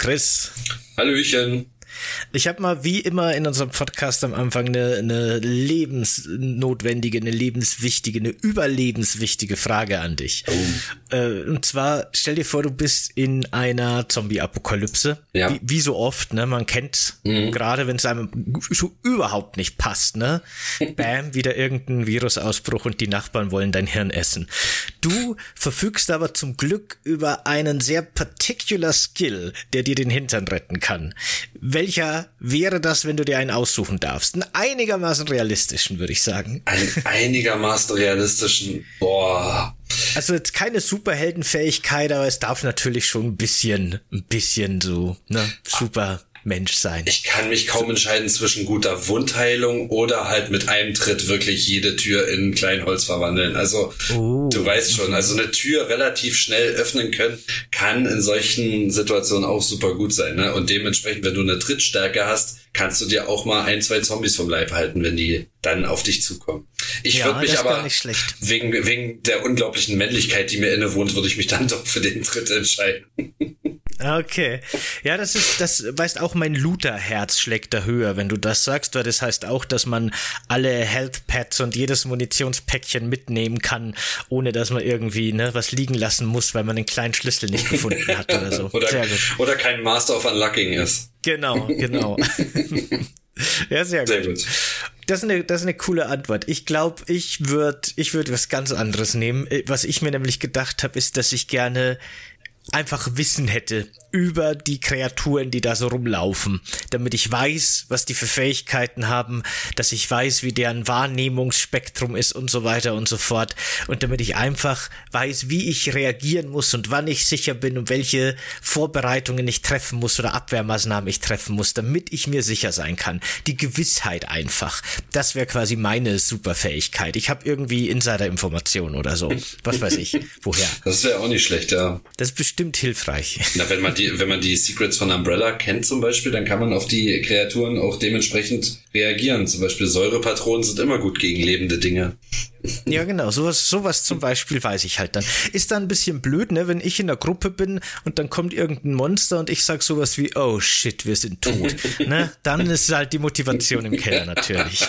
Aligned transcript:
Chris. 0.00 0.50
Hallöchen. 0.96 1.66
Ich 2.32 2.46
habe 2.46 2.62
mal 2.62 2.84
wie 2.84 3.00
immer 3.00 3.34
in 3.34 3.44
unserem 3.44 3.70
Podcast 3.70 4.22
am 4.22 4.34
Anfang 4.34 4.68
eine, 4.68 4.96
eine 4.98 5.38
lebensnotwendige, 5.38 7.18
eine 7.18 7.32
lebenswichtige, 7.32 8.20
eine 8.20 8.28
überlebenswichtige 8.28 9.56
Frage 9.56 10.00
an 10.00 10.14
dich. 10.14 10.44
Oh. 10.46 11.16
Äh, 11.16 11.42
und 11.42 11.64
zwar 11.64 12.06
stell 12.12 12.36
dir 12.36 12.44
vor, 12.44 12.62
du 12.62 12.70
bist 12.70 13.10
in 13.16 13.52
einer 13.52 14.08
Zombie-Apokalypse. 14.08 15.18
Ja. 15.32 15.52
Wie, 15.52 15.60
wie, 15.62 15.80
so 15.80 15.96
oft, 15.96 16.32
ne? 16.32 16.46
Man 16.46 16.66
kennt 16.66 17.14
mhm. 17.24 17.50
gerade, 17.50 17.88
wenn 17.88 17.96
es 17.96 18.06
einem 18.06 18.30
so 18.70 18.96
überhaupt 19.02 19.56
nicht 19.56 19.76
passt, 19.76 20.16
ne? 20.16 20.40
Bam, 20.96 21.34
wieder 21.34 21.56
irgendein 21.56 22.06
Virusausbruch 22.06 22.84
und 22.84 23.00
die 23.00 23.08
Nachbarn 23.08 23.50
wollen 23.50 23.72
dein 23.72 23.88
Hirn 23.88 24.10
essen. 24.10 24.48
Du 25.00 25.36
verfügst 25.56 26.12
aber 26.12 26.32
zum 26.32 26.56
Glück 26.56 26.98
über 27.02 27.48
einen 27.48 27.80
sehr 27.80 28.02
particular 28.02 28.92
Skill, 28.92 29.52
der 29.72 29.82
dir 29.82 29.96
den 29.96 30.10
Hintern 30.10 30.46
retten 30.46 30.78
kann. 30.78 31.14
Welch 31.60 31.90
welcher 31.90 32.28
wäre 32.38 32.80
das, 32.80 33.04
wenn 33.04 33.16
du 33.16 33.24
dir 33.24 33.38
einen 33.38 33.50
aussuchen 33.50 33.98
darfst? 33.98 34.34
Einen 34.34 34.44
einigermaßen 34.52 35.26
realistischen, 35.26 35.98
würde 35.98 36.12
ich 36.12 36.22
sagen. 36.22 36.62
Einen 36.64 36.88
einigermaßen 37.04 37.96
realistischen, 37.96 38.84
boah. 39.00 39.76
Also 40.14 40.34
jetzt 40.34 40.54
keine 40.54 40.80
Superheldenfähigkeit, 40.80 42.12
aber 42.12 42.28
es 42.28 42.38
darf 42.38 42.62
natürlich 42.62 43.06
schon 43.06 43.26
ein 43.26 43.36
bisschen, 43.36 43.98
ein 44.12 44.22
bisschen 44.22 44.80
so, 44.80 45.16
ne, 45.28 45.52
super 45.66 46.20
Mensch 46.44 46.74
sein. 46.74 47.04
Ich 47.06 47.24
kann 47.24 47.48
mich 47.48 47.66
kaum 47.66 47.90
entscheiden 47.90 48.28
zwischen 48.28 48.64
guter 48.64 49.08
Wundheilung 49.08 49.90
oder 49.90 50.28
halt 50.28 50.50
mit 50.50 50.68
einem 50.68 50.94
Tritt 50.94 51.28
wirklich 51.28 51.68
jede 51.68 51.96
Tür 51.96 52.28
in 52.28 52.54
Kleinholz 52.54 53.04
verwandeln. 53.04 53.56
Also 53.56 53.92
oh. 54.14 54.48
du 54.52 54.64
weißt 54.64 54.94
schon, 54.94 55.12
also 55.14 55.34
eine 55.34 55.50
Tür 55.50 55.88
relativ 55.88 56.36
schnell 56.36 56.74
öffnen 56.74 57.10
können, 57.10 57.38
kann 57.70 58.06
in 58.06 58.22
solchen 58.22 58.90
Situationen 58.90 59.44
auch 59.44 59.62
super 59.62 59.94
gut 59.94 60.14
sein. 60.14 60.36
Ne? 60.36 60.54
Und 60.54 60.70
dementsprechend, 60.70 61.24
wenn 61.24 61.34
du 61.34 61.42
eine 61.42 61.58
Trittstärke 61.58 62.26
hast, 62.26 62.58
kannst 62.72 63.00
du 63.00 63.06
dir 63.06 63.28
auch 63.28 63.44
mal 63.44 63.64
ein, 63.64 63.82
zwei 63.82 64.00
Zombies 64.00 64.36
vom 64.36 64.48
Leib 64.48 64.72
halten, 64.72 65.02
wenn 65.02 65.16
die 65.16 65.46
dann 65.60 65.84
auf 65.84 66.02
dich 66.02 66.22
zukommen. 66.22 66.68
Ich 67.02 67.18
ja, 67.18 67.26
würde 67.26 67.40
mich 67.40 67.58
aber 67.58 67.86
wegen, 68.40 68.72
wegen 68.86 69.22
der 69.24 69.44
unglaublichen 69.44 69.98
Männlichkeit, 69.98 70.50
die 70.50 70.58
mir 70.58 70.72
innewohnt, 70.72 71.14
würde 71.14 71.28
ich 71.28 71.36
mich 71.36 71.48
dann 71.48 71.68
doch 71.68 71.84
für 71.86 72.00
den 72.00 72.22
Tritt 72.22 72.50
entscheiden. 72.50 73.06
Okay. 74.02 74.60
Ja, 75.02 75.16
das 75.16 75.34
ist, 75.34 75.60
das 75.60 75.84
weißt 75.90 76.20
auch 76.20 76.34
mein 76.34 76.54
Luther-Herz 76.54 77.38
schlägt 77.38 77.74
da 77.74 77.84
höher, 77.84 78.16
wenn 78.16 78.28
du 78.28 78.36
das 78.36 78.64
sagst, 78.64 78.94
weil 78.94 79.02
das 79.02 79.22
heißt 79.22 79.44
auch, 79.44 79.64
dass 79.64 79.86
man 79.86 80.12
alle 80.48 80.70
Health 80.70 81.26
Pads 81.26 81.60
und 81.60 81.76
jedes 81.76 82.04
Munitionspäckchen 82.04 83.08
mitnehmen 83.08 83.60
kann, 83.60 83.94
ohne 84.28 84.52
dass 84.52 84.70
man 84.70 84.82
irgendwie, 84.82 85.32
ne, 85.32 85.50
was 85.52 85.72
liegen 85.72 85.94
lassen 85.94 86.26
muss, 86.26 86.54
weil 86.54 86.64
man 86.64 86.76
den 86.76 86.86
kleinen 86.86 87.14
Schlüssel 87.14 87.50
nicht 87.50 87.68
gefunden 87.68 88.16
hat 88.16 88.32
oder 88.32 88.52
so. 88.52 88.66
oder, 88.72 88.88
sehr 88.88 89.06
gut. 89.06 89.18
oder 89.38 89.56
kein 89.56 89.82
Master 89.82 90.16
of 90.16 90.24
Unlocking 90.24 90.72
ist. 90.72 91.10
Genau, 91.22 91.66
genau. 91.66 92.16
ja, 93.70 93.84
sehr, 93.84 94.06
sehr 94.06 94.22
gut. 94.22 94.36
gut. 94.36 94.46
Das 95.06 95.18
ist, 95.18 95.24
eine, 95.24 95.42
das 95.42 95.62
ist 95.62 95.66
eine 95.66 95.74
coole 95.76 96.06
Antwort. 96.06 96.48
Ich 96.48 96.66
glaube, 96.66 97.02
ich 97.06 97.48
würde 97.48 97.80
ich 97.96 98.14
würd 98.14 98.30
was 98.30 98.48
ganz 98.48 98.70
anderes 98.70 99.14
nehmen. 99.14 99.48
Was 99.66 99.84
ich 99.84 100.02
mir 100.02 100.12
nämlich 100.12 100.38
gedacht 100.38 100.84
habe, 100.84 100.96
ist, 100.96 101.16
dass 101.16 101.32
ich 101.32 101.48
gerne 101.48 101.98
einfach 102.72 103.08
Wissen 103.14 103.48
hätte 103.48 103.88
über 104.12 104.54
die 104.54 104.80
Kreaturen, 104.80 105.50
die 105.50 105.60
da 105.60 105.76
so 105.76 105.88
rumlaufen, 105.88 106.60
damit 106.90 107.14
ich 107.14 107.30
weiß, 107.30 107.86
was 107.88 108.04
die 108.04 108.14
für 108.14 108.26
Fähigkeiten 108.26 109.08
haben, 109.08 109.42
dass 109.76 109.92
ich 109.92 110.10
weiß, 110.10 110.42
wie 110.42 110.52
deren 110.52 110.88
Wahrnehmungsspektrum 110.88 112.16
ist 112.16 112.32
und 112.32 112.50
so 112.50 112.64
weiter 112.64 112.94
und 112.94 113.08
so 113.08 113.16
fort 113.16 113.54
und 113.86 114.02
damit 114.02 114.20
ich 114.20 114.36
einfach 114.36 114.90
weiß, 115.12 115.48
wie 115.48 115.68
ich 115.68 115.94
reagieren 115.94 116.48
muss 116.48 116.74
und 116.74 116.90
wann 116.90 117.06
ich 117.06 117.26
sicher 117.26 117.54
bin 117.54 117.78
und 117.78 117.88
welche 117.88 118.36
Vorbereitungen 118.60 119.46
ich 119.46 119.62
treffen 119.62 119.98
muss 119.98 120.18
oder 120.18 120.34
Abwehrmaßnahmen 120.34 121.08
ich 121.08 121.20
treffen 121.20 121.54
muss, 121.54 121.74
damit 121.74 122.12
ich 122.12 122.26
mir 122.26 122.42
sicher 122.42 122.72
sein 122.72 122.96
kann. 122.96 123.20
Die 123.46 123.56
Gewissheit 123.56 124.28
einfach. 124.28 124.82
Das 125.12 125.34
wäre 125.34 125.46
quasi 125.46 125.76
meine 125.76 126.18
Superfähigkeit. 126.18 127.16
Ich 127.16 127.30
habe 127.30 127.44
irgendwie 127.44 127.88
Insider-Informationen 127.88 128.94
oder 128.94 129.16
so. 129.16 129.32
Was 129.64 129.80
weiß 129.80 129.96
ich. 129.96 130.18
Woher? 130.42 130.68
Das 130.84 131.04
wäre 131.04 131.20
auch 131.20 131.28
nicht 131.28 131.44
schlecht, 131.44 131.72
ja. 131.72 132.00
Das 132.16 132.30
ist 132.30 132.36
bestimmt 132.36 132.76
hilfreich. 132.76 133.40
Na, 133.54 133.68
wenn 133.68 133.80
man 133.80 133.94
die, 134.00 134.18
wenn 134.18 134.28
man 134.28 134.40
die 134.40 134.56
Secrets 134.56 134.96
von 134.96 135.10
Umbrella 135.10 135.52
kennt 135.52 135.86
zum 135.86 136.00
Beispiel, 136.00 136.32
dann 136.32 136.44
kann 136.44 136.60
man 136.60 136.72
auf 136.72 136.86
die 136.86 137.20
Kreaturen 137.22 137.78
auch 137.78 137.98
dementsprechend 137.98 138.78
reagieren. 138.94 139.46
Zum 139.46 139.60
Beispiel 139.60 139.86
Säurepatronen 139.86 140.62
sind 140.62 140.78
immer 140.80 140.98
gut 140.98 141.18
gegen 141.18 141.42
lebende 141.42 141.78
Dinge. 141.78 142.16
Ja, 142.84 143.04
genau. 143.04 143.30
Sowas, 143.30 143.68
sowas 143.68 144.04
zum 144.04 144.18
Beispiel 144.18 144.62
weiß 144.62 144.84
ich 144.84 144.98
halt 144.98 145.16
dann. 145.16 145.24
Ist 145.52 145.70
da 145.70 145.76
ein 145.76 145.88
bisschen 145.88 146.20
blöd, 146.20 146.52
ne, 146.52 146.68
wenn 146.68 146.80
ich 146.80 147.00
in 147.00 147.06
der 147.06 147.16
Gruppe 147.16 147.50
bin 147.50 147.80
und 148.04 148.18
dann 148.18 148.28
kommt 148.28 148.52
irgendein 148.52 148.94
Monster 148.94 149.38
und 149.38 149.50
ich 149.50 149.64
sag 149.64 149.82
sowas 149.82 150.18
wie, 150.18 150.34
oh 150.36 150.60
shit, 150.60 151.06
wir 151.06 151.16
sind 151.16 151.42
tot. 151.42 151.74
ne? 152.06 152.32
Dann 152.42 152.68
ist 152.68 152.92
halt 152.92 153.12
die 153.12 153.18
Motivation 153.18 153.84
im 153.86 153.96
Keller 153.96 154.26
natürlich. 154.26 154.86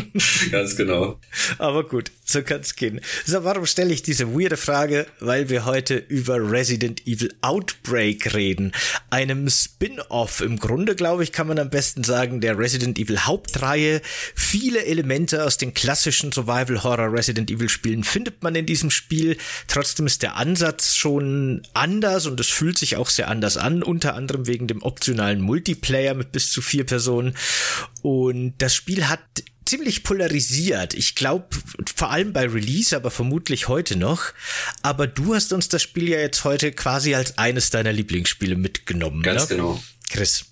Ganz 0.50 0.76
genau. 0.76 1.18
Aber 1.58 1.88
gut, 1.88 2.10
so 2.24 2.42
kann's 2.42 2.76
gehen. 2.76 3.00
So, 3.24 3.44
warum 3.44 3.66
stelle 3.66 3.92
ich 3.92 4.02
diese 4.02 4.34
weirde 4.34 4.56
Frage? 4.56 5.06
Weil 5.20 5.48
wir 5.48 5.64
heute 5.64 5.96
über 5.96 6.50
Resident 6.50 7.06
Evil 7.06 7.34
Outbreak 7.40 8.34
reden. 8.34 8.72
Einem 9.10 9.48
Spin-off. 9.48 10.40
Im 10.40 10.58
Grunde, 10.58 10.94
glaube 10.94 11.22
ich, 11.22 11.32
kann 11.32 11.46
man 11.46 11.58
am 11.58 11.70
besten 11.70 12.04
sagen, 12.04 12.40
der 12.40 12.58
Resident 12.58 12.98
Evil 12.98 13.20
Hauptreihe. 13.20 14.02
Viele 14.34 14.84
Elemente 14.84 15.44
aus 15.44 15.56
den 15.56 15.74
klassischen 15.74 16.32
Survival 16.32 16.82
Horror 16.82 17.13
Resident 17.14 17.50
Evil 17.50 17.68
Spielen 17.68 18.04
findet 18.04 18.42
man 18.42 18.54
in 18.54 18.66
diesem 18.66 18.90
Spiel. 18.90 19.36
Trotzdem 19.68 20.06
ist 20.06 20.22
der 20.22 20.36
Ansatz 20.36 20.94
schon 20.94 21.62
anders 21.72 22.26
und 22.26 22.38
es 22.40 22.48
fühlt 22.48 22.78
sich 22.78 22.96
auch 22.96 23.08
sehr 23.08 23.28
anders 23.28 23.56
an, 23.56 23.82
unter 23.82 24.14
anderem 24.14 24.46
wegen 24.46 24.66
dem 24.66 24.82
optionalen 24.82 25.40
Multiplayer 25.40 26.14
mit 26.14 26.32
bis 26.32 26.50
zu 26.50 26.62
vier 26.62 26.84
Personen. 26.84 27.36
Und 28.02 28.54
das 28.58 28.74
Spiel 28.74 29.08
hat 29.08 29.20
ziemlich 29.64 30.04
polarisiert. 30.04 30.94
Ich 30.94 31.14
glaube, 31.14 31.46
vor 31.96 32.10
allem 32.10 32.32
bei 32.32 32.46
Release, 32.46 32.94
aber 32.94 33.10
vermutlich 33.10 33.68
heute 33.68 33.96
noch. 33.96 34.32
Aber 34.82 35.06
du 35.06 35.34
hast 35.34 35.52
uns 35.52 35.68
das 35.68 35.82
Spiel 35.82 36.08
ja 36.08 36.18
jetzt 36.18 36.44
heute 36.44 36.72
quasi 36.72 37.14
als 37.14 37.38
eines 37.38 37.70
deiner 37.70 37.92
Lieblingsspiele 37.92 38.56
mitgenommen. 38.56 39.22
Ganz 39.22 39.48
ne? 39.48 39.56
genau. 39.56 39.82
Chris. 40.10 40.46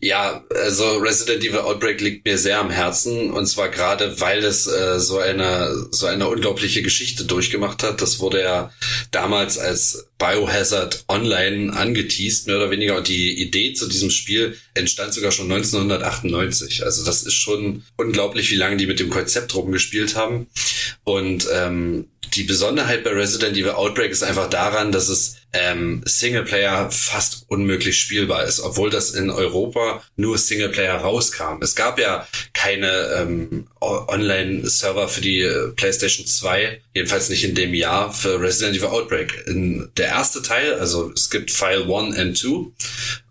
Ja, 0.00 0.44
also 0.54 0.98
Resident 0.98 1.42
Evil 1.42 1.60
Outbreak 1.60 2.00
liegt 2.00 2.24
mir 2.24 2.38
sehr 2.38 2.60
am 2.60 2.70
Herzen 2.70 3.32
und 3.32 3.46
zwar 3.46 3.68
gerade, 3.68 4.20
weil 4.20 4.44
es 4.44 4.66
äh, 4.66 5.00
so 5.00 5.18
eine 5.18 5.88
so 5.90 6.06
eine 6.06 6.28
unglaubliche 6.28 6.82
Geschichte 6.82 7.24
durchgemacht 7.24 7.82
hat. 7.82 8.00
Das 8.00 8.20
wurde 8.20 8.40
ja 8.40 8.72
damals 9.10 9.58
als 9.58 10.08
Biohazard 10.18 11.04
Online 11.08 11.72
angeteased, 11.72 12.46
mehr 12.46 12.56
oder 12.56 12.70
weniger. 12.70 12.96
Und 12.96 13.08
die 13.08 13.40
Idee 13.40 13.72
zu 13.72 13.88
diesem 13.88 14.10
Spiel 14.10 14.56
entstand 14.74 15.14
sogar 15.14 15.32
schon 15.32 15.50
1998. 15.50 16.84
Also 16.84 17.04
das 17.04 17.22
ist 17.22 17.34
schon 17.34 17.84
unglaublich, 17.96 18.50
wie 18.50 18.56
lange 18.56 18.76
die 18.76 18.86
mit 18.86 19.00
dem 19.00 19.10
Konzept 19.10 19.54
rumgespielt 19.54 20.16
haben. 20.16 20.48
Und 21.04 21.48
ähm, 21.52 22.06
die 22.34 22.42
Besonderheit 22.42 23.04
bei 23.04 23.10
Resident 23.10 23.56
Evil 23.56 23.70
Outbreak 23.70 24.10
ist 24.10 24.22
einfach 24.22 24.50
daran, 24.50 24.92
dass 24.92 25.08
es 25.08 25.36
ähm, 25.52 26.02
Singleplayer 26.04 26.90
fast 26.90 27.44
unmöglich 27.48 27.98
spielbar 27.98 28.44
ist, 28.44 28.60
obwohl 28.60 28.90
das 28.90 29.12
in 29.12 29.30
Europa 29.38 30.02
nur 30.16 30.38
Singleplayer 30.38 30.96
rauskam. 30.96 31.62
Es 31.62 31.74
gab 31.74 31.98
ja 31.98 32.26
keine 32.52 32.90
ähm, 33.16 33.66
Online-Server 33.80 35.08
für 35.08 35.20
die 35.20 35.40
äh, 35.40 35.68
PlayStation 35.76 36.26
2, 36.26 36.80
jedenfalls 36.94 37.28
nicht 37.30 37.44
in 37.44 37.54
dem 37.54 37.74
Jahr 37.74 38.12
für 38.12 38.40
Resident 38.40 38.76
Evil 38.76 38.88
Outbreak. 38.88 39.44
In 39.46 39.88
der 39.96 40.08
erste 40.08 40.42
Teil, 40.42 40.74
also 40.74 41.12
es 41.12 41.30
gibt 41.30 41.50
File 41.50 41.84
1 41.84 42.16
and 42.16 42.36
2 42.36 42.72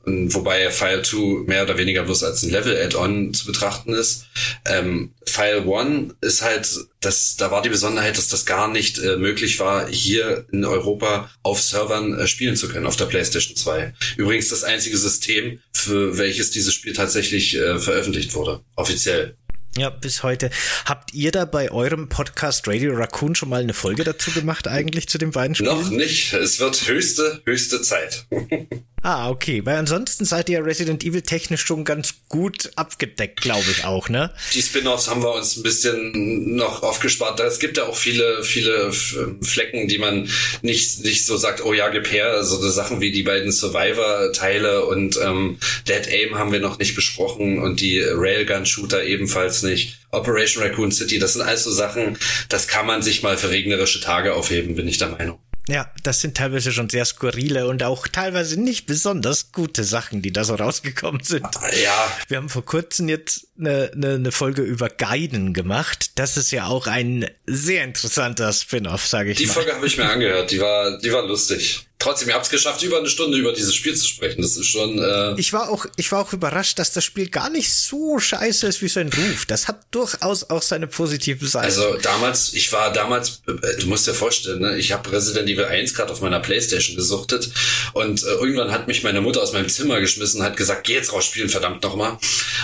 wobei 0.07 0.71
File 0.71 1.01
2 1.01 1.45
mehr 1.47 1.63
oder 1.63 1.77
weniger 1.77 2.03
bloß 2.03 2.23
als 2.23 2.43
ein 2.43 2.49
Level-Add-on 2.49 3.33
zu 3.33 3.45
betrachten 3.45 3.93
ist. 3.93 4.25
Ähm, 4.65 5.13
File 5.25 5.65
1 5.69 6.15
ist 6.21 6.41
halt, 6.41 6.67
das, 7.01 7.35
da 7.35 7.51
war 7.51 7.61
die 7.61 7.69
Besonderheit, 7.69 8.17
dass 8.17 8.29
das 8.29 8.45
gar 8.45 8.69
nicht 8.69 8.99
äh, 8.99 9.17
möglich 9.17 9.59
war, 9.59 9.87
hier 9.87 10.45
in 10.51 10.63
Europa 10.65 11.29
auf 11.43 11.61
Servern 11.61 12.17
äh, 12.17 12.27
spielen 12.27 12.55
zu 12.55 12.69
können, 12.69 12.85
auf 12.85 12.95
der 12.95 13.05
PlayStation 13.05 13.55
2. 13.55 13.93
Übrigens 14.15 14.49
das 14.49 14.63
einzige 14.63 14.97
System, 14.97 15.59
für 15.73 16.17
welches 16.17 16.51
dieses 16.51 16.73
Spiel 16.73 16.93
tatsächlich 16.93 17.55
äh, 17.55 17.77
veröffentlicht 17.77 18.33
wurde, 18.33 18.61
offiziell. 18.75 19.35
Ja, 19.77 19.91
bis 19.91 20.23
heute. 20.23 20.49
Habt 20.85 21.13
ihr 21.13 21.31
da 21.31 21.45
bei 21.45 21.69
eurem 21.69 22.09
Podcast 22.09 22.67
Radio 22.67 22.95
Raccoon 22.95 23.35
schon 23.35 23.49
mal 23.49 23.61
eine 23.61 23.75
Folge 23.75 24.03
dazu 24.03 24.31
gemacht, 24.31 24.67
eigentlich 24.67 25.07
zu 25.07 25.19
dem 25.19 25.29
beiden 25.29 25.53
Spielen? 25.53 25.69
Noch 25.69 25.91
nicht. 25.91 26.33
Es 26.33 26.59
wird 26.59 26.87
höchste, 26.87 27.41
höchste 27.45 27.81
Zeit. 27.83 28.25
Ah, 29.07 29.29
okay. 29.29 29.65
Weil 29.65 29.77
ansonsten 29.77 30.25
seid 30.25 30.49
ihr 30.49 30.65
Resident 30.65 31.01
Evil 31.01 31.21
technisch 31.21 31.61
schon 31.61 31.85
ganz 31.85 32.15
gut 32.27 32.71
abgedeckt, 32.75 33.39
glaube 33.39 33.63
ich 33.71 33.85
auch, 33.85 34.09
ne? 34.09 34.33
Die 34.53 34.61
Spin-offs 34.61 35.07
haben 35.07 35.23
wir 35.23 35.33
uns 35.33 35.55
ein 35.55 35.63
bisschen 35.63 36.55
noch 36.57 36.83
aufgespart. 36.83 37.39
Es 37.39 37.59
gibt 37.59 37.77
ja 37.77 37.85
auch 37.85 37.95
viele, 37.95 38.43
viele 38.43 38.91
Flecken, 38.91 39.87
die 39.87 39.97
man 39.97 40.29
nicht, 40.61 41.05
nicht 41.05 41.25
so 41.25 41.37
sagt, 41.37 41.63
oh 41.63 41.71
ja, 41.71 41.87
gib 41.87 42.11
her. 42.11 42.31
Also 42.31 42.57
so 42.57 42.69
Sachen 42.69 42.99
wie 42.99 43.13
die 43.13 43.23
beiden 43.23 43.53
Survivor-Teile 43.53 44.83
und 44.83 45.17
ähm, 45.23 45.57
Dead 45.87 46.05
Aim 46.09 46.37
haben 46.37 46.51
wir 46.51 46.59
noch 46.59 46.77
nicht 46.77 46.93
besprochen 46.93 47.59
und 47.59 47.79
die 47.79 48.01
Railgun-Shooter 48.01 49.05
ebenfalls 49.05 49.63
nicht. 49.63 49.99
Operation 50.11 50.61
Raccoon 50.61 50.91
City, 50.91 51.17
das 51.17 51.31
sind 51.31 51.43
alles 51.43 51.63
so 51.63 51.71
Sachen, 51.71 52.17
das 52.49 52.67
kann 52.67 52.85
man 52.85 53.01
sich 53.01 53.23
mal 53.23 53.37
für 53.37 53.51
regnerische 53.51 54.01
Tage 54.01 54.33
aufheben, 54.33 54.75
bin 54.75 54.89
ich 54.89 54.97
der 54.97 55.09
Meinung. 55.09 55.39
Ja, 55.67 55.91
das 56.03 56.21
sind 56.21 56.37
teilweise 56.37 56.71
schon 56.71 56.89
sehr 56.89 57.03
skurrile 57.05 57.67
und 57.67 57.83
auch 57.83 58.07
teilweise 58.07 58.59
nicht 58.59 58.85
besonders 58.85 59.51
gute 59.51 59.83
Sachen, 59.83 60.21
die 60.21 60.31
da 60.31 60.43
so 60.43 60.55
rausgekommen 60.55 61.23
sind. 61.23 61.45
Ja. 61.83 62.11
Wir 62.27 62.37
haben 62.37 62.49
vor 62.49 62.65
kurzem 62.65 63.09
jetzt 63.09 63.47
eine, 63.59 63.91
eine, 63.93 64.15
eine 64.15 64.31
Folge 64.31 64.61
über 64.61 64.89
Guiden 64.89 65.53
gemacht. 65.53 66.11
Das 66.15 66.37
ist 66.37 66.51
ja 66.51 66.67
auch 66.67 66.87
ein 66.87 67.29
sehr 67.45 67.83
interessanter 67.83 68.51
Spin-off, 68.53 69.05
sage 69.07 69.31
ich 69.31 69.37
die 69.37 69.45
mal. 69.45 69.49
Die 69.49 69.53
Folge 69.55 69.75
habe 69.75 69.87
ich 69.87 69.97
mir 69.97 70.09
angehört, 70.09 70.51
die 70.51 70.61
war, 70.61 70.97
die 70.99 71.11
war 71.11 71.25
lustig 71.25 71.86
trotzdem, 71.99 72.29
ihr 72.29 72.35
habt 72.35 72.45
es 72.45 72.51
geschafft, 72.51 72.81
über 72.83 72.97
eine 72.97 73.09
Stunde 73.09 73.37
über 73.37 73.53
dieses 73.53 73.73
Spiel 73.75 73.95
zu 73.95 74.07
sprechen. 74.07 74.41
Das 74.41 74.55
ist 74.55 74.67
schon. 74.67 74.99
Äh 74.99 75.39
ich 75.39 75.53
war 75.53 75.69
auch, 75.69 75.85
ich 75.95 76.11
war 76.11 76.21
auch 76.21 76.33
überrascht, 76.33 76.79
dass 76.79 76.91
das 76.93 77.03
Spiel 77.03 77.29
gar 77.29 77.49
nicht 77.49 77.73
so 77.73 78.19
scheiße 78.19 78.67
ist 78.67 78.81
wie 78.81 78.87
sein 78.87 79.11
Ruf. 79.11 79.45
Das 79.45 79.67
hat 79.67 79.79
durchaus 79.91 80.49
auch 80.49 80.61
seine 80.61 80.87
positiven 80.87 81.47
Seiten. 81.47 81.65
Also 81.65 81.97
damals, 81.97 82.53
ich 82.53 82.71
war 82.71 82.91
damals, 82.93 83.41
äh, 83.47 83.79
du 83.79 83.87
musst 83.87 84.07
dir 84.07 84.13
vorstellen, 84.13 84.61
ne, 84.61 84.77
ich 84.77 84.91
habe 84.91 85.11
Resident 85.11 85.49
Evil 85.49 85.65
1 85.65 85.93
gerade 85.93 86.11
auf 86.11 86.21
meiner 86.21 86.39
Playstation 86.39 86.95
gesuchtet 86.95 87.49
und 87.93 88.23
äh, 88.23 88.27
irgendwann 88.27 88.71
hat 88.71 88.87
mich 88.87 89.03
meine 89.03 89.21
Mutter 89.21 89.41
aus 89.41 89.53
meinem 89.53 89.69
Zimmer 89.69 89.99
geschmissen, 89.99 90.43
hat 90.43 90.57
gesagt, 90.57 90.85
geh 90.85 90.93
jetzt 90.93 91.13
raus 91.13 91.25
spielen, 91.25 91.49
verdammt 91.49 91.83
nochmal. 91.83 92.17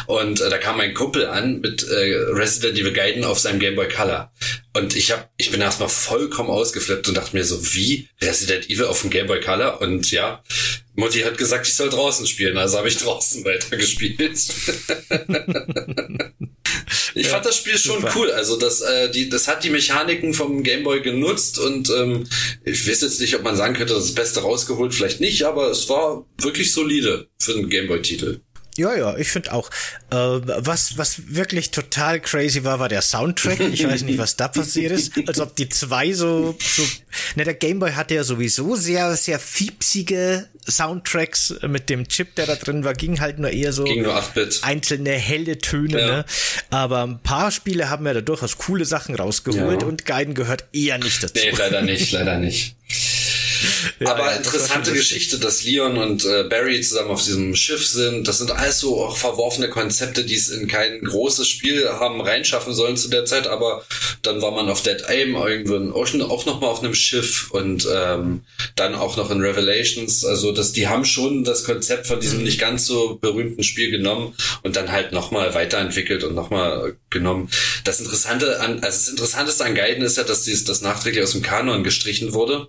Und 0.08 0.42
äh, 0.42 0.50
da 0.50 0.58
kam 0.58 0.78
mein 0.78 0.94
Kumpel 0.94 1.28
an 1.28 1.60
mit 1.60 1.84
äh, 1.84 2.16
Resident 2.32 2.78
Evil 2.78 2.94
Gaiden 2.94 3.24
auf 3.24 3.40
seinem 3.40 3.60
Game 3.60 3.76
Boy 3.76 3.88
Color. 3.88 4.32
Und 4.76 4.96
ich 4.96 5.12
hab, 5.12 5.32
ich 5.38 5.52
bin 5.52 5.62
erstmal 5.62 5.90
vollkommen 5.90 6.50
ausgeflippt 6.50 7.08
und 7.08 7.16
dachte 7.16 7.36
mir 7.36 7.44
so, 7.44 7.74
wie 7.76 8.10
Resident 8.22 8.72
Evil 8.72 8.86
auf 8.86 9.02
dem 9.02 9.12
Game 9.12 9.28
Boy 9.28 9.40
Color? 9.40 9.82
Und 9.82 10.10
ja, 10.12 10.42
Mutti 10.96 11.20
hat 11.20 11.38
gesagt, 11.38 11.68
ich 11.68 11.76
soll 11.76 11.90
draußen 11.90 12.26
spielen, 12.26 12.58
also 12.58 12.80
habe 12.80 12.88
ich 12.88 12.98
draußen 13.04 13.46
weitergespielt. 13.46 14.20
ich 17.14 17.26
ja, 17.26 17.30
fand 17.30 17.46
das 17.46 17.58
Spiel 17.58 17.78
schon 17.78 18.02
super. 18.02 18.14
cool. 18.16 18.32
Also 18.32 18.58
das, 18.58 18.82
äh, 18.82 19.12
die, 19.12 19.30
das 19.30 19.48
hat 19.48 19.64
die 19.64 19.70
Mechaniken 19.70 20.34
vom 20.34 20.64
Game 20.64 20.84
Boy 20.84 21.02
genutzt 21.02 21.60
und 21.60 21.92
ähm, 21.92 22.24
ich 22.64 22.88
weiß 22.88 23.02
jetzt 23.02 23.22
nicht, 23.22 23.36
ob 23.36 23.44
man 23.44 23.56
sagen 23.56 23.76
könnte, 23.76 23.94
das 23.94 24.16
Beste 24.16 24.42
rausgeholt, 24.42 24.96
vielleicht 24.96 25.20
nicht, 25.20 25.44
aber 25.44 25.70
es 25.70 25.88
war 25.90 26.26
wirklich 26.38 26.72
solide 26.72 27.28
für 27.40 27.54
einen 27.54 27.70
Game 27.70 27.88
Boy-Titel. 27.88 28.42
Ja, 28.76 28.96
ja, 28.96 29.18
ich 29.18 29.30
finde 29.30 29.54
auch. 29.54 29.70
Äh, 30.10 30.16
was, 30.16 30.98
was 30.98 31.36
wirklich 31.36 31.72
total 31.72 32.20
crazy 32.20 32.64
war, 32.64 32.80
war 32.80 32.90
der 32.90 33.02
Soundtrack. 33.02 33.60
Ich 33.60 33.88
weiß 33.88 34.02
nicht, 34.04 34.18
was 34.18 34.36
da 34.36 34.48
passiert 34.48 34.92
ist. 34.92 35.12
Als 35.28 35.40
ob 35.40 35.56
die 35.56 35.70
zwei 35.70 36.14
so, 36.14 36.58
so. 36.60 36.84
Ne, 37.36 37.44
der 37.44 37.54
Gameboy 37.54 37.92
hatte 37.92 38.16
ja 38.16 38.24
sowieso 38.24 38.76
sehr, 38.76 39.16
sehr 39.16 39.40
fiepsige 39.40 40.48
Soundtracks 40.68 41.56
mit 41.68 41.90
dem 41.90 42.08
Chip, 42.08 42.36
der 42.36 42.48
da 42.48 42.56
drin 42.56 42.84
war, 42.84 42.94
ging 42.94 43.20
halt 43.20 43.38
nur 43.38 43.52
eher 43.52 43.74
so 43.74 43.84
nur 43.84 44.18
8-Bit. 44.18 44.62
einzelne 44.64 45.12
helle 45.12 45.58
Töne. 45.58 46.00
Ja. 46.00 46.08
Ne? 46.08 46.26
Aber 46.70 47.04
ein 47.04 47.20
paar 47.20 47.52
Spiele 47.52 47.90
haben 47.90 48.06
ja 48.06 48.14
da 48.14 48.22
durchaus 48.22 48.58
coole 48.58 48.86
Sachen 48.86 49.16
rausgeholt 49.16 49.82
ja. 49.82 49.88
und 49.88 50.06
Gaiden 50.06 50.34
gehört 50.34 50.66
eher 50.74 50.98
nicht 50.98 51.22
dazu. 51.22 51.34
Nee, 51.36 51.52
leider 51.58 51.82
nicht, 51.84 52.12
leider 52.12 52.38
nicht. 52.38 52.76
Ja, 54.00 54.14
Aber 54.14 54.32
ja, 54.32 54.38
interessante 54.38 54.92
das 54.92 55.00
Geschichte, 55.00 55.40
dass 55.40 55.64
Leon 55.64 55.98
und 55.98 56.26
äh, 56.26 56.44
Barry 56.44 56.82
zusammen 56.82 57.12
auf 57.12 57.24
diesem 57.24 57.56
Schiff 57.56 57.86
sind. 57.86 58.28
Das 58.28 58.38
sind 58.38 58.52
alles 58.52 58.80
so 58.80 59.04
auch 59.04 59.18
verworfene 59.18 59.70
Konzepte, 59.70 60.24
die 60.24 60.36
es 60.36 60.50
in 60.50 60.68
kein 60.68 61.02
großes 61.02 61.48
Spiel 61.48 61.88
haben 61.90 62.22
reinschaffen 62.22 62.74
sollen 62.74 62.98
zu 62.98 63.10
der 63.10 63.26
Zeit. 63.26 63.48
Aber 63.48 63.86
dann 64.22 64.42
war 64.42 64.52
man 64.52 64.70
auf 64.70 64.82
Dead 64.82 65.04
Aim 65.08 65.36
irgendwann 65.36 65.92
auch, 65.92 66.08
auch 66.30 66.46
noch 66.46 66.62
mal 66.62 66.68
auf 66.68 66.84
einem 66.84 66.96
Schiff 66.96 67.52
und 67.52 67.88
ähm, 67.92 68.42
dann 68.76 68.96
auch 68.96 69.18
noch 69.18 69.32
in 69.32 69.42
Revelations. 69.42 70.26
Also 70.26 70.52
das, 70.52 70.72
die 70.72 70.88
haben 70.88 71.06
schon 71.06 71.44
das 71.44 71.64
Konzept 71.64 72.08
von 72.08 72.20
diesem 72.20 72.40
mhm. 72.40 72.46
nicht 72.46 72.60
ganz 72.60 72.86
so 72.86 73.18
berühmten 73.22 73.64
Spiel 73.64 73.92
genommen 73.92 74.36
und 74.64 74.76
dann 74.76 74.92
halt 74.92 75.12
noch 75.12 75.32
mal 75.32 75.54
weiterentwickelt 75.54 76.24
und 76.24 76.36
noch 76.36 76.50
mal 76.50 76.96
genommen. 77.10 77.50
Das 77.84 78.00
Interessante 78.00 78.60
an, 78.60 78.80
also 78.84 78.84
das 78.84 79.10
Interessanteste 79.10 79.66
an 79.66 79.76
Gaiden 79.76 80.04
ist 80.04 80.18
ja, 80.18 80.24
dass 80.24 80.44
dies, 80.44 80.64
das 80.66 80.82
nachträglich 80.82 81.24
aus 81.24 81.32
dem 81.32 81.42
Kanon 81.42 81.84
gestrichen 81.84 82.34
wurde. 82.34 82.68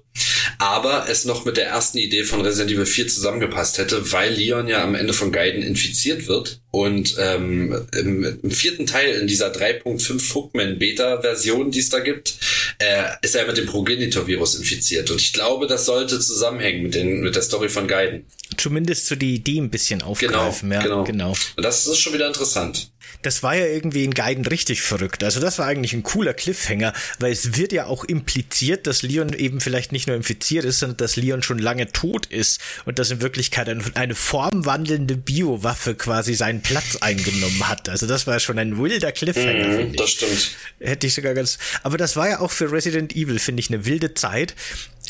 Aber 0.59 1.07
es 1.09 1.25
noch 1.25 1.45
mit 1.45 1.57
der 1.57 1.67
ersten 1.67 1.99
Idee 1.99 2.25
von 2.25 2.41
Resident 2.41 2.71
Evil 2.71 2.87
4 2.87 3.09
zusammengepasst 3.09 3.79
hätte, 3.79 4.13
weil 4.13 4.33
Leon 4.33 4.69
ja 4.69 4.83
am 4.83 4.95
Ende 4.95 5.13
von 5.13 5.33
Gaiden 5.33 5.63
infiziert 5.63 6.29
wird 6.29 6.61
und 6.71 7.17
ähm, 7.19 7.87
im, 7.93 8.41
im 8.43 8.51
vierten 8.51 8.87
Teil 8.87 9.15
in 9.15 9.27
dieser 9.27 9.53
3.5 9.53 10.35
Hookman 10.35 10.79
Beta 10.79 11.21
Version, 11.21 11.71
die 11.71 11.79
es 11.79 11.89
da 11.89 12.01
gibt, 12.01 12.35
äh, 12.79 13.05
ist 13.23 13.37
er 13.37 13.47
mit 13.47 13.57
dem 13.57 13.67
Progenitor-Virus 13.67 14.57
infiziert. 14.57 15.11
Und 15.11 15.21
ich 15.21 15.33
glaube, 15.33 15.67
das 15.67 15.87
sollte 15.87 16.19
zusammenhängen 16.19 16.83
mit, 16.83 16.95
den, 16.95 17.21
mit 17.21 17.37
der 17.37 17.43
Story 17.43 17.69
von 17.69 17.87
Gaiden. 17.87 18.27
Zumindest 18.57 19.07
so 19.07 19.15
die 19.15 19.35
Idee 19.35 19.59
ein 19.59 19.71
bisschen 19.71 20.03
aufgreifen. 20.03 20.71
Genau, 20.71 20.83
ja, 20.83 20.83
genau. 20.83 21.05
genau. 21.05 21.35
Und 21.57 21.63
das 21.65 21.87
ist 21.87 21.99
schon 21.99 22.13
wieder 22.13 22.27
interessant 22.27 22.91
das 23.23 23.43
war 23.43 23.57
ja 23.57 23.67
irgendwie 23.67 24.05
in 24.05 24.13
Guiden 24.13 24.47
richtig 24.47 24.83
verrückt. 24.83 25.25
Also 25.25 25.41
das 25.41 25.59
war 25.59 25.67
eigentlich 25.67 25.93
ein 25.93 26.03
cooler 26.03 26.35
Cliffhanger, 26.35 26.93
weil 27.19 27.33
es 27.33 27.57
wird 27.57 27.73
ja 27.73 27.87
auch 27.87 28.05
impliziert, 28.05 28.87
dass 28.87 29.03
Leon 29.03 29.33
eben 29.33 29.61
vielleicht 29.61 29.93
nicht 29.93 30.07
nur 30.07 30.17
infiziert 30.17 30.65
ist, 30.65 30.81
sondern 30.81 30.97
dass 30.99 31.17
Leon 31.17 31.43
schon 31.43 31.59
lange 31.59 31.93
tot 31.93 32.27
ist 32.27 32.61
und 32.85 32.99
dass 32.99 33.11
in 33.11 33.21
Wirklichkeit 33.21 33.69
eine 33.95 34.15
formwandelnde 34.15 35.17
Biowaffe 35.17 35.95
quasi 35.95 36.35
seinen 36.35 36.63
Platz 36.63 36.97
eingenommen 36.97 37.69
hat. 37.69 37.89
Also 37.89 38.07
das 38.07 38.27
war 38.27 38.39
schon 38.41 38.59
ein 38.59 38.79
wilder 38.79 39.13
Cliffhanger. 39.13 39.85
Mm, 39.85 39.97
das 39.97 40.11
stimmt. 40.11 40.57
Hätte 40.81 41.07
ich 41.07 41.15
sogar 41.15 41.35
ganz. 41.35 41.59
Aber 41.83 41.97
das 41.97 42.17
war 42.17 42.29
ja 42.29 42.41
auch 42.41 42.51
für 42.51 42.71
Resident 42.71 43.15
Evil, 43.15 43.39
finde 43.39 43.61
ich, 43.61 43.71
eine 43.71 43.85
wilde 43.87 44.15
Zeit, 44.15 44.55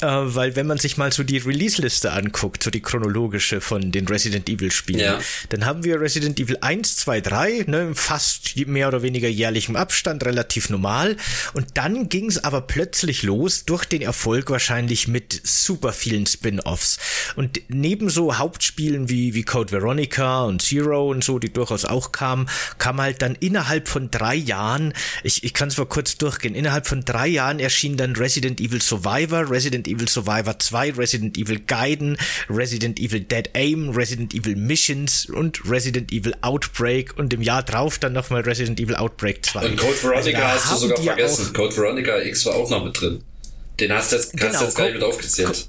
weil 0.00 0.56
wenn 0.56 0.66
man 0.66 0.78
sich 0.78 0.96
mal 0.96 1.12
so 1.12 1.22
die 1.22 1.38
Release-Liste 1.38 2.12
anguckt, 2.12 2.62
so 2.62 2.70
die 2.70 2.80
chronologische 2.80 3.60
von 3.60 3.92
den 3.92 4.08
Resident 4.08 4.48
Evil-Spielen, 4.48 5.00
ja. 5.00 5.20
dann 5.50 5.64
haben 5.66 5.84
wir 5.84 6.00
Resident 6.00 6.38
Evil 6.40 6.58
1, 6.60 6.96
2, 6.96 7.20
3, 7.20 7.64
ne, 7.68 7.94
fast 7.94 8.56
mehr 8.66 8.88
oder 8.88 9.02
weniger 9.02 9.28
jährlichem 9.28 9.76
Abstand, 9.76 10.24
relativ 10.24 10.68
normal. 10.70 11.16
Und 11.52 11.66
dann 11.74 12.08
ging 12.08 12.26
es 12.26 12.42
aber 12.42 12.62
plötzlich 12.62 13.22
los, 13.22 13.64
durch 13.64 13.84
den 13.84 14.02
Erfolg 14.02 14.50
wahrscheinlich 14.50 15.06
mit 15.08 15.40
super 15.44 15.92
vielen 15.92 16.26
Spin-Offs. 16.26 16.98
Und 17.36 17.60
neben 17.68 18.10
so 18.10 18.38
Hauptspielen 18.38 19.08
wie, 19.08 19.34
wie 19.34 19.44
Code 19.44 19.72
Veronica 19.72 20.42
und 20.44 20.60
Zero 20.60 21.10
und 21.10 21.22
so, 21.22 21.38
die 21.38 21.52
durchaus 21.52 21.84
auch 21.84 22.12
kamen, 22.12 22.48
kam 22.78 23.00
halt 23.00 23.22
dann 23.22 23.36
innerhalb 23.36 23.88
von 23.88 24.10
drei 24.10 24.34
Jahren, 24.34 24.92
ich, 25.22 25.44
ich 25.44 25.54
kann 25.54 25.68
es 25.68 25.76
mal 25.76 25.86
kurz 25.86 26.16
durchgehen, 26.18 26.54
innerhalb 26.54 26.86
von 26.86 27.04
drei 27.04 27.28
Jahren 27.28 27.60
erschien 27.60 27.96
dann 27.96 28.16
Resident 28.16 28.60
Evil 28.60 28.82
Survivor, 28.82 29.50
Resident 29.50 29.83
Resident 29.84 29.88
Evil 29.88 30.08
Survivor 30.08 30.58
2, 30.58 30.92
Resident 30.92 31.38
Evil 31.38 31.60
Gaiden, 31.60 32.16
Resident 32.48 32.98
Evil 32.98 33.20
Dead 33.20 33.50
Aim, 33.54 33.90
Resident 33.90 34.34
Evil 34.34 34.56
Missions 34.56 35.26
und 35.26 35.68
Resident 35.68 36.12
Evil 36.12 36.34
Outbreak 36.40 37.16
und 37.18 37.32
im 37.34 37.42
Jahr 37.42 37.62
drauf 37.62 37.98
dann 37.98 38.12
nochmal 38.12 38.42
Resident 38.42 38.80
Evil 38.80 38.96
Outbreak 38.96 39.44
2. 39.44 39.66
Und 39.66 39.76
Code 39.76 40.02
Veronica 40.02 40.48
also, 40.48 40.64
hast 40.64 40.82
du 40.82 40.88
sogar 40.88 41.02
vergessen. 41.02 41.52
Code 41.52 41.76
Veronica 41.76 42.18
X 42.18 42.46
war 42.46 42.54
auch 42.54 42.70
noch 42.70 42.84
mit 42.84 43.00
drin. 43.00 43.22
Den 43.78 43.92
hast 43.92 44.12
du 44.12 44.16
jetzt, 44.16 44.32
genau, 44.32 44.52
hast 44.52 44.60
du 44.60 44.64
jetzt 44.64 44.76
gar 44.76 44.84
nicht 44.84 44.94
mit 44.94 45.02
aufgezählt. 45.02 45.68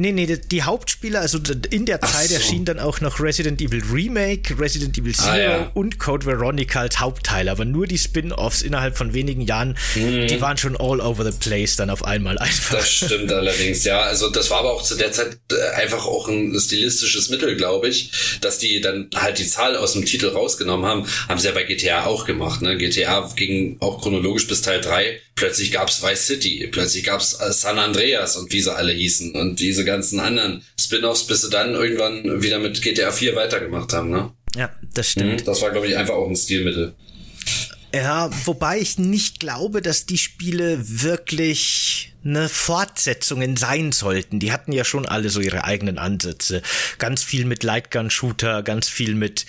Nee, 0.00 0.12
nee, 0.12 0.26
die 0.26 0.62
Hauptspieler, 0.62 1.20
also 1.20 1.38
in 1.68 1.84
der 1.84 2.00
Zeit 2.00 2.28
so. 2.28 2.34
erschien 2.34 2.64
dann 2.64 2.78
auch 2.78 3.02
noch 3.02 3.20
Resident 3.20 3.60
Evil 3.60 3.82
Remake, 3.92 4.58
Resident 4.58 4.96
Evil 4.96 5.12
ah, 5.18 5.22
Zero 5.22 5.34
ah, 5.34 5.38
ja. 5.38 5.70
und 5.74 5.98
Code 5.98 6.24
Veronica 6.24 6.80
als 6.80 7.00
Hauptteil, 7.00 7.50
aber 7.50 7.66
nur 7.66 7.86
die 7.86 7.98
Spin-offs 7.98 8.62
innerhalb 8.62 8.96
von 8.96 9.12
wenigen 9.12 9.42
Jahren, 9.42 9.76
mhm. 9.94 10.26
die 10.26 10.40
waren 10.40 10.56
schon 10.56 10.74
all 10.78 11.02
over 11.02 11.30
the 11.30 11.36
place 11.38 11.76
dann 11.76 11.90
auf 11.90 12.02
einmal 12.02 12.38
einfach. 12.38 12.76
Das 12.76 12.90
stimmt 12.90 13.30
allerdings, 13.30 13.84
ja. 13.84 14.00
Also 14.00 14.30
das 14.30 14.48
war 14.48 14.60
aber 14.60 14.72
auch 14.72 14.82
zu 14.82 14.94
der 14.94 15.12
Zeit 15.12 15.38
äh, 15.52 15.76
einfach 15.76 16.06
auch 16.06 16.28
ein 16.28 16.58
stilistisches 16.58 17.28
Mittel, 17.28 17.56
glaube 17.56 17.88
ich, 17.88 18.38
dass 18.40 18.56
die 18.56 18.80
dann 18.80 19.10
halt 19.14 19.38
die 19.38 19.46
Zahl 19.46 19.76
aus 19.76 19.92
dem 19.92 20.06
Titel 20.06 20.28
rausgenommen 20.28 20.86
haben, 20.86 21.06
haben 21.28 21.38
sie 21.38 21.48
ja 21.48 21.52
bei 21.52 21.64
GTA 21.64 22.06
auch 22.06 22.24
gemacht. 22.24 22.62
Ne? 22.62 22.78
GTA 22.78 23.30
ging 23.36 23.76
auch 23.80 24.00
chronologisch 24.00 24.46
bis 24.46 24.62
Teil 24.62 24.80
3 24.80 25.20
plötzlich 25.40 25.72
gab's 25.72 26.02
Vice 26.02 26.26
City, 26.26 26.68
plötzlich 26.70 27.02
gab's 27.02 27.32
äh, 27.40 27.50
San 27.50 27.78
Andreas 27.78 28.36
und 28.36 28.52
wie 28.52 28.60
sie 28.60 28.72
alle 28.72 28.92
hießen 28.92 29.34
und 29.34 29.58
diese 29.58 29.86
ganzen 29.86 30.20
anderen 30.20 30.62
Spin-offs, 30.78 31.26
bis 31.26 31.40
sie 31.40 31.50
dann 31.50 31.72
irgendwann 31.72 32.42
wieder 32.42 32.58
mit 32.58 32.80
GTA 32.82 33.10
4 33.10 33.34
weitergemacht 33.34 33.92
haben, 33.94 34.10
ne? 34.10 34.32
Ja, 34.54 34.70
das 34.94 35.08
stimmt. 35.08 35.40
Mhm, 35.40 35.44
das 35.44 35.62
war, 35.62 35.70
glaube 35.70 35.86
ich, 35.86 35.96
einfach 35.96 36.14
auch 36.14 36.28
ein 36.28 36.36
Stilmittel. 36.36 36.94
Ja, 37.94 38.30
wobei 38.44 38.80
ich 38.80 38.98
nicht 38.98 39.40
glaube, 39.40 39.80
dass 39.80 40.04
die 40.04 40.18
Spiele 40.18 40.78
wirklich 40.82 42.12
ne 42.22 42.48
Fortsetzungen 42.48 43.56
sein 43.56 43.92
sollten. 43.92 44.38
Die 44.38 44.52
hatten 44.52 44.72
ja 44.72 44.84
schon 44.84 45.06
alle 45.06 45.30
so 45.30 45.40
ihre 45.40 45.64
eigenen 45.64 45.98
Ansätze. 45.98 46.62
Ganz 46.98 47.22
viel 47.22 47.44
mit 47.44 47.62
Lightgun-Shooter, 47.62 48.62
ganz 48.62 48.88
viel 48.88 49.14
mit 49.14 49.46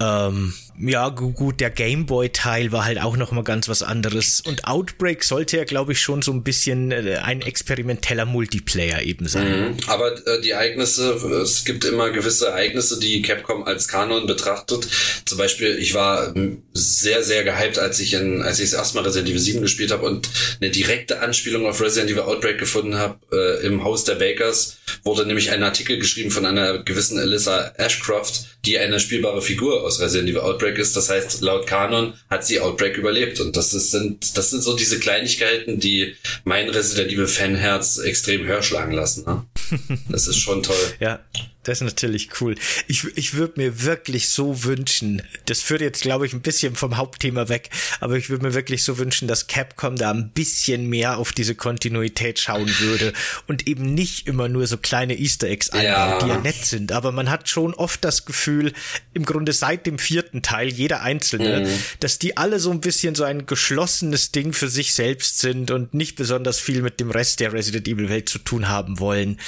ähm, 0.00 0.54
ja, 0.80 1.08
gut, 1.08 1.60
der 1.60 1.70
Gameboy-Teil 1.70 2.70
war 2.70 2.84
halt 2.84 3.00
auch 3.00 3.16
noch 3.16 3.32
mal 3.32 3.42
ganz 3.42 3.68
was 3.68 3.82
anderes. 3.82 4.40
Und 4.46 4.66
Outbreak 4.66 5.24
sollte 5.24 5.56
ja, 5.56 5.64
glaube 5.64 5.92
ich, 5.92 6.00
schon 6.00 6.22
so 6.22 6.32
ein 6.32 6.44
bisschen 6.44 6.92
äh, 6.92 7.16
ein 7.16 7.42
experimenteller 7.42 8.26
Multiplayer 8.26 9.02
eben 9.02 9.26
sein. 9.26 9.72
Mhm. 9.72 9.76
Aber 9.88 10.14
äh, 10.26 10.40
die 10.40 10.50
Ereignisse, 10.50 11.14
es 11.42 11.64
gibt 11.64 11.84
immer 11.84 12.10
gewisse 12.10 12.48
Ereignisse, 12.48 13.00
die 13.00 13.22
Capcom 13.22 13.64
als 13.64 13.88
Kanon 13.88 14.26
betrachtet. 14.26 14.88
Zum 15.24 15.38
Beispiel, 15.38 15.76
ich 15.78 15.94
war 15.94 16.34
ähm, 16.36 16.62
sehr, 16.74 17.24
sehr 17.24 17.42
gehypt, 17.42 17.78
als 17.78 17.98
ich 17.98 18.14
in, 18.14 18.42
als 18.42 18.60
ich 18.60 18.70
das 18.70 18.78
erste 18.78 18.98
Mal 18.98 19.04
Resident 19.04 19.30
Evil 19.30 19.40
7 19.40 19.62
gespielt 19.62 19.90
habe 19.90 20.06
und 20.06 20.28
eine 20.60 20.70
direkte 20.70 21.20
Anspielung 21.20 21.66
auf 21.66 21.80
Resident 21.80 22.07
Evil 22.08 22.22
Outbreak 22.22 22.58
gefunden 22.58 22.96
habe 22.96 23.18
äh, 23.32 23.66
im 23.66 23.84
Haus 23.84 24.04
der 24.04 24.14
Bakers, 24.14 24.78
wurde 25.04 25.26
nämlich 25.26 25.50
ein 25.50 25.62
Artikel 25.62 25.98
geschrieben 25.98 26.30
von 26.30 26.46
einer 26.46 26.82
gewissen 26.82 27.18
Alyssa 27.18 27.72
Ashcroft, 27.76 28.46
die 28.64 28.78
eine 28.78 29.00
spielbare 29.00 29.42
Figur 29.42 29.82
aus 29.82 30.00
Resident 30.00 30.30
Evil 30.30 30.40
Outbreak 30.40 30.78
ist. 30.78 30.96
Das 30.96 31.10
heißt, 31.10 31.40
laut 31.40 31.66
Kanon 31.66 32.14
hat 32.28 32.44
sie 32.46 32.60
Outbreak 32.60 32.96
überlebt. 32.96 33.40
Und 33.40 33.56
das 33.56 33.74
ist, 33.74 33.90
sind, 33.90 34.36
das 34.36 34.50
sind 34.50 34.62
so 34.62 34.76
diese 34.76 34.98
Kleinigkeiten, 34.98 35.78
die 35.78 36.16
mein 36.44 36.68
Resident 36.68 37.12
Evil 37.12 37.28
Fanherz 37.28 37.98
extrem 37.98 38.46
höher 38.46 38.62
schlagen 38.62 38.92
lassen. 38.92 39.24
Ne? 39.24 39.44
Das 40.08 40.26
ist 40.26 40.38
schon 40.38 40.62
toll. 40.62 40.76
ja, 41.00 41.20
das 41.68 41.78
ist 41.78 41.84
natürlich 41.84 42.30
cool. 42.40 42.54
Ich, 42.86 43.04
ich 43.16 43.34
würde 43.34 43.54
mir 43.56 43.82
wirklich 43.84 44.30
so 44.30 44.64
wünschen, 44.64 45.22
das 45.44 45.60
führt 45.60 45.82
jetzt, 45.82 46.02
glaube 46.02 46.26
ich, 46.26 46.32
ein 46.32 46.40
bisschen 46.40 46.74
vom 46.74 46.96
Hauptthema 46.96 47.48
weg, 47.48 47.68
aber 48.00 48.16
ich 48.16 48.30
würde 48.30 48.44
mir 48.46 48.54
wirklich 48.54 48.84
so 48.84 48.98
wünschen, 48.98 49.28
dass 49.28 49.46
Capcom 49.48 49.96
da 49.96 50.10
ein 50.10 50.30
bisschen 50.30 50.88
mehr 50.88 51.18
auf 51.18 51.32
diese 51.32 51.54
Kontinuität 51.54 52.40
schauen 52.40 52.70
würde 52.78 53.12
und 53.46 53.66
eben 53.68 53.92
nicht 53.94 54.26
immer 54.26 54.48
nur 54.48 54.66
so 54.66 54.78
kleine 54.78 55.18
Easter 55.18 55.48
Eggs 55.48 55.70
einbaut, 55.70 55.84
ja. 55.84 56.18
die 56.20 56.28
ja 56.28 56.38
nett 56.38 56.64
sind. 56.64 56.92
Aber 56.92 57.12
man 57.12 57.28
hat 57.28 57.48
schon 57.48 57.74
oft 57.74 58.02
das 58.02 58.24
Gefühl, 58.24 58.72
im 59.12 59.24
Grunde 59.24 59.52
seit 59.52 59.86
dem 59.86 59.98
vierten 59.98 60.42
Teil, 60.42 60.68
jeder 60.68 61.02
einzelne, 61.02 61.66
mhm. 61.66 61.68
dass 62.00 62.18
die 62.18 62.36
alle 62.36 62.60
so 62.60 62.70
ein 62.70 62.80
bisschen 62.80 63.14
so 63.14 63.24
ein 63.24 63.44
geschlossenes 63.44 64.32
Ding 64.32 64.54
für 64.54 64.68
sich 64.68 64.94
selbst 64.94 65.38
sind 65.38 65.70
und 65.70 65.92
nicht 65.92 66.16
besonders 66.16 66.58
viel 66.58 66.80
mit 66.80 66.98
dem 66.98 67.10
Rest 67.10 67.40
der 67.40 67.52
Resident 67.52 67.86
Evil 67.88 68.08
Welt 68.08 68.28
zu 68.28 68.38
tun 68.38 68.68
haben 68.68 68.98
wollen. 69.00 69.38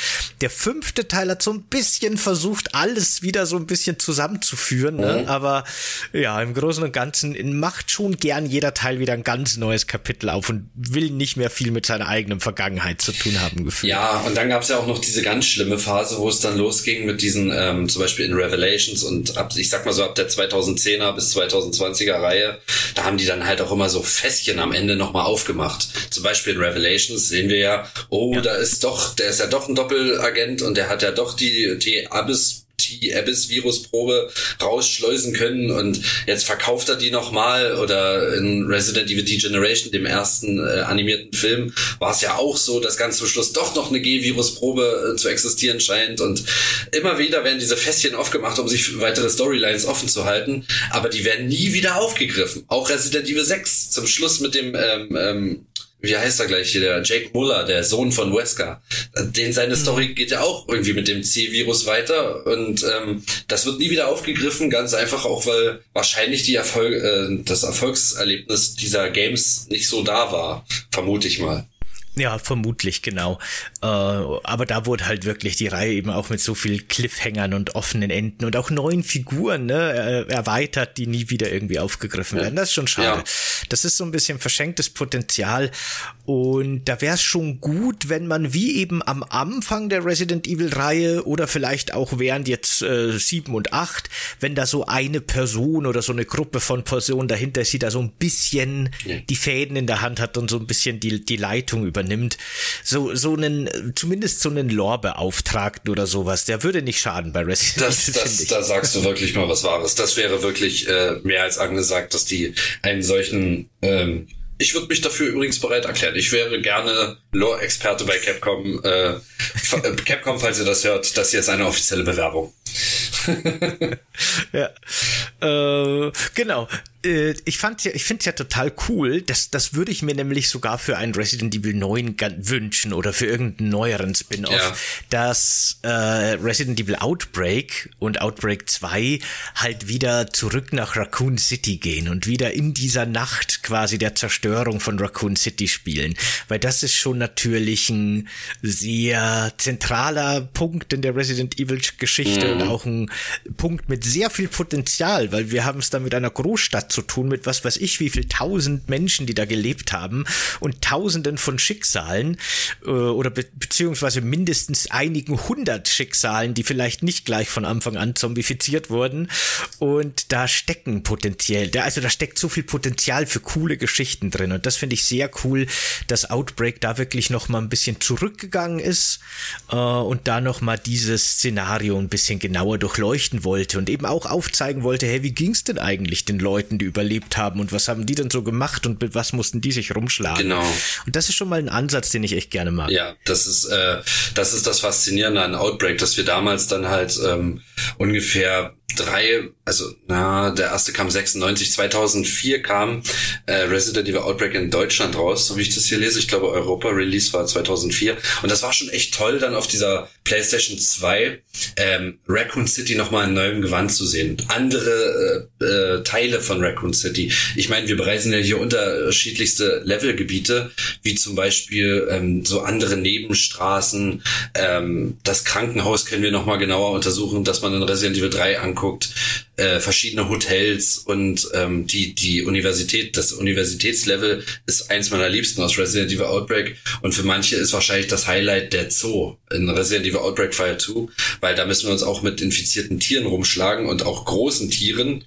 Der 0.43 0.50
fünfte 0.50 1.09
Teil 1.09 1.31
hat 1.31 1.43
so 1.43 1.53
ein 1.53 1.62
bisschen 1.62 2.10
versucht, 2.17 2.75
alles 2.75 3.23
wieder 3.23 3.47
so 3.47 3.57
ein 3.57 3.67
bisschen 3.67 3.99
zusammenzuführen, 3.99 4.97
ne? 4.97 5.21
Mhm. 5.23 5.29
aber 5.29 5.64
ja, 6.12 6.40
im 6.40 6.55
Großen 6.55 6.83
und 6.83 6.93
Ganzen 6.93 7.59
macht 7.59 7.90
schon 7.90 8.17
gern 8.17 8.47
jeder 8.47 8.75
Teil 8.75 8.99
wieder 8.99 9.12
ein 9.12 9.25
ganz 9.25 9.57
neues 9.57 9.87
Kapitel 9.87 10.31
auf 10.31 10.49
und 10.49 10.71
will 10.75 11.11
nicht 11.11 11.37
mehr 11.37 11.50
viel 11.50 11.71
mit 11.71 11.87
seiner 11.87 12.09
eigenen 12.09 12.40
Vergangenheit 12.40 13.00
zu 13.02 13.12
tun 13.12 13.40
haben 13.40 13.64
gefühlt. 13.64 13.90
Ja, 13.90 14.21
und 14.26 14.37
dann 14.37 14.49
gab 14.49 14.62
es 14.62 14.69
ja 14.69 14.79
auch 14.79 14.87
noch 14.87 14.99
diese 14.99 15.23
ganz 15.23 15.47
schlimme 15.47 15.79
Phase, 15.79 16.19
wo 16.19 16.29
es 16.29 16.40
dann 16.40 16.57
losging 16.57 17.07
mit 17.07 17.23
diesen, 17.23 17.52
ähm, 17.55 17.88
zum 17.88 18.02
Beispiel 18.02 18.26
in 18.26 18.35
Revelations 18.35 19.02
und 19.02 19.37
ab, 19.37 19.52
ich 19.57 19.69
sag 19.69 19.85
mal 19.87 19.93
so 19.93 20.05
ab 20.05 20.14
der 20.14 20.29
2010er 20.29 21.12
bis 21.12 21.37
2020er 21.37 22.21
Reihe, 22.21 22.59
da 22.95 23.05
haben 23.05 23.17
die 23.17 23.26
dann 23.26 23.47
halt 23.47 23.61
auch 23.61 23.73
immer 23.73 23.88
so 23.88 24.02
Fässchen 24.02 24.59
am 24.59 24.73
Ende 24.73 24.97
nochmal 24.97 25.25
aufgemacht. 25.25 25.88
Zum 26.11 26.23
Beispiel 26.23 26.55
in 26.55 26.61
Revelations 26.61 27.29
sehen 27.29 27.49
wir 27.49 27.59
ja, 27.59 27.88
oh, 28.09 28.35
ja. 28.35 28.40
da 28.40 28.55
ist 28.55 28.85
doch, 28.85 29.14
der 29.14 29.29
ist 29.29 29.40
ja 29.40 29.47
doch 29.47 29.69
ein 29.69 29.75
Doppelagent 29.75 30.62
und 30.62 30.76
der 30.76 30.88
hat 30.88 31.02
ja 31.02 31.11
doch 31.11 31.35
die, 31.35 31.79
die 31.79 32.00
Abyss 32.09 32.66
die 32.88 33.14
Abyss-Virusprobe 33.14 34.30
rausschleusen 34.61 35.33
können 35.33 35.71
und 35.71 36.00
jetzt 36.26 36.45
verkauft 36.45 36.88
er 36.88 36.97
die 36.97 37.11
nochmal 37.11 37.76
oder 37.76 38.35
in 38.35 38.66
Resident 38.66 39.11
Evil 39.11 39.25
Degeneration, 39.25 39.92
dem 39.92 40.07
ersten 40.07 40.59
äh, 40.59 40.80
animierten 40.80 41.33
Film, 41.33 41.75
war 41.99 42.12
es 42.12 42.21
ja 42.21 42.37
auch 42.37 42.57
so, 42.57 42.80
dass 42.80 42.97
ganz 42.97 43.19
zum 43.19 43.26
Schluss 43.26 43.52
doch 43.52 43.75
noch 43.75 43.90
eine 43.90 44.00
G-Virusprobe 44.00 45.12
äh, 45.12 45.16
zu 45.16 45.28
existieren 45.28 45.80
scheint 45.80 46.21
und 46.21 46.45
immer 46.92 47.19
wieder 47.19 47.45
werden 47.45 47.59
diese 47.59 47.76
Fässchen 47.76 48.14
aufgemacht, 48.14 48.59
um 48.59 48.69
sich 48.69 49.00
weitere 49.00 49.30
Storylines 49.30 49.87
offen 49.87 50.09
zu 50.09 50.25
halten, 50.25 50.66
aber 50.90 51.09
die 51.09 51.25
werden 51.25 51.49
nie 51.49 51.73
wieder 51.73 51.97
aufgegriffen. 51.97 52.64
Auch 52.69 52.88
Resident 52.90 53.28
Evil 53.28 53.45
6 53.45 53.90
zum 53.90 54.07
Schluss 54.07 54.40
mit 54.40 54.54
dem 54.54 54.75
ähm, 54.75 55.16
ähm, 55.19 55.66
wie 56.00 56.16
heißt 56.16 56.40
er 56.40 56.47
gleich 56.47 56.71
hier, 56.71 56.80
der 56.80 57.02
Jake 57.02 57.30
Muller, 57.33 57.64
der 57.64 57.85
Sohn 57.85 58.12
von 58.12 58.35
Wesker. 58.35 58.83
Den 59.19 59.52
seine 59.52 59.76
mhm. 59.76 59.80
Story 59.80 60.14
geht 60.14 60.30
ja 60.30 60.40
auch 60.40 60.69
irgendwie 60.69 60.92
mit 60.92 61.09
dem 61.09 61.23
C-Virus 61.23 61.87
weiter 61.87 62.47
und 62.47 62.85
ähm, 62.85 63.23
das 63.49 63.66
wird 63.66 63.78
nie 63.78 63.90
wieder 63.90 64.09
aufgegriffen, 64.09 64.71
ganz 64.71 64.95
einfach 64.95 65.25
auch, 65.25 65.47
weil 65.47 65.80
wahrscheinlich 65.92 66.42
die 66.45 66.54
Erfolg, 66.54 66.95
äh, 66.95 67.42
das 67.45 67.62
Erfolgserlebnis 67.62 68.75
dieser 68.75 69.11
Games 69.11 69.66
nicht 69.69 69.88
so 69.88 70.02
da 70.02 70.33
war, 70.33 70.66
vermute 70.90 71.28
ich 71.28 71.38
mal. 71.38 71.66
Ja, 72.21 72.39
vermutlich, 72.39 73.00
genau. 73.00 73.39
Äh, 73.81 73.87
aber 73.87 74.67
da 74.67 74.85
wurde 74.85 75.07
halt 75.07 75.25
wirklich 75.25 75.57
die 75.57 75.69
Reihe 75.69 75.95
eben 75.95 76.11
auch 76.11 76.29
mit 76.29 76.41
so 76.41 76.55
viel 76.55 76.83
Cliffhängern 76.83 77.55
und 77.55 77.75
offenen 77.75 78.11
Enden 78.11 78.45
und 78.45 78.57
auch 78.57 78.69
neuen 78.69 79.03
Figuren 79.03 79.65
ne, 79.67 80.27
äh, 80.29 80.33
erweitert, 80.33 80.99
die 80.99 81.07
nie 81.07 81.31
wieder 81.31 81.50
irgendwie 81.50 81.79
aufgegriffen 81.79 82.39
werden. 82.39 82.57
Das 82.57 82.69
ist 82.69 82.75
schon 82.75 82.89
schade. 82.89 83.21
Ja. 83.21 83.25
Das 83.71 83.87
ist 83.87 83.97
so 83.97 84.05
ein 84.05 84.11
bisschen 84.11 84.39
verschenktes 84.39 84.91
Potenzial. 84.91 85.71
Und 86.27 86.85
da 86.85 87.00
wäre 87.00 87.15
es 87.15 87.23
schon 87.23 87.61
gut, 87.61 88.09
wenn 88.09 88.27
man 88.27 88.53
wie 88.53 88.77
eben 88.77 89.03
am 89.03 89.23
Anfang 89.23 89.89
der 89.89 90.05
Resident 90.05 90.47
Evil-Reihe 90.47 91.25
oder 91.25 91.49
vielleicht 91.49 91.95
auch 91.95 92.19
während 92.19 92.49
jetzt 92.49 92.83
äh, 92.83 93.19
sieben 93.19 93.55
und 93.55 93.73
acht, 93.73 94.11
wenn 94.41 94.55
da 94.55 94.67
so 94.67 94.87
eine 94.87 95.23
Person 95.23 95.87
oder 95.87 96.03
so 96.03 96.12
eine 96.12 96.27
Gruppe 96.27 96.61
von 96.61 96.85
Personen 96.85 97.29
dahinter 97.29 97.62
ist, 97.62 97.73
die 97.73 97.79
da 97.79 97.91
so 97.91 98.00
ein 98.00 98.11
bisschen 98.11 98.91
ja. 99.07 99.17
die 99.29 99.37
Fäden 99.37 99.77
in 99.77 99.87
der 99.87 100.03
Hand 100.03 100.21
hat 100.21 100.37
und 100.37 100.50
so 100.50 100.59
ein 100.59 100.67
bisschen 100.67 101.00
die, 101.00 101.25
die 101.25 101.37
Leitung 101.37 101.87
über 101.87 102.03
übernimmt, 102.11 102.38
so, 102.83 103.14
so 103.14 103.35
einen, 103.35 103.93
zumindest 103.95 104.40
so 104.40 104.50
einen 104.50 104.69
Lore-Beauftragten 104.69 105.90
oder 105.90 106.07
sowas, 106.07 106.45
der 106.45 106.62
würde 106.62 106.83
nicht 106.83 107.00
schaden 107.00 107.33
bei 107.33 107.40
Resident 107.40 107.79
Evil. 107.79 108.14
Das, 108.14 108.37
das, 108.37 108.47
da 108.47 108.62
sagst 108.62 108.95
du 108.97 109.05
wirklich 109.05 109.35
mal 109.35 109.49
was 109.49 109.64
Wahres. 109.64 109.95
Das 109.95 110.17
wäre 110.17 110.43
wirklich 110.43 110.88
äh, 110.88 111.17
mehr 111.23 111.43
als 111.43 111.59
angesagt, 111.59 112.14
dass 112.14 112.25
die 112.25 112.55
einen 112.83 113.02
solchen 113.02 113.71
ähm, 113.83 114.29
ich 114.59 114.75
würde 114.75 114.88
mich 114.88 115.00
dafür 115.00 115.29
übrigens 115.29 115.59
bereit 115.59 115.87
erklären. 115.87 116.14
Ich 116.17 116.33
wäre 116.33 116.61
gerne 116.61 117.17
Lore-Experte 117.33 118.05
bei 118.05 118.19
Capcom. 118.19 118.85
Äh, 118.85 119.14
Capcom, 120.05 120.38
falls 120.38 120.59
ihr 120.59 120.67
das 120.67 120.85
hört, 120.85 121.17
das 121.17 121.31
hier 121.31 121.40
ist 121.40 121.49
eine 121.49 121.64
offizielle 121.64 122.05
Bewerbung. 122.05 122.52
ja. 124.52 124.69
Äh, 125.40 126.12
genau. 126.35 126.69
Äh, 127.04 127.35
ich 127.45 127.59
fand 127.59 127.85
ja, 127.85 127.92
ich 127.95 128.04
finde 128.04 128.21
es 128.21 128.26
ja 128.26 128.33
total 128.33 128.73
cool. 128.88 129.23
Das, 129.23 129.50
das 129.50 129.75
würde 129.75 129.92
ich 129.92 130.02
mir 130.02 130.14
nämlich 130.14 130.49
sogar 130.49 130.78
für 130.78 130.97
ein 130.97 131.12
Resident 131.14 131.54
Evil 131.54 131.75
9 131.75 132.16
wünschen 132.38 132.92
oder 132.92 133.12
für 133.12 133.26
irgendeinen 133.26 133.71
neueren 133.71 134.14
Spin-off, 134.14 134.52
ja. 134.52 134.76
dass 135.11 135.78
äh, 135.83 135.88
Resident 135.88 136.80
Evil 136.80 136.97
Outbreak 136.97 137.90
und 137.99 138.21
Outbreak 138.21 138.69
2 138.69 139.19
halt 139.54 139.88
wieder 139.88 140.30
zurück 140.30 140.73
nach 140.73 140.97
Raccoon 140.97 141.38
City 141.38 141.78
gehen 141.78 142.09
und 142.09 142.26
wieder 142.26 142.52
in 142.52 142.75
dieser 142.75 143.07
Nacht 143.07 143.62
quasi 143.62 143.99
der 143.99 144.14
Zerstörung 144.14 144.80
von 144.80 144.99
Raccoon 144.99 145.37
City 145.37 145.69
spielen. 145.69 146.14
Weil 146.49 146.59
das 146.59 146.83
ist 146.83 146.95
schon 146.95 147.19
natürlich 147.19 147.88
ein 147.90 148.28
sehr 148.62 149.52
zentraler 149.59 150.42
Punkt 150.42 150.92
in 150.92 151.02
der 151.02 151.16
Resident 151.16 151.59
Evil 151.59 151.80
Geschichte 151.99 152.47
mhm. 152.47 152.52
und 152.52 152.69
auch 152.69 152.85
ein 152.85 153.11
Punkt 153.57 153.88
mit 153.88 154.04
sehr 154.04 154.28
viel 154.30 154.49
Potenzial, 154.49 155.33
weil 155.33 155.50
wir 155.50 155.64
haben 155.64 155.78
es 155.78 155.90
da 155.90 155.99
mit 155.99 156.14
einer 156.14 156.30
Großstadt 156.30 156.89
zu 156.90 157.02
tun, 157.02 157.28
mit 157.28 157.47
was 157.47 157.64
weiß 157.64 157.76
ich, 157.78 158.00
wie 158.00 158.11
viel 158.11 158.26
tausend 158.26 158.88
Menschen, 158.88 159.26
die 159.26 159.35
da 159.35 159.44
gelebt 159.44 159.92
haben 159.92 160.25
und 160.61 160.82
tausenden 160.82 161.38
von 161.38 161.59
Schicksalen 161.59 162.37
äh, 162.85 162.90
oder 162.90 163.30
be 163.30 163.44
beziehungsweise 163.59 164.20
mindestens 164.20 164.90
einigen 164.90 165.49
hundert 165.49 165.88
Schicksalen, 165.88 166.54
die 166.54 166.62
vielleicht 166.62 167.02
nicht 167.02 167.25
gleich 167.25 167.49
von 167.49 167.64
Anfang 167.64 167.97
an 167.97 168.16
zombifiziert 168.16 168.90
wurden. 168.90 169.30
Und 169.78 170.32
da 170.32 170.49
stecken 170.49 171.02
potenziell, 171.02 171.68
da, 171.68 171.82
also 171.82 172.00
da 172.00 172.11
steckt 172.11 172.38
so 172.38 172.49
viel 172.49 172.62
Potenzial 172.62 173.26
für 173.26 173.40
coole 173.40 173.76
Geschichten 173.76 174.30
drin. 174.30 174.52
Und 174.52 174.66
das 174.66 174.76
finde 174.76 174.94
ich 174.94 175.04
sehr 175.04 175.30
cool, 175.44 175.66
dass 176.06 176.30
Outbreak 176.30 176.80
da 176.80 176.99
wirklich 176.99 177.30
noch 177.30 177.49
mal 177.49 177.59
ein 177.59 177.68
bisschen 177.68 178.00
zurückgegangen 178.00 178.80
ist 178.80 179.20
äh, 179.70 179.76
und 179.76 180.28
da 180.28 180.40
noch 180.40 180.61
mal 180.61 180.78
dieses 180.78 181.32
Szenario 181.35 181.99
ein 181.99 182.09
bisschen 182.09 182.38
genauer 182.38 182.78
durchleuchten 182.78 183.44
wollte 183.44 183.78
und 183.78 183.88
eben 183.88 184.06
auch 184.06 184.26
aufzeigen 184.26 184.82
wollte, 184.82 185.06
hey, 185.06 185.23
wie 185.23 185.32
ging's 185.32 185.64
denn 185.64 185.78
eigentlich 185.78 186.25
den 186.25 186.38
Leuten, 186.38 186.78
die 186.81 186.87
überlebt 186.87 187.37
haben 187.37 187.61
und 187.61 187.73
was 187.73 187.89
haben 187.89 188.07
die 188.07 188.15
denn 188.15 188.31
so 188.31 188.43
gemacht 188.43 188.87
und 188.87 189.01
mit 189.01 189.15
was 189.15 189.33
mussten 189.33 189.61
die 189.61 189.73
sich 189.73 189.95
rumschlagen. 189.95 190.43
Genau. 190.43 190.65
Und 191.07 191.17
das 191.17 191.29
ist 191.29 191.35
schon 191.37 191.49
mal 191.49 191.59
ein 191.59 191.69
Ansatz, 191.69 192.11
den 192.11 192.25
ich 192.25 192.33
echt 192.33 192.51
gerne 192.51 192.71
mag. 192.71 192.91
Ja, 192.91 193.15
das 193.25 193.47
ist, 193.47 193.67
äh, 193.67 194.03
das 194.35 194.53
ist 194.53 194.67
das 194.67 194.81
Faszinierende 194.81 195.43
an 195.43 195.55
Outbreak, 195.55 195.99
dass 195.99 196.17
wir 196.17 196.25
damals 196.25 196.67
dann 196.67 196.89
halt 196.89 197.19
ähm, 197.25 197.61
ungefähr 197.99 198.75
drei, 198.94 199.49
also 199.64 199.92
na, 200.06 200.50
der 200.50 200.66
erste 200.66 200.92
kam 200.92 201.11
96, 201.11 201.73
2004 201.73 202.62
kam 202.62 203.02
äh, 203.47 203.54
Resident 203.62 204.09
Evil 204.09 204.20
Outbreak 204.20 204.54
in 204.54 204.70
Deutschland 204.70 205.16
raus, 205.16 205.47
so 205.47 205.56
wie 205.56 205.62
ich 205.62 205.75
das 205.75 205.87
hier 205.87 205.99
lese. 205.99 206.18
Ich 206.18 206.28
glaube, 206.28 206.50
Europa 206.50 206.88
Release 206.88 207.32
war 207.32 207.47
2004 207.47 208.16
und 208.42 208.50
das 208.50 208.62
war 208.62 208.73
schon 208.73 208.88
echt 208.88 209.14
toll, 209.14 209.38
dann 209.38 209.54
auf 209.54 209.66
dieser 209.66 210.09
PlayStation 210.25 210.78
2 210.78 211.40
ähm, 211.76 212.18
Raccoon 212.28 212.66
City 212.66 212.94
nochmal 212.94 213.28
in 213.28 213.35
neuem 213.35 213.62
Gewand 213.62 213.92
zu 213.92 214.04
sehen. 214.06 214.37
Andere 214.49 215.49
äh, 215.61 215.64
äh, 215.64 216.02
Teile 216.02 216.40
von 216.40 216.62
Raccoon 216.62 216.92
City. 216.92 217.32
Ich 217.56 217.68
meine, 217.68 217.88
wir 217.88 217.97
bereisen 217.97 218.32
ja 218.32 218.38
hier 218.38 218.61
unterschiedlichste 218.61 219.82
Levelgebiete, 219.85 220.70
wie 221.02 221.14
zum 221.14 221.35
Beispiel 221.35 222.09
ähm, 222.11 222.44
so 222.44 222.61
andere 222.61 222.97
Nebenstraßen. 222.97 224.23
Ähm, 224.54 225.18
das 225.23 225.44
Krankenhaus 225.44 226.06
können 226.06 226.23
wir 226.23 226.32
nochmal 226.32 226.59
genauer 226.59 226.92
untersuchen, 226.92 227.44
dass 227.44 227.62
man 227.62 227.75
in 227.75 227.82
Resident 227.82 228.16
Evil 228.18 228.30
3 228.30 228.61
anguckt 228.61 228.80
anguckt, 228.81 229.11
äh, 229.57 229.79
verschiedene 229.79 230.29
Hotels 230.29 230.99
und 230.99 231.49
ähm, 231.55 231.87
die, 231.87 232.15
die 232.15 232.43
Universität, 232.45 233.17
das 233.17 233.33
Universitätslevel 233.33 234.43
ist 234.67 234.91
eins 234.91 235.11
meiner 235.11 235.29
liebsten 235.29 235.63
aus 235.63 235.79
Resident 235.79 236.11
Evil 236.11 236.25
Outbreak 236.25 236.77
und 237.03 237.15
für 237.15 237.25
manche 237.25 237.57
ist 237.57 237.73
wahrscheinlich 237.73 238.09
das 238.09 238.27
Highlight 238.27 238.73
der 238.73 238.91
Zoo 238.91 239.37
in 239.51 239.69
Resident 239.69 240.07
Evil 240.07 240.21
Outbreak 240.21 240.55
Fire 240.55 240.79
2, 240.79 241.13
weil 241.41 241.55
da 241.55 241.67
müssen 241.67 241.87
wir 241.87 241.93
uns 241.93 242.03
auch 242.03 242.23
mit 242.23 242.41
infizierten 242.41 242.99
Tieren 243.01 243.27
rumschlagen 243.27 243.87
und 243.87 244.05
auch 244.05 244.25
großen 244.25 244.71
Tieren. 244.71 245.25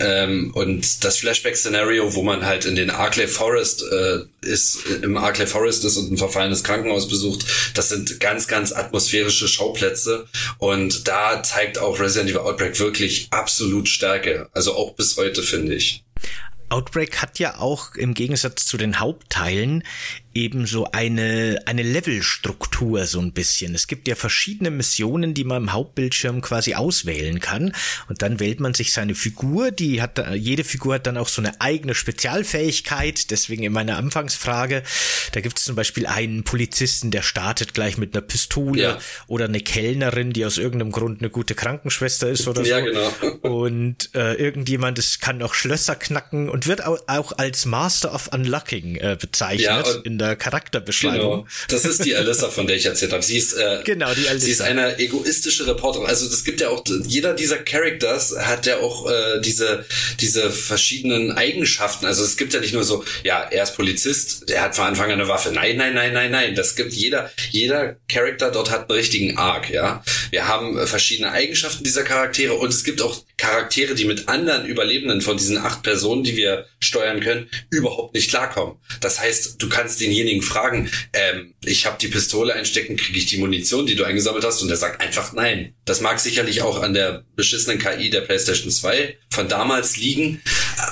Ähm, 0.00 0.50
und 0.54 1.04
das 1.04 1.18
Flashback-Szenario, 1.18 2.14
wo 2.14 2.22
man 2.22 2.46
halt 2.46 2.64
in 2.64 2.74
den 2.74 2.90
Arclay 2.90 3.28
Forest 3.28 3.82
äh, 3.82 4.20
ist, 4.40 4.86
im 5.02 5.16
Arclay 5.16 5.46
Forest 5.46 5.84
ist 5.84 5.98
und 5.98 6.10
ein 6.10 6.16
verfallenes 6.16 6.64
Krankenhaus 6.64 7.06
besucht, 7.06 7.44
das 7.74 7.90
sind 7.90 8.18
ganz, 8.18 8.48
ganz 8.48 8.72
atmosphärische 8.72 9.46
Schauplätze. 9.46 10.26
Und 10.58 11.06
da 11.06 11.42
zeigt 11.42 11.78
auch 11.78 12.00
Resident 12.00 12.30
Evil 12.30 12.40
Outbreak 12.40 12.78
wirklich 12.80 13.28
absolut 13.30 13.88
Stärke. 13.88 14.48
Also 14.52 14.74
auch 14.74 14.94
bis 14.94 15.16
heute, 15.18 15.42
finde 15.42 15.74
ich. 15.74 16.02
Outbreak 16.70 17.20
hat 17.20 17.38
ja 17.38 17.58
auch 17.58 17.96
im 17.96 18.14
Gegensatz 18.14 18.64
zu 18.66 18.76
den 18.76 19.00
Hauptteilen 19.00 19.82
eben 20.32 20.66
so 20.66 20.86
eine, 20.92 21.60
eine 21.66 21.82
Levelstruktur 21.82 23.06
so 23.06 23.20
ein 23.20 23.32
bisschen. 23.32 23.74
Es 23.74 23.88
gibt 23.88 24.06
ja 24.06 24.14
verschiedene 24.14 24.70
Missionen, 24.70 25.34
die 25.34 25.44
man 25.44 25.64
im 25.64 25.72
Hauptbildschirm 25.72 26.40
quasi 26.40 26.74
auswählen 26.74 27.40
kann. 27.40 27.72
Und 28.08 28.22
dann 28.22 28.38
wählt 28.38 28.60
man 28.60 28.74
sich 28.74 28.92
seine 28.92 29.14
Figur, 29.14 29.72
die 29.72 30.00
hat, 30.00 30.22
jede 30.34 30.62
Figur 30.62 30.94
hat 30.94 31.06
dann 31.06 31.16
auch 31.16 31.28
so 31.28 31.42
eine 31.42 31.60
eigene 31.60 31.94
Spezialfähigkeit. 31.94 33.30
Deswegen 33.30 33.64
in 33.64 33.72
meiner 33.72 33.96
Anfangsfrage, 33.96 34.84
da 35.32 35.40
gibt 35.40 35.58
es 35.58 35.64
zum 35.64 35.74
Beispiel 35.74 36.06
einen 36.06 36.44
Polizisten, 36.44 37.10
der 37.10 37.22
startet 37.22 37.74
gleich 37.74 37.98
mit 37.98 38.14
einer 38.14 38.22
Pistole 38.22 38.80
ja. 38.80 38.98
oder 39.26 39.46
eine 39.46 39.60
Kellnerin, 39.60 40.32
die 40.32 40.44
aus 40.44 40.58
irgendeinem 40.58 40.92
Grund 40.92 41.20
eine 41.20 41.30
gute 41.30 41.56
Krankenschwester 41.56 42.28
ist 42.28 42.46
oder 42.46 42.62
ja, 42.62 42.78
so. 42.78 42.84
Genau. 42.84 43.10
Und 43.60 44.14
äh, 44.14 44.34
irgendjemand 44.34 44.98
ist, 44.98 45.20
kann 45.20 45.42
auch 45.42 45.54
Schlösser 45.54 45.96
knacken 45.96 46.48
und 46.48 46.66
wird 46.66 46.84
auch, 46.84 46.98
auch 47.06 47.32
als 47.38 47.66
Master 47.66 48.14
of 48.14 48.28
Unlocking 48.32 48.96
äh, 48.96 49.16
bezeichnet. 49.20 49.62
Ja, 49.62 50.00
der 50.20 50.36
Charakterbeschreibung. 50.36 51.30
Genau. 51.30 51.46
Das 51.68 51.84
ist 51.84 52.04
die 52.04 52.14
Alyssa, 52.14 52.50
von 52.50 52.66
der 52.66 52.76
ich 52.76 52.86
erzählt 52.86 53.12
habe. 53.12 53.22
Sie 53.22 53.38
ist, 53.38 53.54
äh, 53.54 53.80
genau, 53.84 54.12
die 54.14 54.28
Alyssa. 54.28 54.44
Sie 54.44 54.52
ist 54.52 54.60
eine 54.60 54.98
egoistische 54.98 55.66
Reporterin. 55.66 56.06
Also 56.06 56.26
es 56.26 56.44
gibt 56.44 56.60
ja 56.60 56.68
auch, 56.68 56.84
jeder 57.06 57.34
dieser 57.34 57.58
Characters 57.58 58.36
hat 58.38 58.66
ja 58.66 58.78
auch 58.78 59.10
äh, 59.10 59.40
diese, 59.40 59.84
diese 60.20 60.50
verschiedenen 60.50 61.32
Eigenschaften. 61.32 62.06
Also 62.06 62.22
es 62.22 62.36
gibt 62.36 62.54
ja 62.54 62.60
nicht 62.60 62.74
nur 62.74 62.84
so, 62.84 63.04
ja, 63.24 63.42
er 63.42 63.62
ist 63.62 63.74
Polizist, 63.74 64.50
er 64.50 64.62
hat 64.62 64.76
von 64.76 64.86
Anfang 64.86 65.06
an 65.06 65.20
eine 65.20 65.28
Waffe. 65.28 65.50
Nein, 65.52 65.76
nein, 65.76 65.94
nein, 65.94 66.12
nein, 66.12 66.30
nein. 66.30 66.54
Das 66.54 66.76
gibt 66.76 66.92
jeder, 66.92 67.30
jeder 67.50 67.96
Charakter 68.08 68.50
dort 68.50 68.70
hat 68.70 68.90
einen 68.90 68.98
richtigen 68.98 69.38
Arc, 69.38 69.70
ja. 69.70 70.04
Wir 70.30 70.46
haben 70.46 70.86
verschiedene 70.86 71.32
Eigenschaften 71.32 71.84
dieser 71.84 72.02
Charaktere 72.02 72.54
und 72.54 72.68
es 72.68 72.84
gibt 72.84 73.02
auch 73.02 73.24
Charaktere, 73.40 73.94
die 73.94 74.04
mit 74.04 74.28
anderen 74.28 74.66
Überlebenden 74.66 75.22
von 75.22 75.38
diesen 75.38 75.56
acht 75.56 75.82
Personen, 75.82 76.24
die 76.24 76.36
wir 76.36 76.66
steuern 76.78 77.20
können, 77.20 77.48
überhaupt 77.70 78.14
nicht 78.14 78.28
klarkommen. 78.28 78.76
Das 79.00 79.18
heißt, 79.18 79.60
du 79.62 79.68
kannst 79.70 80.00
denjenigen 80.00 80.42
fragen, 80.42 80.90
ähm, 81.14 81.54
ich 81.64 81.86
habe 81.86 81.96
die 81.98 82.08
Pistole 82.08 82.52
einstecken, 82.52 82.98
kriege 82.98 83.18
ich 83.18 83.26
die 83.26 83.38
Munition, 83.38 83.86
die 83.86 83.94
du 83.94 84.04
eingesammelt 84.04 84.44
hast? 84.44 84.60
Und 84.62 84.70
er 84.70 84.76
sagt 84.76 85.00
einfach 85.00 85.32
nein. 85.32 85.74
Das 85.86 86.02
mag 86.02 86.20
sicherlich 86.20 86.60
auch 86.60 86.82
an 86.82 86.92
der 86.92 87.24
beschissenen 87.34 87.78
KI 87.78 88.10
der 88.10 88.20
PlayStation 88.20 88.70
2 88.70 89.16
von 89.30 89.48
damals 89.48 89.96
liegen. 89.96 90.42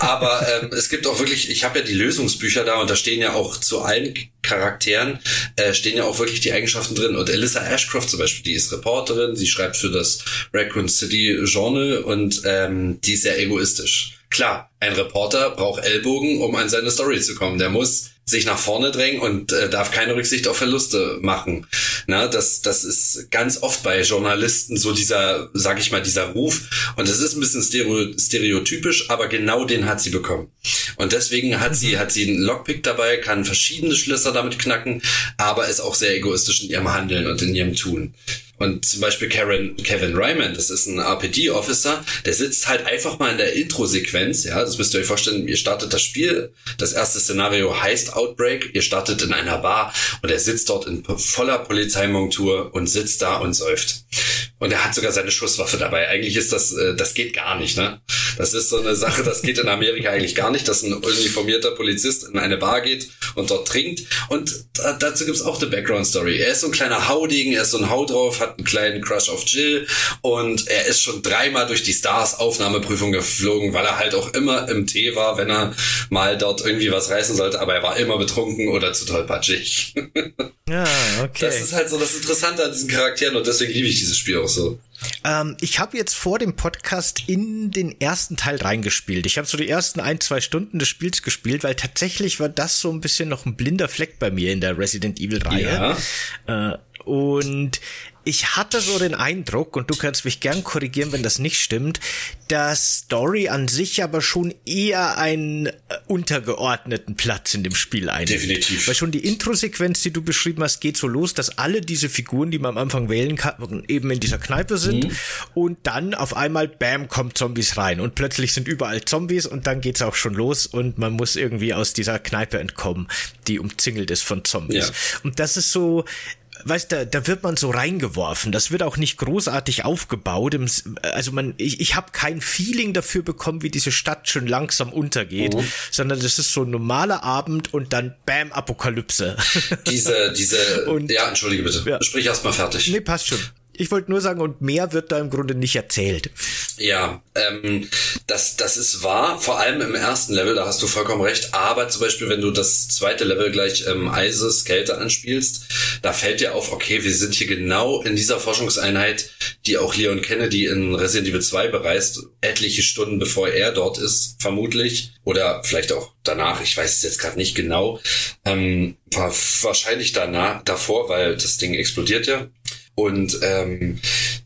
Aber 0.00 0.46
ähm, 0.48 0.70
es 0.72 0.88
gibt 0.88 1.06
auch 1.06 1.18
wirklich, 1.18 1.50
ich 1.50 1.64
habe 1.64 1.80
ja 1.80 1.84
die 1.84 1.94
Lösungsbücher 1.94 2.64
da 2.64 2.80
und 2.80 2.90
da 2.90 2.96
stehen 2.96 3.20
ja 3.20 3.34
auch 3.34 3.56
zu 3.58 3.82
allen 3.82 4.14
Charakteren 4.42 5.18
äh, 5.56 5.74
stehen 5.74 5.96
ja 5.96 6.04
auch 6.04 6.18
wirklich 6.18 6.40
die 6.40 6.52
Eigenschaften 6.52 6.94
drin. 6.94 7.16
Und 7.16 7.28
Alyssa 7.28 7.60
Ashcroft 7.60 8.08
zum 8.08 8.18
Beispiel, 8.18 8.44
die 8.44 8.52
ist 8.52 8.72
Reporterin, 8.72 9.36
sie 9.36 9.46
schreibt 9.46 9.76
für 9.76 9.90
das 9.90 10.24
Raccoon 10.52 10.88
City 10.88 11.38
Journal 11.44 11.98
und 11.98 12.42
ähm, 12.44 13.00
die 13.02 13.14
ist 13.14 13.22
sehr 13.22 13.38
egoistisch. 13.38 14.18
Klar, 14.30 14.67
ein 14.80 14.92
Reporter 14.92 15.50
braucht 15.50 15.84
Ellbogen, 15.84 16.40
um 16.40 16.54
an 16.54 16.68
seine 16.68 16.90
Story 16.90 17.20
zu 17.20 17.34
kommen. 17.34 17.58
Der 17.58 17.70
muss 17.70 18.10
sich 18.28 18.44
nach 18.44 18.58
vorne 18.58 18.90
drängen 18.90 19.20
und 19.20 19.52
äh, 19.52 19.70
darf 19.70 19.90
keine 19.90 20.14
Rücksicht 20.14 20.46
auf 20.48 20.58
Verluste 20.58 21.18
machen. 21.22 21.66
Na, 22.06 22.28
das, 22.28 22.60
das 22.60 22.84
ist 22.84 23.30
ganz 23.30 23.62
oft 23.62 23.82
bei 23.82 24.02
Journalisten 24.02 24.76
so 24.76 24.92
dieser, 24.92 25.48
sag 25.54 25.80
ich 25.80 25.90
mal, 25.90 26.02
dieser 26.02 26.32
Ruf. 26.32 26.92
Und 26.96 27.08
das 27.08 27.20
ist 27.20 27.34
ein 27.34 27.40
bisschen 27.40 27.62
stereotypisch, 27.62 29.08
aber 29.08 29.28
genau 29.28 29.64
den 29.64 29.86
hat 29.86 30.00
sie 30.00 30.10
bekommen. 30.10 30.50
Und 30.96 31.12
deswegen 31.12 31.58
hat 31.58 31.74
sie, 31.74 31.94
mhm. 31.94 31.98
hat 32.00 32.12
sie 32.12 32.28
einen 32.28 32.42
Lockpick 32.42 32.82
dabei, 32.82 33.16
kann 33.16 33.44
verschiedene 33.44 33.96
Schlösser 33.96 34.32
damit 34.32 34.58
knacken, 34.58 35.00
aber 35.38 35.66
ist 35.68 35.80
auch 35.80 35.94
sehr 35.94 36.14
egoistisch 36.14 36.62
in 36.62 36.70
ihrem 36.70 36.92
Handeln 36.92 37.26
und 37.26 37.40
in 37.40 37.54
ihrem 37.54 37.74
Tun. 37.74 38.14
Und 38.58 38.84
zum 38.84 39.00
Beispiel 39.00 39.28
Karen, 39.28 39.76
Kevin 39.76 40.16
Ryman, 40.16 40.52
das 40.52 40.68
ist 40.70 40.86
ein 40.86 40.98
RPD-Officer, 40.98 42.04
der 42.26 42.34
sitzt 42.34 42.66
halt 42.66 42.86
einfach 42.86 43.18
mal 43.20 43.30
in 43.30 43.38
der 43.38 43.52
Intro-Sequenz, 43.52 44.44
ja, 44.44 44.66
das 44.68 44.78
müsst 44.78 44.94
ihr 44.94 45.00
euch 45.00 45.06
vorstellen, 45.06 45.48
ihr 45.48 45.56
startet 45.56 45.92
das 45.92 46.02
Spiel, 46.02 46.52
das 46.76 46.92
erste 46.92 47.18
Szenario 47.18 47.80
heißt 47.80 48.14
Outbreak, 48.14 48.74
ihr 48.74 48.82
startet 48.82 49.22
in 49.22 49.32
einer 49.32 49.58
Bar 49.58 49.92
und 50.22 50.30
er 50.30 50.38
sitzt 50.38 50.68
dort 50.68 50.86
in 50.86 51.02
voller 51.04 51.58
Polizeimontur 51.58 52.74
und 52.74 52.86
sitzt 52.86 53.22
da 53.22 53.36
und 53.36 53.54
säuft. 53.54 54.04
Und 54.58 54.72
er 54.72 54.84
hat 54.84 54.94
sogar 54.94 55.12
seine 55.12 55.30
Schusswaffe 55.30 55.76
dabei. 55.76 56.08
Eigentlich 56.08 56.36
ist 56.36 56.52
das, 56.52 56.72
äh, 56.72 56.94
das 56.94 57.14
geht 57.14 57.34
gar 57.34 57.58
nicht, 57.58 57.76
ne? 57.76 58.00
Das 58.36 58.54
ist 58.54 58.68
so 58.68 58.78
eine 58.80 58.94
Sache, 58.94 59.22
das 59.22 59.42
geht 59.42 59.58
in 59.58 59.68
Amerika 59.68 60.10
eigentlich 60.10 60.34
gar 60.34 60.50
nicht, 60.50 60.68
dass 60.68 60.82
ein 60.82 60.92
uniformierter 60.92 61.72
Polizist 61.72 62.24
in 62.24 62.38
eine 62.38 62.56
Bar 62.56 62.80
geht 62.80 63.08
und 63.34 63.50
dort 63.50 63.68
trinkt. 63.68 64.02
Und 64.28 64.52
dazu 65.00 65.24
gibt's 65.24 65.42
auch 65.42 65.60
eine 65.60 65.70
Background-Story. 65.70 66.38
Er 66.38 66.52
ist 66.52 66.60
so 66.60 66.66
ein 66.68 66.72
kleiner 66.72 67.08
Haudegen, 67.08 67.52
er 67.52 67.62
ist 67.62 67.72
so 67.72 67.78
ein 67.78 67.90
Hau 67.90 68.04
drauf, 68.04 68.40
hat 68.40 68.58
einen 68.58 68.66
kleinen 68.66 69.02
Crush 69.02 69.28
auf 69.28 69.44
Jill 69.46 69.86
und 70.22 70.68
er 70.68 70.86
ist 70.86 71.02
schon 71.02 71.22
dreimal 71.22 71.66
durch 71.66 71.82
die 71.82 71.92
Stars 71.92 72.38
Aufnahmeprüfung 72.38 73.12
geflogen, 73.12 73.72
weil 73.72 73.84
er 73.84 73.98
halt 73.98 74.14
auch 74.14 74.32
immer 74.34 74.68
im 74.68 74.86
Tee 74.86 75.14
war, 75.14 75.36
wenn 75.38 75.50
er 75.50 75.74
mal 76.10 76.36
dort 76.38 76.64
irgendwie 76.64 76.90
was 76.90 77.10
reißen 77.10 77.36
sollte, 77.36 77.60
aber 77.60 77.74
er 77.74 77.82
war 77.82 77.96
immer 77.96 78.18
betrunken 78.18 78.68
oder 78.68 78.92
zu 78.92 79.06
tollpatschig. 79.06 79.94
Ja, 80.68 80.84
okay. 81.22 81.46
Das 81.46 81.60
ist 81.60 81.72
halt 81.72 81.88
so 81.88 81.98
das 81.98 82.14
Interessante 82.14 82.64
an 82.64 82.72
diesen 82.72 82.88
Charakteren 82.88 83.36
und 83.36 83.46
deswegen 83.46 83.72
liebe 83.72 83.88
ich 83.88 83.98
dieses 83.98 84.16
Spiel 84.16 84.38
auch 84.38 84.47
so. 84.48 84.78
Ähm, 85.24 85.56
ich 85.60 85.78
habe 85.78 85.96
jetzt 85.96 86.14
vor 86.14 86.38
dem 86.38 86.56
Podcast 86.56 87.28
in 87.28 87.70
den 87.70 88.00
ersten 88.00 88.36
Teil 88.36 88.56
reingespielt. 88.56 89.26
Ich 89.26 89.38
habe 89.38 89.46
so 89.46 89.56
die 89.56 89.68
ersten 89.68 90.00
ein, 90.00 90.20
zwei 90.20 90.40
Stunden 90.40 90.78
des 90.78 90.88
Spiels 90.88 91.22
gespielt, 91.22 91.64
weil 91.64 91.74
tatsächlich 91.74 92.40
war 92.40 92.48
das 92.48 92.80
so 92.80 92.90
ein 92.90 93.00
bisschen 93.00 93.28
noch 93.28 93.46
ein 93.46 93.54
blinder 93.56 93.88
Fleck 93.88 94.18
bei 94.18 94.30
mir 94.30 94.52
in 94.52 94.60
der 94.60 94.76
Resident 94.76 95.20
Evil-Reihe. 95.20 95.96
Ja. 96.46 96.72
Äh, 96.72 96.78
und 97.04 97.80
ich 98.28 98.56
hatte 98.56 98.82
so 98.82 98.98
den 98.98 99.14
Eindruck, 99.14 99.74
und 99.74 99.90
du 99.90 99.96
kannst 99.96 100.26
mich 100.26 100.40
gern 100.40 100.62
korrigieren, 100.62 101.12
wenn 101.12 101.22
das 101.22 101.38
nicht 101.38 101.58
stimmt, 101.58 101.98
dass 102.48 102.98
Story 102.98 103.48
an 103.48 103.68
sich 103.68 104.02
aber 104.02 104.20
schon 104.20 104.54
eher 104.66 105.16
einen 105.16 105.66
äh, 105.66 105.72
untergeordneten 106.06 107.16
Platz 107.16 107.54
in 107.54 107.62
dem 107.62 107.74
Spiel 107.74 108.10
einnimmt. 108.10 108.30
Definitiv. 108.30 108.86
Weil 108.86 108.94
schon 108.94 109.12
die 109.12 109.24
Intro-Sequenz, 109.24 110.02
die 110.02 110.10
du 110.10 110.20
beschrieben 110.22 110.62
hast, 110.62 110.80
geht 110.80 110.98
so 110.98 111.06
los, 111.06 111.32
dass 111.32 111.56
alle 111.56 111.80
diese 111.80 112.10
Figuren, 112.10 112.50
die 112.50 112.58
man 112.58 112.72
am 112.72 112.78
Anfang 112.78 113.08
wählen 113.08 113.36
kann, 113.36 113.84
eben 113.88 114.10
in 114.10 114.20
dieser 114.20 114.38
Kneipe 114.38 114.76
sind 114.76 115.04
mhm. 115.04 115.16
und 115.54 115.78
dann 115.84 116.12
auf 116.12 116.36
einmal, 116.36 116.68
bam, 116.68 117.08
kommen 117.08 117.34
Zombies 117.34 117.78
rein 117.78 117.98
und 117.98 118.14
plötzlich 118.14 118.52
sind 118.52 118.68
überall 118.68 119.02
Zombies 119.06 119.46
und 119.46 119.66
dann 119.66 119.80
geht's 119.80 120.02
auch 120.02 120.14
schon 120.14 120.34
los 120.34 120.66
und 120.66 120.98
man 120.98 121.14
muss 121.14 121.34
irgendwie 121.34 121.72
aus 121.72 121.94
dieser 121.94 122.18
Kneipe 122.18 122.58
entkommen, 122.58 123.08
die 123.46 123.58
umzingelt 123.58 124.10
ist 124.10 124.22
von 124.22 124.44
Zombies. 124.44 124.88
Ja. 124.88 125.20
Und 125.22 125.40
das 125.40 125.56
ist 125.56 125.72
so, 125.72 126.04
weißt 126.64 126.92
du, 126.92 127.06
da 127.06 127.26
wird 127.26 127.42
man 127.42 127.56
so 127.56 127.70
reingeworfen. 127.70 128.52
Das 128.52 128.70
wird 128.70 128.82
auch 128.82 128.96
nicht 128.96 129.18
großartig 129.18 129.84
aufgebaut. 129.84 130.58
Also 131.02 131.32
man, 131.32 131.54
ich, 131.56 131.80
ich 131.80 131.94
habe 131.94 132.12
kein 132.12 132.40
Feeling 132.40 132.92
dafür 132.92 133.22
bekommen, 133.22 133.62
wie 133.62 133.70
diese 133.70 133.92
Stadt 133.92 134.28
schon 134.28 134.46
langsam 134.46 134.92
untergeht, 134.92 135.54
mhm. 135.54 135.64
sondern 135.90 136.20
das 136.20 136.38
ist 136.38 136.52
so 136.52 136.62
ein 136.62 136.70
normaler 136.70 137.22
Abend 137.22 137.74
und 137.74 137.92
dann 137.92 138.14
Bam 138.26 138.52
Apokalypse. 138.52 139.36
Diese, 139.86 140.32
diese. 140.32 140.86
und, 140.86 141.10
ja, 141.10 141.28
entschuldige 141.28 141.62
bitte. 141.62 141.82
Ja. 141.86 142.02
Sprich 142.02 142.26
erst 142.26 142.44
mal 142.44 142.52
fertig. 142.52 142.88
Nee, 142.88 143.00
passt 143.00 143.28
schon. 143.28 143.38
Ich 143.72 143.90
wollte 143.90 144.10
nur 144.10 144.20
sagen, 144.20 144.40
und 144.40 144.60
mehr 144.60 144.92
wird 144.92 145.12
da 145.12 145.18
im 145.18 145.30
Grunde 145.30 145.54
nicht 145.54 145.76
erzählt. 145.76 146.30
Ja, 146.78 147.22
ähm, 147.34 147.88
das, 148.26 148.56
das 148.56 148.76
ist 148.76 149.02
wahr, 149.02 149.40
vor 149.40 149.58
allem 149.58 149.80
im 149.80 149.94
ersten 149.94 150.32
Level, 150.32 150.54
da 150.54 150.66
hast 150.66 150.80
du 150.82 150.86
vollkommen 150.86 151.22
recht. 151.22 151.54
Aber 151.54 151.88
zum 151.88 152.02
Beispiel, 152.02 152.28
wenn 152.28 152.40
du 152.40 152.50
das 152.50 152.88
zweite 152.88 153.24
Level 153.24 153.50
gleich 153.50 153.84
ähm, 153.88 154.08
Eises, 154.08 154.64
Kälte 154.64 154.98
anspielst, 154.98 155.66
da 156.02 156.12
fällt 156.12 156.40
dir 156.40 156.54
auf, 156.54 156.72
okay, 156.72 157.02
wir 157.02 157.12
sind 157.12 157.34
hier 157.34 157.48
genau 157.48 158.02
in 158.02 158.14
dieser 158.14 158.38
Forschungseinheit, 158.38 159.30
die 159.66 159.78
auch 159.78 159.96
Leon 159.96 160.22
Kennedy 160.22 160.66
in 160.66 160.94
Resident 160.94 161.28
Evil 161.28 161.42
2 161.42 161.68
bereist, 161.68 162.20
etliche 162.40 162.82
Stunden 162.82 163.18
bevor 163.18 163.48
er 163.48 163.72
dort 163.72 163.98
ist, 163.98 164.36
vermutlich. 164.38 165.12
Oder 165.24 165.62
vielleicht 165.64 165.92
auch 165.92 166.12
danach, 166.22 166.62
ich 166.62 166.76
weiß 166.76 166.96
es 166.96 167.02
jetzt 167.02 167.18
gerade 167.18 167.36
nicht 167.36 167.54
genau. 167.54 168.00
Ähm, 168.44 168.96
wahrscheinlich 169.62 170.12
danach, 170.12 170.62
davor, 170.64 171.08
weil 171.08 171.34
das 171.34 171.56
Ding 171.56 171.74
explodiert 171.74 172.26
ja. 172.26 172.46
Und 172.94 173.38
ähm, 173.42 174.00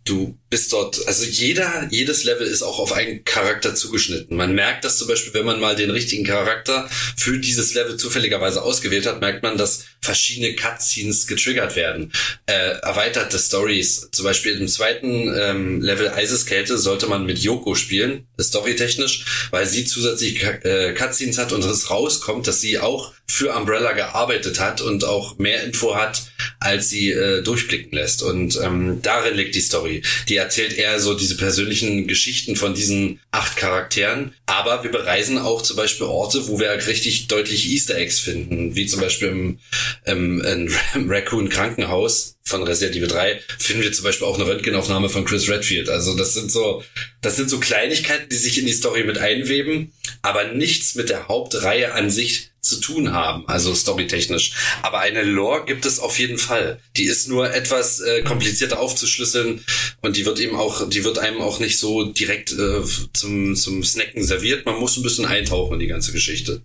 du 0.05 0.39
bist 0.51 0.73
dort, 0.73 1.07
also 1.07 1.25
jeder, 1.25 1.87
jedes 1.91 2.25
Level 2.25 2.47
ist 2.47 2.63
auch 2.63 2.79
auf 2.79 2.93
einen 2.93 3.25
Charakter 3.25 3.75
zugeschnitten. 3.75 4.37
Man 4.37 4.55
merkt 4.55 4.85
das 4.85 4.99
zum 4.99 5.09
Beispiel, 5.09 5.33
wenn 5.35 5.47
man 5.47 5.61
mal 5.61 5.77
den 5.77 5.91
richtigen 5.91 6.25
Charakter 6.25 6.89
für 7.17 7.39
dieses 7.39 7.75
Level 7.75 7.97
zufälligerweise 7.97 8.63
ausgewählt 8.63 9.07
hat, 9.07 9.21
merkt 9.21 9.43
man, 9.43 9.57
dass 9.57 9.85
verschiedene 10.01 10.55
Cutscenes 10.55 11.27
getriggert 11.27 11.77
werden. 11.77 12.13
Äh, 12.47 12.81
erweiterte 12.83 13.39
Stories. 13.39 14.09
Zum 14.13 14.25
Beispiel 14.25 14.59
im 14.59 14.69
zweiten 14.69 15.33
ähm, 15.35 15.81
Level 15.81 16.11
Eiseskälte 16.11 16.77
sollte 16.77 17.07
man 17.07 17.25
mit 17.25 17.39
Yoko 17.39 17.75
spielen, 17.75 18.27
storytechnisch, 18.39 19.49
weil 19.51 19.67
sie 19.67 19.85
zusätzlich 19.85 20.43
äh, 20.43 20.93
Cutscenes 20.93 21.39
hat 21.39 21.53
und 21.53 21.65
es 21.65 21.89
rauskommt, 21.91 22.47
dass 22.47 22.61
sie 22.61 22.79
auch 22.79 23.15
für 23.27 23.55
Umbrella 23.55 23.93
gearbeitet 23.93 24.61
hat 24.61 24.81
und 24.81 25.05
auch 25.05 25.39
mehr 25.39 25.63
Info 25.63 25.95
hat 25.95 26.32
als 26.61 26.89
sie 26.89 27.11
äh, 27.11 27.43
durchblicken 27.43 27.93
lässt. 27.93 28.23
Und 28.23 28.59
ähm, 28.63 29.01
darin 29.03 29.35
liegt 29.35 29.55
die 29.55 29.61
Story. 29.61 30.03
Die 30.29 30.37
erzählt 30.37 30.77
eher 30.77 31.01
so 31.01 31.15
diese 31.15 31.37
persönlichen 31.37 32.07
Geschichten 32.07 32.57
von 32.57 32.75
diesen 32.75 33.21
acht 33.31 33.57
Charakteren. 33.57 34.35
Aber 34.47 34.83
wir 34.85 34.91
bereisen 34.91 35.39
auch 35.39 35.63
zum 35.63 35.77
Beispiel 35.77 36.07
Orte, 36.07 36.49
wo 36.49 36.61
wir 36.61 36.71
richtig 36.87 37.29
deutlich 37.29 37.71
Easter 37.71 37.97
Eggs 37.97 38.19
finden, 38.19 38.77
wie 38.77 38.87
zum 38.87 39.01
Beispiel 39.01 39.29
im, 39.29 39.59
im, 40.05 40.41
im 40.43 40.71
Raccoon 41.11 41.49
Krankenhaus 41.49 42.37
von 42.45 42.63
Resident 42.63 42.97
Evil 42.97 43.09
3 43.09 43.41
finden 43.59 43.83
wir 43.83 43.93
zum 43.93 44.05
Beispiel 44.05 44.27
auch 44.27 44.37
eine 44.37 44.47
Röntgenaufnahme 44.47 45.09
von 45.09 45.25
Chris 45.25 45.49
Redfield. 45.49 45.89
Also 45.89 46.17
das 46.17 46.35
sind 46.35 46.51
so, 46.51 46.83
das 47.21 47.37
sind 47.37 47.49
so 47.49 47.61
Kleinigkeiten, 47.61 48.29
die 48.31 48.37
sich 48.37 48.59
in 48.59 48.67
die 48.67 48.73
Story 48.73 49.05
mit 49.05 49.19
einweben, 49.19 49.93
aber 50.23 50.45
nichts 50.53 50.95
mit 50.95 51.09
der 51.09 51.29
Hauptreihe 51.29 51.95
an 51.95 52.11
sich 52.11 52.53
zu 52.63 52.77
tun 52.77 53.13
haben, 53.13 53.47
also 53.49 53.75
storytechnisch. 53.75 54.53
Aber 54.83 55.01
eine 55.01 55.25
Lore 55.25 55.65
gibt 55.65 55.85
es 55.85 55.99
auf 55.99 56.19
jeden 56.19 56.39
Fall. 56.39 56.79
Die 56.97 57.05
ist 57.05 57.29
nur 57.29 57.53
etwas 57.53 58.01
äh, 58.01 58.23
komplizierter 58.23 58.79
aufzuschlüsseln 58.79 59.65
und 60.01 60.17
die 60.17 60.25
wird 60.25 60.39
eben 60.39 60.55
auch, 60.55 60.89
die 60.89 61.03
wird 61.03 61.19
einem 61.19 61.41
auch 61.41 61.59
nicht 61.59 61.79
so 61.79 62.05
direkt 62.05 62.53
äh, 62.53 62.83
zum, 63.13 63.57
zum 63.57 63.83
Snacken 63.83 64.23
serviert. 64.23 64.65
Man 64.65 64.79
muss 64.79 64.97
ein 64.97 65.03
bisschen 65.03 65.27
eintauchen 65.27 65.75
in 65.75 65.81
die 65.81 65.89
ganze 65.89 66.13
Geschichte. 66.13 66.63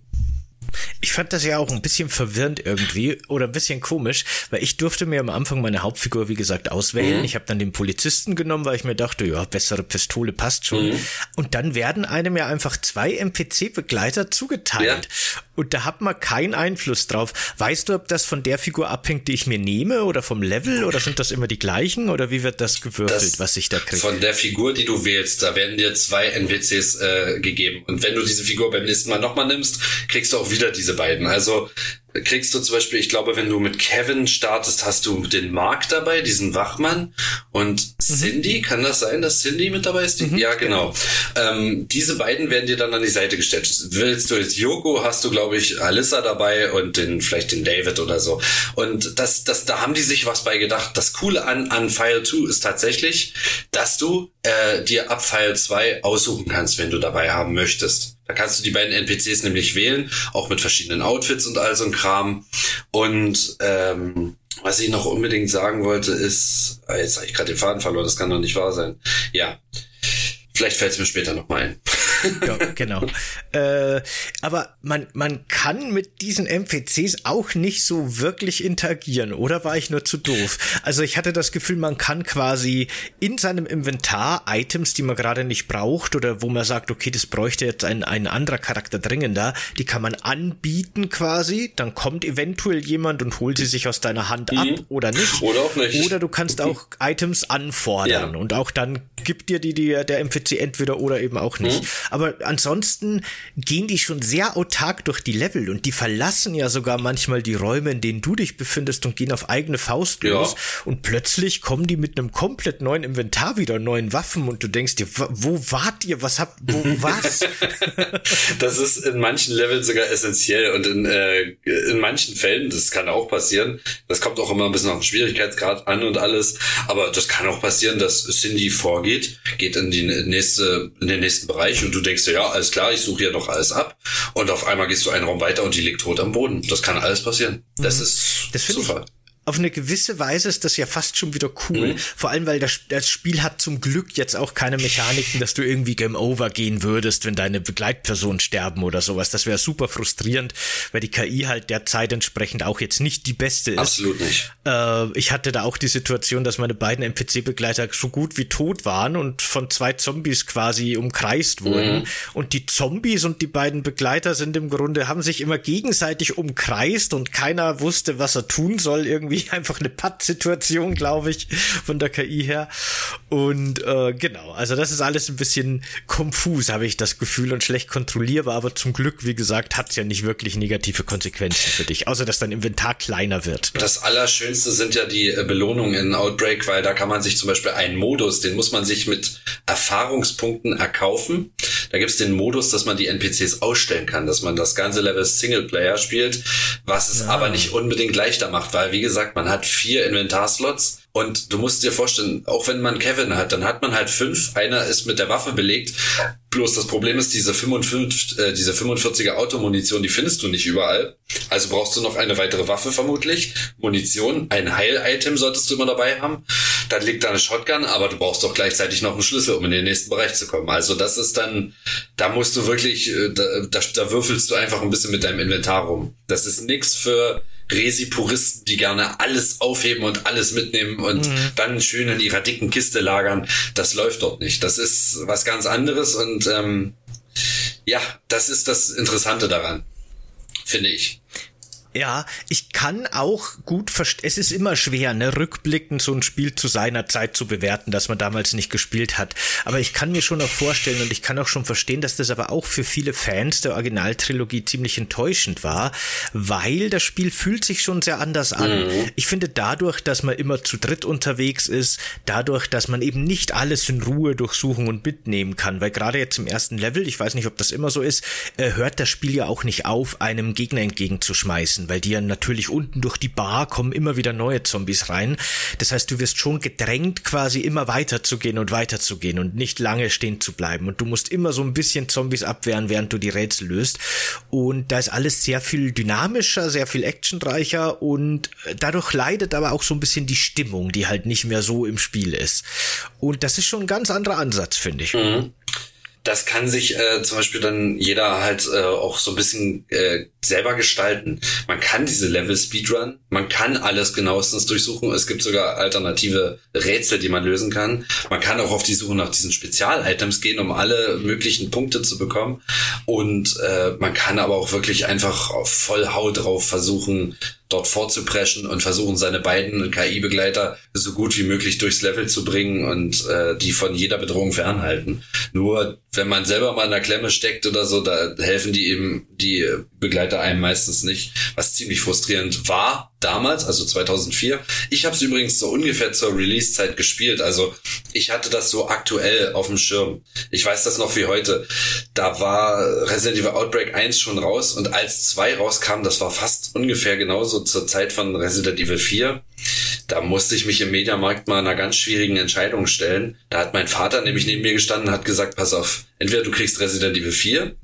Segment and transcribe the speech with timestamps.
[1.00, 4.76] Ich fand das ja auch ein bisschen verwirrend irgendwie oder ein bisschen komisch, weil ich
[4.76, 7.18] durfte mir am Anfang meine Hauptfigur, wie gesagt, auswählen.
[7.18, 7.24] Mhm.
[7.24, 10.90] Ich habe dann den Polizisten genommen, weil ich mir dachte, ja, bessere Pistole passt schon.
[10.90, 11.00] Mhm.
[11.36, 15.08] Und dann werden einem ja einfach zwei NPC-Begleiter zugeteilt.
[15.10, 15.42] Ja.
[15.58, 17.32] Und da hat man keinen Einfluss drauf.
[17.58, 20.84] Weißt du, ob das von der Figur abhängt, die ich mir nehme oder vom Level
[20.84, 23.80] oder sind das immer die gleichen oder wie wird das gewürfelt, das was ich da
[23.80, 23.96] kriege?
[23.96, 27.82] Von der Figur, die du wählst, da werden dir zwei NPCs äh, gegeben.
[27.88, 30.94] Und wenn du diese Figur beim nächsten Mal nochmal nimmst, kriegst du auch wieder diese
[30.94, 31.26] beiden.
[31.26, 31.70] Also
[32.24, 35.88] kriegst du zum Beispiel, ich glaube, wenn du mit Kevin startest, hast du den Mark
[35.88, 37.14] dabei, diesen Wachmann
[37.50, 38.02] und mhm.
[38.02, 38.62] Cindy.
[38.62, 40.20] Kann das sein, dass Cindy mit dabei ist?
[40.20, 40.94] Mhm, ja, genau.
[41.34, 41.50] genau.
[41.50, 43.68] Ähm, diese beiden werden dir dann an die Seite gestellt.
[43.90, 48.00] Willst du jetzt Yoko, hast du, glaube ich, Alyssa dabei und den, vielleicht den David
[48.00, 48.40] oder so.
[48.74, 50.96] Und das, das, da haben die sich was bei gedacht.
[50.96, 53.34] Das Coole an, an File 2 ist tatsächlich,
[53.70, 58.17] dass du äh, dir ab File 2 aussuchen kannst, wenn du dabei haben möchtest.
[58.28, 61.84] Da kannst du die beiden NPCs nämlich wählen, auch mit verschiedenen Outfits und all so
[61.84, 62.44] ein Kram.
[62.90, 67.58] Und ähm, was ich noch unbedingt sagen wollte, ist, ah, jetzt habe ich gerade den
[67.58, 69.00] Faden verloren, das kann doch nicht wahr sein.
[69.32, 69.58] Ja,
[70.54, 71.80] vielleicht fällt es mir später nochmal ein
[72.46, 73.06] ja, genau.
[73.52, 74.00] Äh,
[74.42, 79.90] aber man, man kann mit diesen NPCs auch nicht so wirklich interagieren, oder war ich
[79.90, 80.80] nur zu doof?
[80.82, 82.88] Also ich hatte das Gefühl, man kann quasi
[83.20, 87.26] in seinem Inventar Items, die man gerade nicht braucht oder wo man sagt, okay, das
[87.26, 92.84] bräuchte jetzt ein, ein anderer Charakter dringender, die kann man anbieten quasi, dann kommt eventuell
[92.84, 94.86] jemand und holt sie sich aus deiner Hand ab mhm.
[94.88, 95.42] oder nicht.
[95.42, 96.04] Oder auch nicht.
[96.06, 98.38] Oder du kannst auch Items anfordern ja.
[98.38, 101.82] und auch dann gibt dir die, die der NPC entweder oder eben auch nicht.
[101.82, 101.88] Mhm.
[102.10, 103.22] Aber ansonsten
[103.56, 107.54] gehen die schon sehr autark durch die Level und die verlassen ja sogar manchmal die
[107.54, 110.54] Räume, in denen du dich befindest und gehen auf eigene Faust los.
[110.54, 110.82] Ja.
[110.84, 114.96] Und plötzlich kommen die mit einem komplett neuen Inventar wieder, neuen Waffen und du denkst
[114.96, 116.22] dir, wo wart ihr?
[116.22, 117.40] Was habt, wo, was?
[118.58, 123.08] das ist in manchen Leveln sogar essentiell und in, äh, in manchen Fällen, das kann
[123.08, 127.10] auch passieren, das kommt auch immer ein bisschen auf den Schwierigkeitsgrad an und alles, aber
[127.10, 131.84] das kann auch passieren, dass Cindy vorgeht, geht in die nächste, in den nächsten Bereich
[131.84, 133.98] und du denkst dir, ja, alles klar, ich suche hier noch alles ab.
[134.34, 136.62] Und auf einmal gehst du einen Raum weiter und die liegt tot am Boden.
[136.68, 137.64] Das kann alles passieren.
[137.76, 138.02] Das mhm.
[138.02, 139.04] ist das Zufall.
[139.04, 139.17] Ich
[139.48, 141.94] auf eine gewisse Weise ist das ja fast schon wieder cool.
[141.94, 141.98] Mhm.
[141.98, 145.62] Vor allem, weil das, das, Spiel hat zum Glück jetzt auch keine Mechaniken, dass du
[145.62, 149.30] irgendwie Game Over gehen würdest, wenn deine Begleitpersonen sterben oder sowas.
[149.30, 150.52] Das wäre super frustrierend,
[150.92, 153.78] weil die KI halt der Zeit entsprechend auch jetzt nicht die beste ist.
[153.78, 154.52] Absolut nicht.
[154.66, 158.84] Äh, ich hatte da auch die Situation, dass meine beiden NPC-Begleiter so gut wie tot
[158.84, 162.00] waren und von zwei Zombies quasi umkreist wurden.
[162.00, 162.04] Mhm.
[162.34, 167.14] Und die Zombies und die beiden Begleiter sind im Grunde, haben sich immer gegenseitig umkreist
[167.14, 171.48] und keiner wusste, was er tun soll irgendwie irgendwie einfach eine Patt-Situation, glaube ich,
[171.84, 172.68] von der KI her.
[173.28, 177.64] Und äh, genau, also das ist alles ein bisschen konfus, habe ich das Gefühl, und
[177.64, 181.84] schlecht kontrollierbar, aber zum Glück, wie gesagt, hat es ja nicht wirklich negative Konsequenzen für
[181.84, 183.72] dich, außer dass dein Inventar kleiner wird.
[183.80, 187.48] Das Allerschönste sind ja die äh, Belohnungen in Outbreak, weil da kann man sich zum
[187.48, 191.52] Beispiel einen Modus, den muss man sich mit Erfahrungspunkten erkaufen.
[191.90, 195.00] Da gibt es den Modus, dass man die NPCs ausstellen kann, dass man das ganze
[195.00, 196.44] Level Singleplayer spielt,
[196.84, 197.28] was es ja.
[197.28, 201.58] aber nicht unbedingt leichter macht, weil wie gesagt, gesagt, man hat vier Inventarslots und du
[201.58, 204.56] musst dir vorstellen, auch wenn man Kevin hat, dann hat man halt fünf.
[204.56, 205.94] Einer ist mit der Waffe belegt.
[206.50, 211.16] Bloß das Problem ist, diese 55, äh, diese 45er Automunition, die findest du nicht überall.
[211.50, 213.54] Also brauchst du noch eine weitere Waffe vermutlich.
[213.78, 216.44] Munition, ein Heil-Item solltest du immer dabei haben.
[216.88, 219.72] Dann liegt da eine Shotgun, aber du brauchst doch gleichzeitig noch einen Schlüssel, um in
[219.72, 220.70] den nächsten Bereich zu kommen.
[220.70, 221.74] Also das ist dann,
[222.16, 225.40] da musst du wirklich, äh, da, da, da würfelst du einfach ein bisschen mit deinem
[225.40, 226.14] Inventar rum.
[226.28, 231.50] Das ist nix für Resi-Puristen, die gerne alles aufheben und alles mitnehmen und mhm.
[231.56, 233.46] dann schön in ihrer dicken Kiste lagern.
[233.74, 234.62] Das läuft dort nicht.
[234.62, 236.94] Das ist was ganz anderes und ähm,
[237.84, 239.82] ja, das ist das Interessante daran,
[240.64, 241.20] finde ich.
[241.98, 246.54] Ja, ich kann auch gut verstehen, es ist immer schwer, ne, rückblickend so ein Spiel
[246.54, 249.34] zu seiner Zeit zu bewerten, dass man damals nicht gespielt hat.
[249.64, 252.30] Aber ich kann mir schon auch vorstellen und ich kann auch schon verstehen, dass das
[252.30, 255.90] aber auch für viele Fans der Originaltrilogie ziemlich enttäuschend war,
[256.32, 258.86] weil das Spiel fühlt sich schon sehr anders an.
[258.86, 259.10] Mhm.
[259.16, 263.54] Ich finde dadurch, dass man immer zu dritt unterwegs ist, dadurch, dass man eben nicht
[263.54, 267.34] alles in Ruhe durchsuchen und mitnehmen kann, weil gerade jetzt im ersten Level, ich weiß
[267.34, 268.22] nicht, ob das immer so ist,
[268.56, 272.68] äh, hört das Spiel ja auch nicht auf, einem Gegner entgegenzuschmeißen weil die ja natürlich
[272.68, 275.36] unten durch die Bar kommen immer wieder neue Zombies rein.
[275.78, 279.38] Das heißt, du wirst schon gedrängt, quasi immer weiter zu gehen und weiter zu gehen
[279.38, 280.88] und nicht lange stehen zu bleiben.
[280.88, 283.98] Und du musst immer so ein bisschen Zombies abwehren, während du die Rätsel löst.
[284.50, 289.82] Und da ist alles sehr viel dynamischer, sehr viel actionreicher und dadurch leidet aber auch
[289.82, 292.64] so ein bisschen die Stimmung, die halt nicht mehr so im Spiel ist.
[293.18, 295.14] Und das ist schon ein ganz anderer Ansatz, finde ich.
[295.14, 295.52] Mhm
[296.28, 300.26] das kann sich äh, zum Beispiel dann jeder halt äh, auch so ein bisschen äh,
[300.44, 301.40] selber gestalten.
[301.66, 305.10] Man kann diese Level Speedrun, man kann alles genauestens durchsuchen.
[305.12, 308.04] Es gibt sogar alternative Rätsel, die man lösen kann.
[308.28, 312.18] Man kann auch auf die Suche nach diesen Spezial-Items gehen, um alle möglichen Punkte zu
[312.18, 312.62] bekommen.
[313.06, 317.38] Und äh, man kann aber auch wirklich einfach auf voll Haut drauf versuchen,
[317.68, 322.84] dort vorzupreschen und versuchen, seine beiden KI-Begleiter so gut wie möglich durchs Level zu bringen
[322.84, 325.22] und äh, die von jeder Bedrohung fernhalten.
[325.52, 329.26] Nur wenn man selber mal in der Klemme steckt oder so, da helfen die eben
[329.30, 329.66] die
[329.98, 334.60] Begleiter einem meistens nicht, was ziemlich frustrierend war damals, also 2004.
[334.90, 337.74] Ich habe es übrigens so ungefähr zur Release-Zeit gespielt, also
[338.12, 340.22] ich hatte das so aktuell auf dem Schirm.
[340.50, 341.66] Ich weiß das noch wie heute.
[342.14, 342.78] Da war
[343.10, 347.60] Resident Evil Outbreak 1 schon raus und als 2 rauskam, das war fast ungefähr genauso
[347.60, 349.42] zur Zeit von Resident Evil 4
[350.08, 353.36] da musste ich mich im Mediamarkt mal einer ganz schwierigen Entscheidung stellen.
[353.50, 356.50] Da hat mein Vater nämlich neben mir gestanden und hat gesagt, pass auf, entweder du
[356.50, 357.76] kriegst Resident Evil 4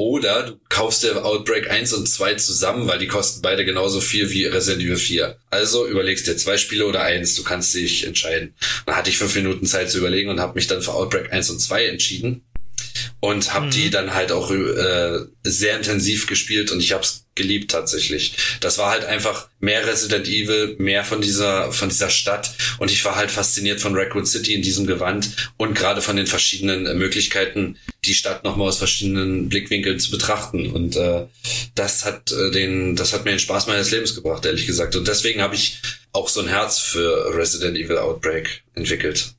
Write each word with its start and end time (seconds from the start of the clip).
oder 0.00 0.44
du 0.44 0.60
kaufst 0.70 1.02
dir 1.02 1.22
Outbreak 1.26 1.70
1 1.70 1.92
und 1.92 2.08
2 2.08 2.36
zusammen, 2.36 2.88
weil 2.88 2.98
die 2.98 3.06
kosten 3.06 3.42
beide 3.42 3.66
genauso 3.66 4.00
viel 4.00 4.30
wie 4.30 4.46
Resident 4.46 4.82
Evil 4.82 4.96
4. 4.96 5.36
Also 5.50 5.86
überlegst 5.86 6.26
dir 6.26 6.38
zwei 6.38 6.56
Spiele 6.56 6.86
oder 6.86 7.02
eins, 7.02 7.34
du 7.34 7.44
kannst 7.44 7.74
dich 7.74 8.06
entscheiden. 8.06 8.54
Dann 8.86 8.96
hatte 8.96 9.10
ich 9.10 9.18
fünf 9.18 9.34
Minuten 9.34 9.66
Zeit 9.66 9.90
zu 9.90 9.98
überlegen 9.98 10.30
und 10.30 10.40
habe 10.40 10.54
mich 10.54 10.66
dann 10.66 10.80
für 10.80 10.94
Outbreak 10.94 11.30
1 11.30 11.50
und 11.50 11.58
2 11.60 11.84
entschieden 11.84 12.42
und 13.20 13.52
habe 13.52 13.66
mhm. 13.66 13.70
die 13.70 13.90
dann 13.90 14.14
halt 14.14 14.32
auch 14.32 14.50
äh, 14.50 15.20
sehr 15.42 15.76
intensiv 15.76 16.26
gespielt 16.26 16.72
und 16.72 16.80
ich 16.80 16.92
habe 16.92 17.04
es 17.04 17.26
geliebt 17.34 17.70
tatsächlich. 17.70 18.34
Das 18.60 18.78
war 18.78 18.90
halt 18.90 19.04
einfach 19.04 19.48
mehr 19.60 19.86
Resident 19.86 20.26
Evil, 20.26 20.76
mehr 20.78 21.04
von 21.04 21.20
dieser 21.20 21.72
von 21.72 21.88
dieser 21.88 22.10
Stadt 22.10 22.52
und 22.78 22.90
ich 22.90 23.04
war 23.04 23.16
halt 23.16 23.30
fasziniert 23.30 23.80
von 23.80 23.94
Raccoon 23.94 24.26
City 24.26 24.54
in 24.54 24.62
diesem 24.62 24.86
Gewand 24.86 25.52
und 25.56 25.74
gerade 25.74 26.02
von 26.02 26.16
den 26.16 26.26
verschiedenen 26.26 26.86
äh, 26.86 26.94
Möglichkeiten, 26.94 27.76
die 28.04 28.14
Stadt 28.14 28.42
nochmal 28.44 28.68
aus 28.68 28.78
verschiedenen 28.78 29.48
Blickwinkeln 29.48 30.00
zu 30.00 30.10
betrachten 30.10 30.70
und 30.70 30.96
äh, 30.96 31.26
das 31.74 32.04
hat 32.04 32.32
äh, 32.32 32.50
den 32.50 32.96
das 32.96 33.12
hat 33.12 33.24
mir 33.24 33.32
den 33.32 33.38
Spaß 33.38 33.66
meines 33.66 33.90
Lebens 33.90 34.14
gebracht, 34.14 34.44
ehrlich 34.44 34.66
gesagt 34.66 34.96
und 34.96 35.06
deswegen 35.06 35.40
habe 35.42 35.54
ich 35.54 35.80
auch 36.12 36.28
so 36.28 36.40
ein 36.40 36.48
Herz 36.48 36.78
für 36.78 37.34
Resident 37.34 37.76
Evil 37.76 37.98
Outbreak 37.98 38.64
entwickelt. 38.74 39.34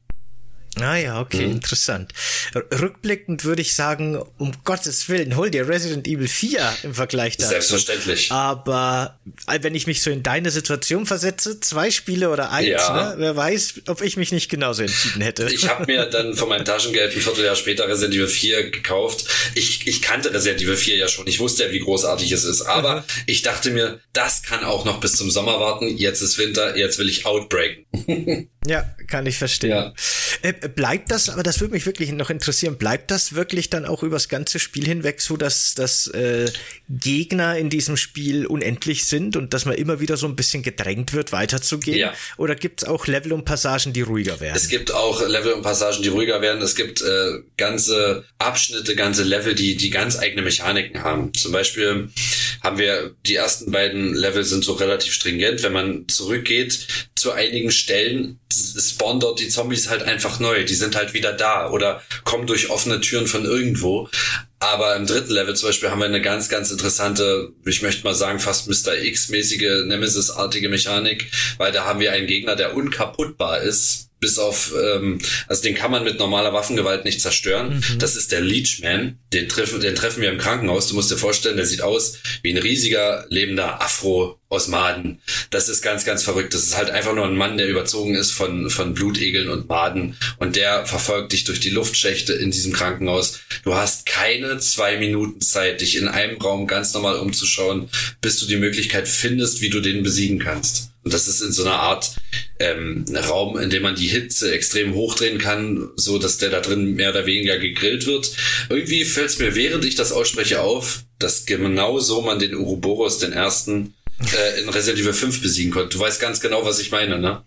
Ah 0.79 0.95
ja, 0.95 1.19
okay, 1.19 1.45
mhm. 1.45 1.51
interessant. 1.53 2.13
Rückblickend 2.55 3.43
würde 3.43 3.61
ich 3.61 3.75
sagen, 3.75 4.17
um 4.37 4.53
Gottes 4.63 5.09
Willen, 5.09 5.35
hol 5.35 5.51
dir 5.51 5.67
Resident 5.67 6.07
Evil 6.07 6.29
4 6.29 6.77
im 6.83 6.95
Vergleich 6.95 7.35
dazu. 7.35 7.49
Selbstverständlich. 7.49 8.31
Aber 8.31 9.19
äh, 9.47 9.59
wenn 9.61 9.75
ich 9.75 9.85
mich 9.85 10.01
so 10.01 10.09
in 10.11 10.23
deine 10.23 10.49
Situation 10.49 11.05
versetze, 11.05 11.59
zwei 11.59 11.91
Spiele 11.91 12.29
oder 12.29 12.51
eins, 12.51 12.67
ja. 12.67 12.93
ne, 12.93 13.15
wer 13.17 13.35
weiß, 13.35 13.81
ob 13.87 14.01
ich 14.01 14.15
mich 14.15 14.31
nicht 14.31 14.49
genauso 14.49 14.83
entschieden 14.83 15.21
hätte. 15.21 15.49
Ich 15.51 15.67
habe 15.67 15.85
mir 15.91 16.05
dann 16.05 16.35
von 16.35 16.47
meinem 16.47 16.63
Taschengeld 16.63 17.13
ein 17.13 17.21
Vierteljahr 17.21 17.55
später 17.57 17.87
Resident 17.89 18.15
Evil 18.15 18.27
4 18.27 18.71
gekauft. 18.71 19.25
Ich, 19.55 19.85
ich 19.87 20.01
kannte 20.01 20.33
Resident 20.33 20.61
Evil 20.61 20.77
4 20.77 20.95
ja 20.95 21.09
schon. 21.09 21.27
Ich 21.27 21.39
wusste 21.39 21.65
ja, 21.65 21.71
wie 21.71 21.79
großartig 21.79 22.31
es 22.31 22.45
ist. 22.45 22.61
Aber 22.61 23.01
mhm. 23.01 23.03
ich 23.25 23.41
dachte 23.41 23.71
mir, 23.71 23.99
das 24.13 24.41
kann 24.41 24.63
auch 24.63 24.85
noch 24.85 25.01
bis 25.01 25.13
zum 25.13 25.29
Sommer 25.31 25.59
warten. 25.59 25.97
Jetzt 25.97 26.21
ist 26.21 26.37
Winter, 26.37 26.77
jetzt 26.77 26.97
will 26.97 27.09
ich 27.09 27.25
outbreaken. 27.25 27.85
ja, 28.65 28.83
kann 29.07 29.25
ich 29.25 29.37
verstehen. 29.37 29.71
Ja. 29.71 29.93
Äh, 30.41 30.60
bleibt 30.69 31.11
das, 31.11 31.29
aber 31.29 31.43
das 31.43 31.59
würde 31.59 31.73
mich 31.73 31.85
wirklich 31.85 32.11
noch 32.11 32.29
interessieren, 32.29 32.77
bleibt 32.77 33.11
das 33.11 33.33
wirklich 33.33 33.69
dann 33.69 33.85
auch 33.85 34.03
übers 34.03 34.29
ganze 34.29 34.59
Spiel 34.59 34.85
hinweg 34.85 35.21
so, 35.21 35.37
dass, 35.37 35.73
dass 35.75 36.07
äh, 36.07 36.51
Gegner 36.89 37.57
in 37.57 37.69
diesem 37.69 37.97
Spiel 37.97 38.45
unendlich 38.45 39.05
sind 39.05 39.37
und 39.37 39.53
dass 39.53 39.65
man 39.65 39.75
immer 39.75 39.99
wieder 39.99 40.17
so 40.17 40.27
ein 40.27 40.35
bisschen 40.35 40.63
gedrängt 40.63 41.13
wird, 41.13 41.31
weiterzugehen? 41.31 41.97
Ja. 41.97 42.13
Oder 42.37 42.55
gibt 42.55 42.81
es 42.81 42.87
auch 42.87 43.07
Level 43.07 43.33
und 43.33 43.45
Passagen, 43.45 43.93
die 43.93 44.01
ruhiger 44.01 44.39
werden? 44.39 44.55
Es 44.55 44.67
gibt 44.67 44.93
auch 44.93 45.25
Level 45.27 45.53
und 45.53 45.61
Passagen, 45.61 46.03
die 46.03 46.09
ruhiger 46.09 46.41
werden. 46.41 46.61
Es 46.61 46.75
gibt 46.75 47.01
äh, 47.01 47.39
ganze 47.57 48.25
Abschnitte, 48.37 48.95
ganze 48.95 49.23
Level, 49.23 49.55
die, 49.55 49.75
die 49.77 49.89
ganz 49.89 50.19
eigene 50.19 50.41
Mechaniken 50.41 51.03
haben. 51.03 51.33
Zum 51.33 51.51
Beispiel 51.51 52.09
haben 52.61 52.77
wir 52.77 53.15
die 53.25 53.35
ersten 53.35 53.71
beiden 53.71 54.13
Level 54.13 54.43
sind 54.43 54.63
so 54.63 54.73
relativ 54.73 55.13
stringent. 55.13 55.63
Wenn 55.63 55.73
man 55.73 56.07
zurückgeht 56.07 56.87
zu 57.15 57.31
einigen 57.31 57.71
Stellen, 57.71 58.40
spawnen 58.51 59.19
dort 59.19 59.39
die 59.39 59.49
Zombies 59.49 59.89
halt 59.89 60.03
einfach 60.03 60.39
neu. 60.39 60.63
Die 60.63 60.75
sind 60.75 60.95
halt 60.95 61.13
wieder 61.13 61.33
da 61.33 61.69
oder 61.69 62.01
kommen 62.23 62.47
durch 62.47 62.69
offene 62.69 63.01
Türen 63.01 63.27
von 63.27 63.45
irgendwo. 63.45 64.09
Aber 64.59 64.95
im 64.95 65.07
dritten 65.07 65.31
Level 65.31 65.55
zum 65.55 65.69
Beispiel 65.69 65.89
haben 65.89 65.99
wir 65.99 66.05
eine 66.05 66.21
ganz, 66.21 66.47
ganz 66.47 66.69
interessante, 66.69 67.51
ich 67.65 67.81
möchte 67.81 68.03
mal 68.03 68.13
sagen, 68.13 68.39
fast 68.39 68.67
Mr. 68.67 68.95
X-mäßige 68.95 69.85
Nemesis-artige 69.85 70.69
Mechanik, 70.69 71.31
weil 71.57 71.71
da 71.71 71.85
haben 71.85 71.99
wir 71.99 72.11
einen 72.11 72.27
Gegner, 72.27 72.55
der 72.55 72.75
unkaputtbar 72.75 73.61
ist, 73.61 74.10
bis 74.21 74.37
auf, 74.37 74.71
ähm, 74.79 75.19
also 75.47 75.63
den 75.63 75.73
kann 75.73 75.89
man 75.89 76.03
mit 76.03 76.19
normaler 76.19 76.53
Waffengewalt 76.53 77.05
nicht 77.05 77.19
zerstören. 77.21 77.77
Mhm. 77.77 77.99
Das 77.99 78.15
ist 78.15 78.31
der 78.31 78.39
Leechman. 78.39 79.17
Den 79.33 79.49
treffen, 79.49 79.81
den 79.81 79.95
treffen 79.95 80.21
wir 80.21 80.29
im 80.29 80.37
Krankenhaus. 80.37 80.87
Du 80.87 80.93
musst 80.93 81.09
dir 81.09 81.17
vorstellen, 81.17 81.57
der 81.57 81.65
sieht 81.65 81.81
aus 81.81 82.19
wie 82.43 82.51
ein 82.51 82.57
riesiger 82.57 83.25
lebender 83.29 83.81
Afro 83.81 84.39
aus 84.47 84.67
Maden. 84.67 85.21
Das 85.49 85.69
ist 85.69 85.81
ganz, 85.81 86.05
ganz 86.05 86.21
verrückt. 86.21 86.53
Das 86.53 86.61
ist 86.61 86.77
halt 86.77 86.91
einfach 86.91 87.15
nur 87.15 87.25
ein 87.25 87.35
Mann, 87.35 87.57
der 87.57 87.67
überzogen 87.67 88.13
ist 88.13 88.31
von, 88.31 88.69
von 88.69 88.93
Blutegeln 88.93 89.49
und 89.49 89.67
Maden. 89.67 90.15
Und 90.37 90.55
der 90.55 90.85
verfolgt 90.85 91.31
dich 91.31 91.45
durch 91.45 91.59
die 91.59 91.69
Luftschächte 91.71 92.33
in 92.33 92.51
diesem 92.51 92.73
Krankenhaus. 92.73 93.39
Du 93.63 93.73
hast 93.73 94.05
keine 94.05 94.59
zwei 94.59 94.97
Minuten 94.97 95.41
Zeit, 95.41 95.81
dich 95.81 95.97
in 95.97 96.07
einem 96.07 96.39
Raum 96.39 96.67
ganz 96.67 96.93
normal 96.93 97.15
umzuschauen, 97.15 97.89
bis 98.21 98.39
du 98.39 98.45
die 98.45 98.57
Möglichkeit 98.57 99.07
findest, 99.07 99.61
wie 99.61 99.69
du 99.69 99.79
den 99.79 100.03
besiegen 100.03 100.37
kannst. 100.37 100.90
Und 101.03 101.13
das 101.13 101.27
ist 101.27 101.41
in 101.41 101.51
so 101.51 101.63
einer 101.63 101.79
Art 101.79 102.15
ähm, 102.59 103.05
Raum, 103.15 103.57
in 103.57 103.69
dem 103.69 103.81
man 103.81 103.95
die 103.95 104.07
Hitze 104.07 104.53
extrem 104.53 104.93
hochdrehen 104.93 105.39
kann, 105.39 105.89
so 105.95 106.19
dass 106.19 106.37
der 106.37 106.49
da 106.49 106.59
drin 106.59 106.95
mehr 106.95 107.09
oder 107.09 107.25
weniger 107.25 107.57
gegrillt 107.57 108.05
wird. 108.05 108.31
Irgendwie 108.69 109.03
fällt 109.05 109.29
es 109.29 109.39
mir, 109.39 109.55
während 109.55 109.83
ich 109.83 109.95
das 109.95 110.11
ausspreche, 110.11 110.61
auf, 110.61 111.03
dass 111.17 111.45
genau 111.45 111.99
so 111.99 112.21
man 112.21 112.37
den 112.37 112.55
Uroboros, 112.55 113.17
den 113.17 113.33
ersten, 113.33 113.95
äh, 114.35 114.61
in 114.61 114.69
Resident 114.69 115.01
Evil 115.01 115.13
5 115.13 115.41
besiegen 115.41 115.71
konnte. 115.71 115.89
Du 115.89 115.99
weißt 115.99 116.21
ganz 116.21 116.39
genau, 116.39 116.63
was 116.65 116.79
ich 116.79 116.91
meine, 116.91 117.17
ne? 117.17 117.43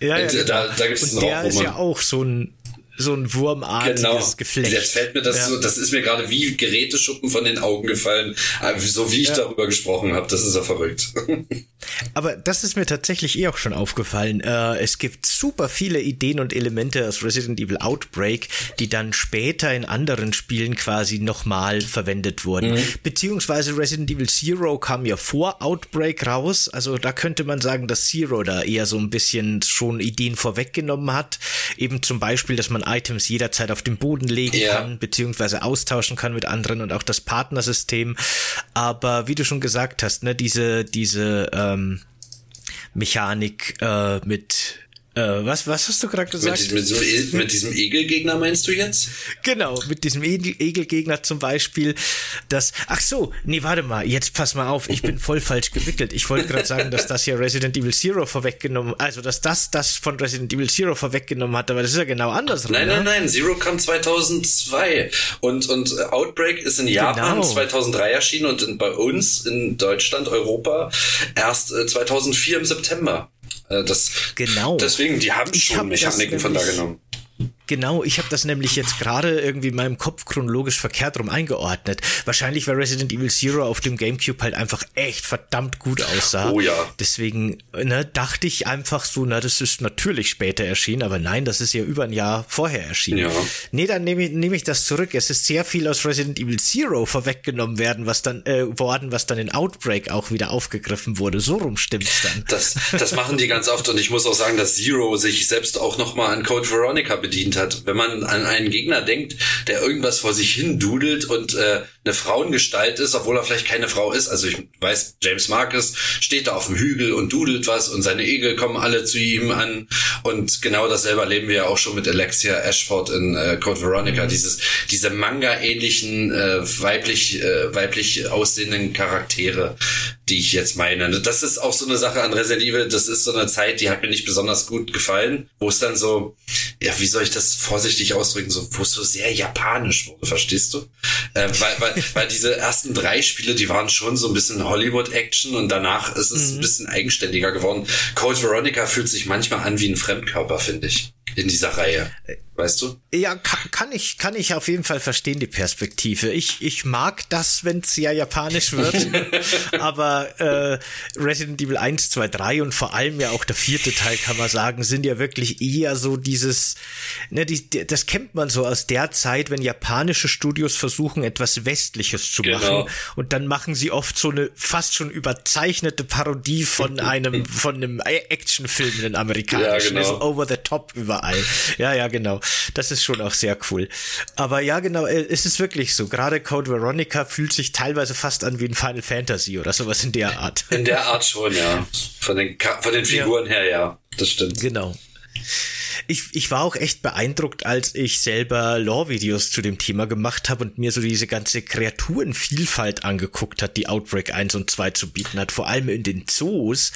Ja, 0.00 0.18
ja 0.18 0.26
da, 0.26 0.32
genau. 0.32 0.44
da, 0.44 0.74
da 0.76 0.86
gibt 0.86 1.02
es 1.02 1.10
einen 1.10 1.18
Raum, 1.20 1.30
der 1.30 1.44
ist 1.44 1.60
ja 1.60 1.74
auch 1.76 2.00
so 2.00 2.22
ein 2.22 2.54
so 2.98 3.14
ein 3.14 3.32
wurmartiges 3.32 4.02
genau. 4.02 4.32
Geflecht. 4.36 4.72
Jetzt 4.72 4.92
fällt 4.92 5.14
mir 5.14 5.22
das 5.22 5.36
ja. 5.36 5.48
so, 5.48 5.60
das 5.60 5.78
ist 5.78 5.92
mir 5.92 6.02
gerade 6.02 6.28
wie 6.28 6.56
Geräteschuppen 6.56 7.30
von 7.30 7.44
den 7.44 7.58
Augen 7.58 7.86
gefallen, 7.86 8.34
äh, 8.62 8.78
so 8.78 9.10
wie 9.10 9.22
ich 9.22 9.28
ja. 9.28 9.36
darüber 9.36 9.66
gesprochen 9.66 10.12
habe. 10.12 10.26
Das 10.28 10.44
ist 10.44 10.54
ja 10.54 10.62
verrückt. 10.62 11.12
Aber 12.14 12.36
das 12.36 12.64
ist 12.64 12.76
mir 12.76 12.86
tatsächlich 12.86 13.38
eh 13.38 13.48
auch 13.48 13.56
schon 13.56 13.72
aufgefallen. 13.72 14.40
Äh, 14.40 14.78
es 14.78 14.98
gibt 14.98 15.26
super 15.26 15.68
viele 15.68 16.00
Ideen 16.00 16.40
und 16.40 16.52
Elemente 16.52 17.06
aus 17.06 17.22
Resident 17.22 17.60
Evil 17.60 17.78
Outbreak, 17.78 18.48
die 18.78 18.88
dann 18.88 19.12
später 19.12 19.72
in 19.72 19.84
anderen 19.84 20.32
Spielen 20.32 20.74
quasi 20.74 21.20
nochmal 21.20 21.80
verwendet 21.80 22.44
wurden. 22.44 22.72
Mhm. 22.72 22.84
Beziehungsweise 23.02 23.76
Resident 23.76 24.10
Evil 24.10 24.28
Zero 24.28 24.78
kam 24.78 25.06
ja 25.06 25.16
vor 25.16 25.62
Outbreak 25.62 26.26
raus. 26.26 26.68
Also 26.68 26.98
da 26.98 27.12
könnte 27.12 27.44
man 27.44 27.60
sagen, 27.60 27.86
dass 27.86 28.08
Zero 28.08 28.42
da 28.42 28.62
eher 28.62 28.86
so 28.86 28.98
ein 28.98 29.10
bisschen 29.10 29.62
schon 29.62 30.00
Ideen 30.00 30.36
vorweggenommen 30.36 31.12
hat. 31.12 31.38
Eben 31.76 32.02
zum 32.02 32.18
Beispiel, 32.18 32.56
dass 32.56 32.70
man 32.70 32.82
Items 32.96 33.28
jederzeit 33.28 33.70
auf 33.70 33.82
den 33.82 33.96
Boden 33.96 34.28
legen 34.28 34.56
ja. 34.56 34.76
kann, 34.76 34.98
beziehungsweise 34.98 35.62
austauschen 35.62 36.16
kann 36.16 36.34
mit 36.34 36.44
anderen 36.46 36.80
und 36.80 36.92
auch 36.92 37.02
das 37.02 37.20
Partnersystem. 37.20 38.16
Aber 38.74 39.28
wie 39.28 39.34
du 39.34 39.44
schon 39.44 39.60
gesagt 39.60 40.02
hast, 40.02 40.22
ne, 40.22 40.34
diese, 40.34 40.84
diese 40.84 41.50
ähm, 41.52 42.00
Mechanik 42.94 43.76
äh, 43.80 44.18
mit 44.24 44.80
was, 45.44 45.66
was 45.66 45.88
hast 45.88 46.02
du 46.02 46.08
gerade 46.08 46.30
gesagt? 46.30 46.60
Mit, 46.60 46.72
mit, 46.72 46.88
diesem, 46.88 47.38
mit 47.38 47.52
diesem 47.52 47.72
Egelgegner 47.72 48.36
meinst 48.36 48.66
du 48.66 48.72
jetzt? 48.72 49.08
Genau, 49.42 49.80
mit 49.88 50.04
diesem 50.04 50.22
Egelgegner 50.22 51.22
zum 51.22 51.38
Beispiel. 51.38 51.94
Das. 52.48 52.72
Ach 52.86 53.00
so, 53.00 53.32
nee, 53.44 53.62
warte 53.62 53.82
mal, 53.82 54.06
jetzt 54.06 54.34
pass 54.34 54.54
mal 54.54 54.68
auf, 54.68 54.88
ich 54.88 55.02
bin 55.02 55.18
voll 55.18 55.40
falsch 55.40 55.70
gewickelt. 55.70 56.12
Ich 56.12 56.28
wollte 56.30 56.46
gerade 56.46 56.66
sagen, 56.66 56.90
dass 56.90 57.06
das 57.06 57.24
hier 57.24 57.38
Resident 57.38 57.76
Evil 57.76 57.92
Zero 57.92 58.26
vorweggenommen, 58.26 58.94
also 58.98 59.20
dass 59.20 59.40
das 59.40 59.70
das 59.70 59.96
von 59.96 60.18
Resident 60.18 60.52
Evil 60.52 60.68
Zero 60.68 60.94
vorweggenommen 60.94 61.56
hat, 61.56 61.70
aber 61.70 61.82
das 61.82 61.92
ist 61.92 61.98
ja 61.98 62.04
genau 62.04 62.30
andersrum. 62.30 62.72
Nein, 62.72 62.88
nein, 62.88 63.04
ne? 63.04 63.10
nein, 63.10 63.28
Zero 63.28 63.54
kam 63.56 63.78
2002 63.78 65.10
und 65.40 65.68
und 65.68 65.98
Outbreak 66.12 66.58
ist 66.58 66.78
in 66.78 66.88
Japan 66.88 67.36
genau. 67.36 67.46
2003 67.46 68.10
erschienen 68.10 68.46
und 68.46 68.62
in, 68.62 68.78
bei 68.78 68.90
uns 68.90 69.46
in 69.46 69.76
Deutschland, 69.76 70.28
Europa 70.28 70.90
erst 71.34 71.72
äh, 71.72 71.86
2004 71.86 72.58
im 72.58 72.64
September. 72.64 73.30
Äh, 73.68 73.84
das, 73.84 74.32
genau. 74.34 74.76
Deswegen, 74.76 75.18
die 75.18 75.32
haben 75.32 75.52
schon 75.54 75.78
hab 75.78 75.86
Mechaniken 75.86 76.38
von 76.38 76.54
da 76.54 76.64
genommen. 76.64 77.00
Genau, 77.68 78.02
ich 78.02 78.16
habe 78.16 78.28
das 78.30 78.44
nämlich 78.46 78.76
jetzt 78.76 78.98
gerade 78.98 79.40
irgendwie 79.40 79.68
in 79.68 79.74
meinem 79.74 79.98
Kopf 79.98 80.24
chronologisch 80.24 80.80
verkehrt 80.80 81.18
rum 81.18 81.28
eingeordnet. 81.28 82.00
Wahrscheinlich, 82.24 82.66
weil 82.66 82.76
Resident 82.76 83.12
Evil 83.12 83.30
Zero 83.30 83.62
auf 83.62 83.80
dem 83.82 83.98
GameCube 83.98 84.42
halt 84.42 84.54
einfach 84.54 84.82
echt 84.94 85.26
verdammt 85.26 85.78
gut 85.78 86.02
aussah. 86.02 86.50
Oh 86.50 86.60
ja. 86.60 86.72
Deswegen 86.98 87.58
ne, 87.74 88.06
dachte 88.06 88.46
ich 88.46 88.66
einfach 88.66 89.04
so, 89.04 89.26
na, 89.26 89.40
das 89.40 89.60
ist 89.60 89.82
natürlich 89.82 90.30
später 90.30 90.64
erschienen, 90.64 91.02
aber 91.02 91.18
nein, 91.18 91.44
das 91.44 91.60
ist 91.60 91.74
ja 91.74 91.82
über 91.82 92.04
ein 92.04 92.12
Jahr 92.14 92.46
vorher 92.48 92.86
erschienen. 92.86 93.18
Ja. 93.18 93.30
Nee, 93.70 93.86
dann 93.86 94.02
nehme 94.02 94.24
ich, 94.24 94.30
nehm 94.30 94.54
ich 94.54 94.64
das 94.64 94.86
zurück. 94.86 95.14
Es 95.14 95.28
ist 95.28 95.44
sehr 95.44 95.64
viel 95.66 95.86
aus 95.88 96.06
Resident 96.06 96.38
Evil 96.38 96.58
Zero 96.58 97.04
vorweggenommen 97.04 97.78
werden, 97.78 98.06
was 98.06 98.22
dann 98.22 98.46
äh, 98.46 98.78
worden, 98.78 99.12
was 99.12 99.26
dann 99.26 99.36
in 99.36 99.52
Outbreak 99.52 100.10
auch 100.10 100.30
wieder 100.30 100.52
aufgegriffen 100.52 101.18
wurde. 101.18 101.40
So 101.40 101.56
rum 101.56 101.76
stimmt's 101.76 102.22
dann. 102.22 102.44
Das, 102.48 102.76
das 102.98 103.12
machen 103.12 103.36
die 103.36 103.46
ganz 103.46 103.68
oft 103.68 103.90
und 103.90 104.00
ich 104.00 104.08
muss 104.08 104.24
auch 104.24 104.32
sagen, 104.32 104.56
dass 104.56 104.76
Zero 104.76 105.16
sich 105.16 105.46
selbst 105.46 105.78
auch 105.78 105.98
nochmal 105.98 106.34
an 106.34 106.44
Code 106.44 106.70
Veronica 106.70 107.16
bedient 107.16 107.57
hat. 107.58 107.82
Wenn 107.84 107.96
man 107.96 108.24
an 108.24 108.46
einen 108.46 108.70
Gegner 108.70 109.02
denkt, 109.02 109.36
der 109.66 109.82
irgendwas 109.82 110.20
vor 110.20 110.32
sich 110.32 110.54
hin 110.54 110.78
dudelt 110.78 111.26
und 111.26 111.54
äh, 111.54 111.82
eine 112.08 112.14
Frauengestalt 112.14 112.98
ist, 113.00 113.14
obwohl 113.14 113.36
er 113.36 113.44
vielleicht 113.44 113.66
keine 113.66 113.88
Frau 113.88 114.12
ist. 114.12 114.28
Also 114.28 114.46
ich 114.46 114.56
weiß, 114.80 115.16
James 115.22 115.48
Marcus 115.48 115.92
steht 116.20 116.46
da 116.46 116.52
auf 116.52 116.66
dem 116.66 116.76
Hügel 116.76 117.12
und 117.12 117.32
dudelt 117.32 117.66
was 117.66 117.88
und 117.88 118.02
seine 118.02 118.24
Egel 118.24 118.56
kommen 118.56 118.78
alle 118.78 119.04
zu 119.04 119.18
ihm 119.18 119.50
an. 119.50 119.88
Und 120.22 120.62
genau 120.62 120.88
dasselbe 120.88 121.20
erleben 121.20 121.48
wir 121.48 121.56
ja 121.56 121.66
auch 121.66 121.76
schon 121.76 121.94
mit 121.94 122.08
Alexia 122.08 122.58
Ashford 122.60 123.10
in 123.10 123.36
äh, 123.36 123.58
Code 123.62 123.82
Veronica. 123.82 124.24
Mhm. 124.24 124.28
Dieses, 124.28 124.58
diese 124.90 125.10
Manga-ähnlichen, 125.10 126.32
äh, 126.32 126.80
weiblich, 126.80 127.42
äh, 127.42 127.74
weiblich 127.74 128.28
aussehenden 128.28 128.94
Charaktere, 128.94 129.76
die 130.28 130.38
ich 130.38 130.52
jetzt 130.52 130.76
meine. 130.76 131.20
Das 131.20 131.42
ist 131.42 131.58
auch 131.58 131.72
so 131.72 131.84
eine 131.84 131.98
Sache 131.98 132.22
an 132.22 132.32
Resident 132.32 132.62
Evil. 132.62 132.88
Das 132.88 133.08
ist 133.08 133.24
so 133.24 133.34
eine 133.34 133.48
Zeit, 133.48 133.82
die 133.82 133.90
hat 133.90 134.00
mir 134.00 134.08
nicht 134.08 134.24
besonders 134.24 134.66
gut 134.66 134.92
gefallen, 134.94 135.50
wo 135.58 135.68
es 135.68 135.78
dann 135.78 135.96
so, 135.96 136.36
ja, 136.82 136.98
wie 136.98 137.06
soll 137.06 137.22
ich 137.22 137.30
das 137.30 137.54
vorsichtig 137.54 138.14
ausdrücken, 138.14 138.50
so, 138.50 138.66
wo 138.72 138.82
es 138.82 138.92
so 138.92 139.02
sehr 139.02 139.32
japanisch 139.32 140.08
wurde, 140.08 140.26
verstehst 140.26 140.72
du? 140.72 140.88
Äh, 141.34 141.48
weil, 141.58 141.74
weil, 141.78 141.97
weil 142.14 142.28
diese 142.28 142.56
ersten 142.56 142.94
drei 142.94 143.22
Spiele, 143.22 143.54
die 143.54 143.68
waren 143.68 143.88
schon 143.88 144.16
so 144.16 144.28
ein 144.28 144.34
bisschen 144.34 144.64
Hollywood-Action 144.64 145.54
und 145.54 145.68
danach 145.68 146.14
ist 146.16 146.30
es 146.30 146.50
mhm. 146.50 146.56
ein 146.56 146.60
bisschen 146.60 146.86
eigenständiger 146.86 147.52
geworden. 147.52 147.86
Code 148.14 148.42
Veronica 148.42 148.86
fühlt 148.86 149.08
sich 149.08 149.26
manchmal 149.26 149.60
an 149.60 149.78
wie 149.78 149.88
ein 149.88 149.96
Fremdkörper, 149.96 150.58
finde 150.58 150.88
ich, 150.88 151.12
in 151.38 151.48
dieser 151.48 151.76
Reihe. 151.76 152.10
Weißt 152.58 152.82
du? 152.82 153.00
Ja, 153.14 153.36
kann, 153.36 153.70
kann 153.70 153.92
ich, 153.92 154.18
kann 154.18 154.34
ich 154.34 154.52
auf 154.52 154.66
jeden 154.66 154.82
Fall 154.82 154.98
verstehen, 154.98 155.38
die 155.38 155.46
Perspektive. 155.46 156.32
Ich, 156.32 156.60
ich 156.60 156.84
mag 156.84 157.22
das, 157.28 157.62
wenn 157.62 157.78
es 157.78 157.94
ja 157.94 158.10
japanisch 158.10 158.72
wird. 158.72 159.06
aber 159.80 160.40
äh, 160.40 160.78
Resident 161.16 161.62
Evil 161.62 161.76
1, 161.76 162.10
2, 162.10 162.26
3 162.26 162.62
und 162.62 162.74
vor 162.74 162.94
allem 162.94 163.20
ja 163.20 163.30
auch 163.30 163.44
der 163.44 163.54
vierte 163.54 163.94
Teil, 163.94 164.16
kann 164.16 164.36
man 164.38 164.48
sagen, 164.48 164.82
sind 164.82 165.06
ja 165.06 165.20
wirklich 165.20 165.62
eher 165.62 165.94
so 165.94 166.16
dieses, 166.16 166.74
ne, 167.30 167.46
die, 167.46 167.86
das 167.86 168.06
kennt 168.06 168.34
man 168.34 168.50
so 168.50 168.66
aus 168.66 168.88
der 168.88 169.12
Zeit, 169.12 169.50
wenn 169.50 169.62
japanische 169.62 170.26
Studios 170.26 170.74
versuchen, 170.74 171.22
etwas 171.22 171.64
Westliches 171.64 172.32
zu 172.32 172.42
genau. 172.42 172.58
machen. 172.58 172.90
Und 173.14 173.32
dann 173.32 173.46
machen 173.46 173.76
sie 173.76 173.92
oft 173.92 174.18
so 174.18 174.30
eine 174.30 174.50
fast 174.56 174.96
schon 174.96 175.10
überzeichnete 175.10 176.02
Parodie 176.02 176.64
von 176.64 176.98
einem, 176.98 177.46
von 177.46 177.76
einem 177.76 178.00
Actionfilm, 178.00 178.94
in 178.96 179.02
den 179.02 179.14
amerikanischen. 179.14 179.96
Ja, 179.96 180.02
genau. 180.02 180.20
over 180.22 180.44
the 180.44 180.56
top 180.56 180.92
überall. 180.96 181.27
Ja, 181.78 181.92
ja, 181.94 182.08
genau. 182.08 182.40
Das 182.74 182.90
ist 182.90 183.02
schon 183.02 183.20
auch 183.20 183.34
sehr 183.34 183.56
cool. 183.70 183.88
Aber 184.36 184.60
ja, 184.60 184.80
genau, 184.80 185.06
äh, 185.06 185.26
es 185.28 185.46
ist 185.46 185.60
wirklich 185.60 185.94
so. 185.94 186.08
Gerade 186.08 186.40
Code 186.40 186.70
Veronica 186.70 187.24
fühlt 187.24 187.52
sich 187.52 187.72
teilweise 187.72 188.14
fast 188.14 188.44
an 188.44 188.60
wie 188.60 188.66
ein 188.66 188.74
Final 188.74 189.02
Fantasy 189.02 189.58
oder 189.58 189.72
sowas 189.72 190.04
in 190.04 190.12
der 190.12 190.38
Art. 190.38 190.64
In 190.70 190.84
der 190.84 191.04
Art 191.06 191.24
schon, 191.24 191.54
ja. 191.54 191.86
Von 192.20 192.36
den, 192.36 192.56
von 192.80 192.92
den 192.92 193.04
Figuren 193.04 193.46
ja. 193.46 193.52
her, 193.52 193.64
ja. 193.68 193.98
Das 194.16 194.30
stimmt. 194.30 194.60
Genau 194.60 194.94
ich, 196.06 196.34
ich 196.34 196.50
war 196.50 196.62
auch 196.62 196.76
echt 196.76 197.02
beeindruckt, 197.02 197.66
als 197.66 197.94
ich 197.94 198.20
selber 198.20 198.78
Lore-Videos 198.78 199.50
zu 199.50 199.62
dem 199.62 199.78
Thema 199.78 200.06
gemacht 200.06 200.48
habe 200.48 200.64
und 200.64 200.78
mir 200.78 200.92
so 200.92 201.00
diese 201.00 201.26
ganze 201.26 201.62
Kreaturenvielfalt 201.62 203.04
angeguckt 203.04 203.62
hat, 203.62 203.76
die 203.76 203.88
Outbreak 203.88 204.32
1 204.32 204.54
und 204.54 204.70
2 204.70 204.90
zu 204.90 205.10
bieten 205.10 205.38
hat. 205.38 205.52
Vor 205.52 205.66
allem 205.66 205.88
in 205.88 206.02
den 206.02 206.26
Zoos 206.26 206.92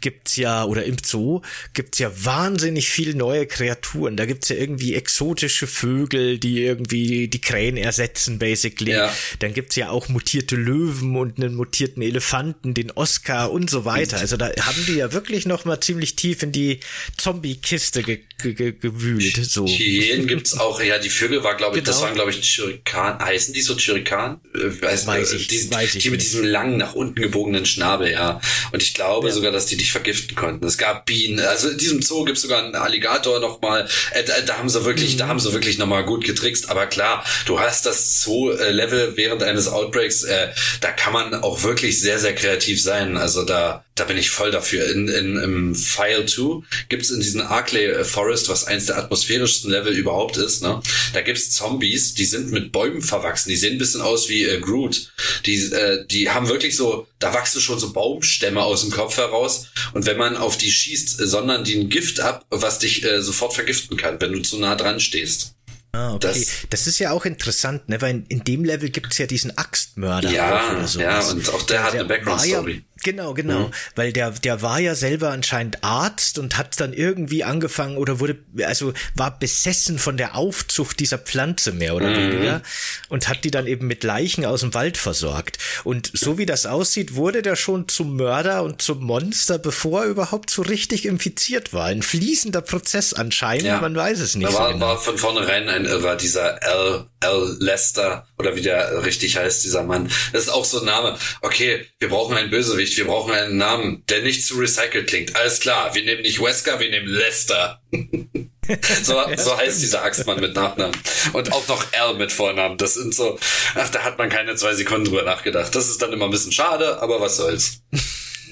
gibt's 0.00 0.36
ja, 0.36 0.64
oder 0.64 0.84
im 0.84 0.96
Zoo 1.02 1.42
gibt's 1.74 1.98
ja 1.98 2.10
wahnsinnig 2.24 2.88
viel 2.88 3.14
neue 3.14 3.46
Kreaturen. 3.46 4.16
Da 4.16 4.26
gibt's 4.26 4.48
ja 4.48 4.56
irgendwie 4.56 4.94
exotische 4.94 5.66
Vögel, 5.66 6.38
die 6.38 6.62
irgendwie 6.62 7.28
die 7.28 7.40
Krähen 7.40 7.76
ersetzen, 7.76 8.38
basically. 8.38 8.92
Ja. 8.92 9.12
Dann 9.40 9.54
gibt's 9.54 9.76
ja 9.76 9.90
auch 9.90 10.08
mutierte 10.08 10.56
Löwen 10.56 11.16
und 11.16 11.38
einen 11.38 11.54
mutierten 11.54 12.02
Elefanten, 12.02 12.74
den 12.74 12.90
Oscar 12.92 13.50
und 13.50 13.70
so 13.70 13.84
weiter. 13.84 14.18
Also 14.18 14.36
da 14.36 14.50
haben 14.60 14.84
die 14.86 14.94
ja 14.94 15.12
wirklich 15.12 15.46
noch 15.46 15.64
mal 15.64 15.80
ziemlich 15.80 16.16
tief 16.16 16.42
in 16.42 16.52
die 16.52 16.80
Zombie-Kiste 17.16 18.02
ge 18.02 18.20
ge 18.54 18.72
gewühlt. 18.72 19.36
So. 19.44 19.66
Hyänen 19.66 20.26
gibt's 20.26 20.58
auch, 20.58 20.80
ja, 20.80 20.98
die 20.98 21.10
Vögel 21.10 21.42
war, 21.42 21.56
glaube 21.56 21.78
ich, 21.78 21.84
genau. 21.84 21.94
das 21.94 22.02
waren, 22.02 22.14
glaube 22.14 22.30
ich, 22.30 22.40
Chirikan. 22.42 23.18
Heißen 23.18 23.54
die 23.54 23.62
so 23.62 23.76
Chirikan? 23.76 24.40
Äh, 24.54 24.82
weiß, 24.82 25.06
weiß 25.06 25.32
ich, 25.32 25.46
die, 25.48 25.70
weiß 25.70 25.94
ich 25.94 26.02
die 26.02 26.10
mit 26.10 26.22
diesem 26.22 26.44
langen, 26.44 26.76
nach 26.76 26.94
unten 26.94 27.20
gebogenen 27.20 27.66
Schnabel, 27.66 28.10
ja. 28.10 28.40
Und 28.72 28.82
ich 28.82 28.94
glaube 28.94 29.28
ja. 29.28 29.34
sogar, 29.34 29.52
dass 29.52 29.66
die 29.66 29.76
dich 29.76 29.92
vergiften 29.92 30.36
konnten. 30.36 30.64
Es 30.66 30.78
gab 30.78 31.06
Bienen. 31.06 31.40
Also 31.40 31.70
in 31.70 31.78
diesem 31.78 32.02
Zoo 32.02 32.24
gibt's 32.24 32.42
sogar 32.42 32.62
einen 32.62 32.74
Alligator 32.74 33.40
nochmal. 33.40 33.88
Äh, 34.12 34.24
da, 34.24 34.40
da 34.40 34.58
haben 34.58 34.68
sie 34.68 34.84
wirklich, 34.84 35.14
mhm. 35.14 35.18
da 35.18 35.28
haben 35.28 35.40
sie 35.40 35.52
wirklich 35.52 35.78
nochmal 35.78 36.04
gut 36.04 36.24
getrickst. 36.24 36.70
Aber 36.70 36.86
klar, 36.86 37.24
du 37.46 37.58
hast 37.58 37.86
das 37.86 38.20
Zoo-Level 38.22 39.16
während 39.16 39.42
eines 39.42 39.68
Outbreaks, 39.68 40.24
äh, 40.24 40.48
da 40.80 40.90
kann 40.90 41.12
man 41.12 41.34
auch 41.34 41.62
wirklich 41.62 42.00
sehr, 42.00 42.18
sehr 42.18 42.34
kreativ 42.34 42.82
sein. 42.82 43.16
Also 43.16 43.44
da, 43.44 43.85
da 43.96 44.04
bin 44.04 44.18
ich 44.18 44.30
voll 44.30 44.50
dafür. 44.50 44.88
In, 44.90 45.08
in, 45.08 45.36
Im 45.38 45.74
File 45.74 46.26
2 46.26 46.62
gibt's 46.88 47.10
in 47.10 47.20
diesen 47.20 47.40
Arkley 47.40 48.04
Forest, 48.04 48.48
was 48.48 48.66
eins 48.66 48.86
der 48.86 48.98
atmosphärischsten 48.98 49.70
Level 49.70 49.92
überhaupt 49.92 50.36
ist, 50.36 50.62
ne? 50.62 50.82
Da 51.14 51.22
gibt's 51.22 51.50
Zombies, 51.50 52.14
die 52.14 52.26
sind 52.26 52.52
mit 52.52 52.72
Bäumen 52.72 53.00
verwachsen. 53.00 53.48
Die 53.48 53.56
sehen 53.56 53.76
ein 53.76 53.78
bisschen 53.78 54.02
aus 54.02 54.28
wie 54.28 54.44
äh, 54.44 54.60
Groot. 54.60 55.12
Die, 55.46 55.56
äh, 55.72 56.06
die 56.06 56.30
haben 56.30 56.48
wirklich 56.48 56.76
so, 56.76 57.08
da 57.18 57.32
wachsen 57.32 57.60
schon 57.60 57.78
so 57.78 57.92
Baumstämme 57.92 58.62
aus 58.62 58.82
dem 58.82 58.90
Kopf 58.90 59.16
heraus. 59.16 59.68
Und 59.94 60.04
wenn 60.04 60.18
man 60.18 60.36
auf 60.36 60.58
die 60.58 60.70
schießt, 60.70 61.20
äh, 61.20 61.26
sondern 61.26 61.64
die 61.64 61.76
ein 61.76 61.88
Gift 61.88 62.20
ab, 62.20 62.44
was 62.50 62.78
dich 62.78 63.02
äh, 63.02 63.22
sofort 63.22 63.54
vergiften 63.54 63.96
kann, 63.96 64.20
wenn 64.20 64.32
du 64.32 64.42
zu 64.42 64.58
nah 64.58 64.76
dran 64.76 65.00
stehst. 65.00 65.56
Ah, 65.96 66.14
okay. 66.14 66.28
Das, 66.28 66.46
das, 66.68 66.86
ist 66.86 66.98
ja 66.98 67.12
auch 67.12 67.24
interessant, 67.24 67.88
ne? 67.88 68.02
weil 68.02 68.10
in, 68.10 68.26
in 68.26 68.44
dem 68.44 68.64
Level 68.64 68.90
gibt's 68.90 69.16
ja 69.16 69.26
diesen 69.26 69.56
Axtmörder. 69.56 70.30
Ja, 70.30 70.86
so. 70.86 71.00
ja, 71.00 71.26
und 71.26 71.48
auch 71.48 71.62
der, 71.62 71.78
der 71.78 71.84
hat 71.84 71.94
eine 71.94 72.04
Background-Story. 72.04 72.82
Genau, 73.06 73.34
genau. 73.34 73.68
Mhm. 73.68 73.70
Weil 73.94 74.12
der, 74.12 74.32
der 74.32 74.62
war 74.62 74.80
ja 74.80 74.96
selber 74.96 75.30
anscheinend 75.30 75.84
Arzt 75.84 76.40
und 76.40 76.58
hat 76.58 76.80
dann 76.80 76.92
irgendwie 76.92 77.44
angefangen 77.44 77.98
oder 77.98 78.18
wurde, 78.18 78.36
also 78.64 78.94
war 79.14 79.38
besessen 79.38 80.00
von 80.00 80.16
der 80.16 80.34
Aufzucht 80.34 80.98
dieser 80.98 81.18
Pflanze 81.18 81.70
mehr 81.70 81.94
oder 81.94 82.08
mhm. 82.08 82.16
weniger 82.16 82.62
und 83.08 83.28
hat 83.28 83.44
die 83.44 83.52
dann 83.52 83.68
eben 83.68 83.86
mit 83.86 84.02
Leichen 84.02 84.44
aus 84.44 84.62
dem 84.62 84.74
Wald 84.74 84.96
versorgt. 84.96 85.58
Und 85.84 86.10
so 86.14 86.36
wie 86.36 86.46
das 86.46 86.66
aussieht, 86.66 87.14
wurde 87.14 87.42
der 87.42 87.54
schon 87.54 87.86
zum 87.86 88.16
Mörder 88.16 88.64
und 88.64 88.82
zum 88.82 89.04
Monster, 89.04 89.60
bevor 89.60 90.02
er 90.02 90.08
überhaupt 90.08 90.50
so 90.50 90.62
richtig 90.62 91.06
infiziert 91.06 91.72
war. 91.72 91.84
Ein 91.84 92.02
fließender 92.02 92.60
Prozess 92.60 93.12
anscheinend, 93.12 93.66
ja. 93.66 93.80
man 93.80 93.94
weiß 93.94 94.18
es 94.18 94.34
nicht. 94.34 94.48
Da 94.48 94.54
war, 94.54 94.66
so 94.66 94.72
genau. 94.72 94.86
war 94.86 94.98
von 94.98 95.16
vornherein 95.16 95.68
ein 95.68 95.84
Irrer, 95.84 96.16
dieser 96.16 96.60
L, 96.60 97.06
L. 97.20 97.56
Lester 97.60 98.26
oder 98.36 98.56
wie 98.56 98.62
der 98.62 99.04
richtig 99.04 99.36
heißt, 99.36 99.64
dieser 99.64 99.84
Mann. 99.84 100.10
Das 100.32 100.42
ist 100.42 100.48
auch 100.48 100.64
so 100.64 100.80
ein 100.80 100.86
Name. 100.86 101.16
Okay, 101.40 101.86
wir 102.00 102.08
brauchen 102.08 102.36
einen 102.36 102.50
Bösewicht, 102.50 102.95
wir 102.96 103.06
brauchen 103.06 103.32
einen 103.32 103.56
Namen, 103.56 104.02
der 104.08 104.22
nicht 104.22 104.44
zu 104.44 104.56
recycelt 104.56 105.08
klingt. 105.08 105.36
Alles 105.36 105.60
klar, 105.60 105.94
wir 105.94 106.04
nehmen 106.04 106.22
nicht 106.22 106.42
Wesker, 106.42 106.80
wir 106.80 106.90
nehmen 106.90 107.08
Lester. 107.08 107.80
so, 109.02 109.22
so 109.36 109.56
heißt 109.56 109.80
dieser 109.82 110.02
Axtmann 110.02 110.40
mit 110.40 110.54
Nachnamen. 110.54 110.96
Und 111.32 111.52
auch 111.52 111.66
noch 111.68 111.92
L 111.92 112.14
mit 112.14 112.32
Vornamen. 112.32 112.78
Das 112.78 112.94
sind 112.94 113.14
so, 113.14 113.38
ach, 113.74 113.88
da 113.90 114.02
hat 114.02 114.18
man 114.18 114.28
keine 114.28 114.56
zwei 114.56 114.74
Sekunden 114.74 115.06
drüber 115.06 115.22
nachgedacht. 115.22 115.74
Das 115.74 115.88
ist 115.88 116.02
dann 116.02 116.12
immer 116.12 116.26
ein 116.26 116.30
bisschen 116.30 116.52
schade, 116.52 117.00
aber 117.00 117.20
was 117.20 117.36
soll's. 117.36 117.82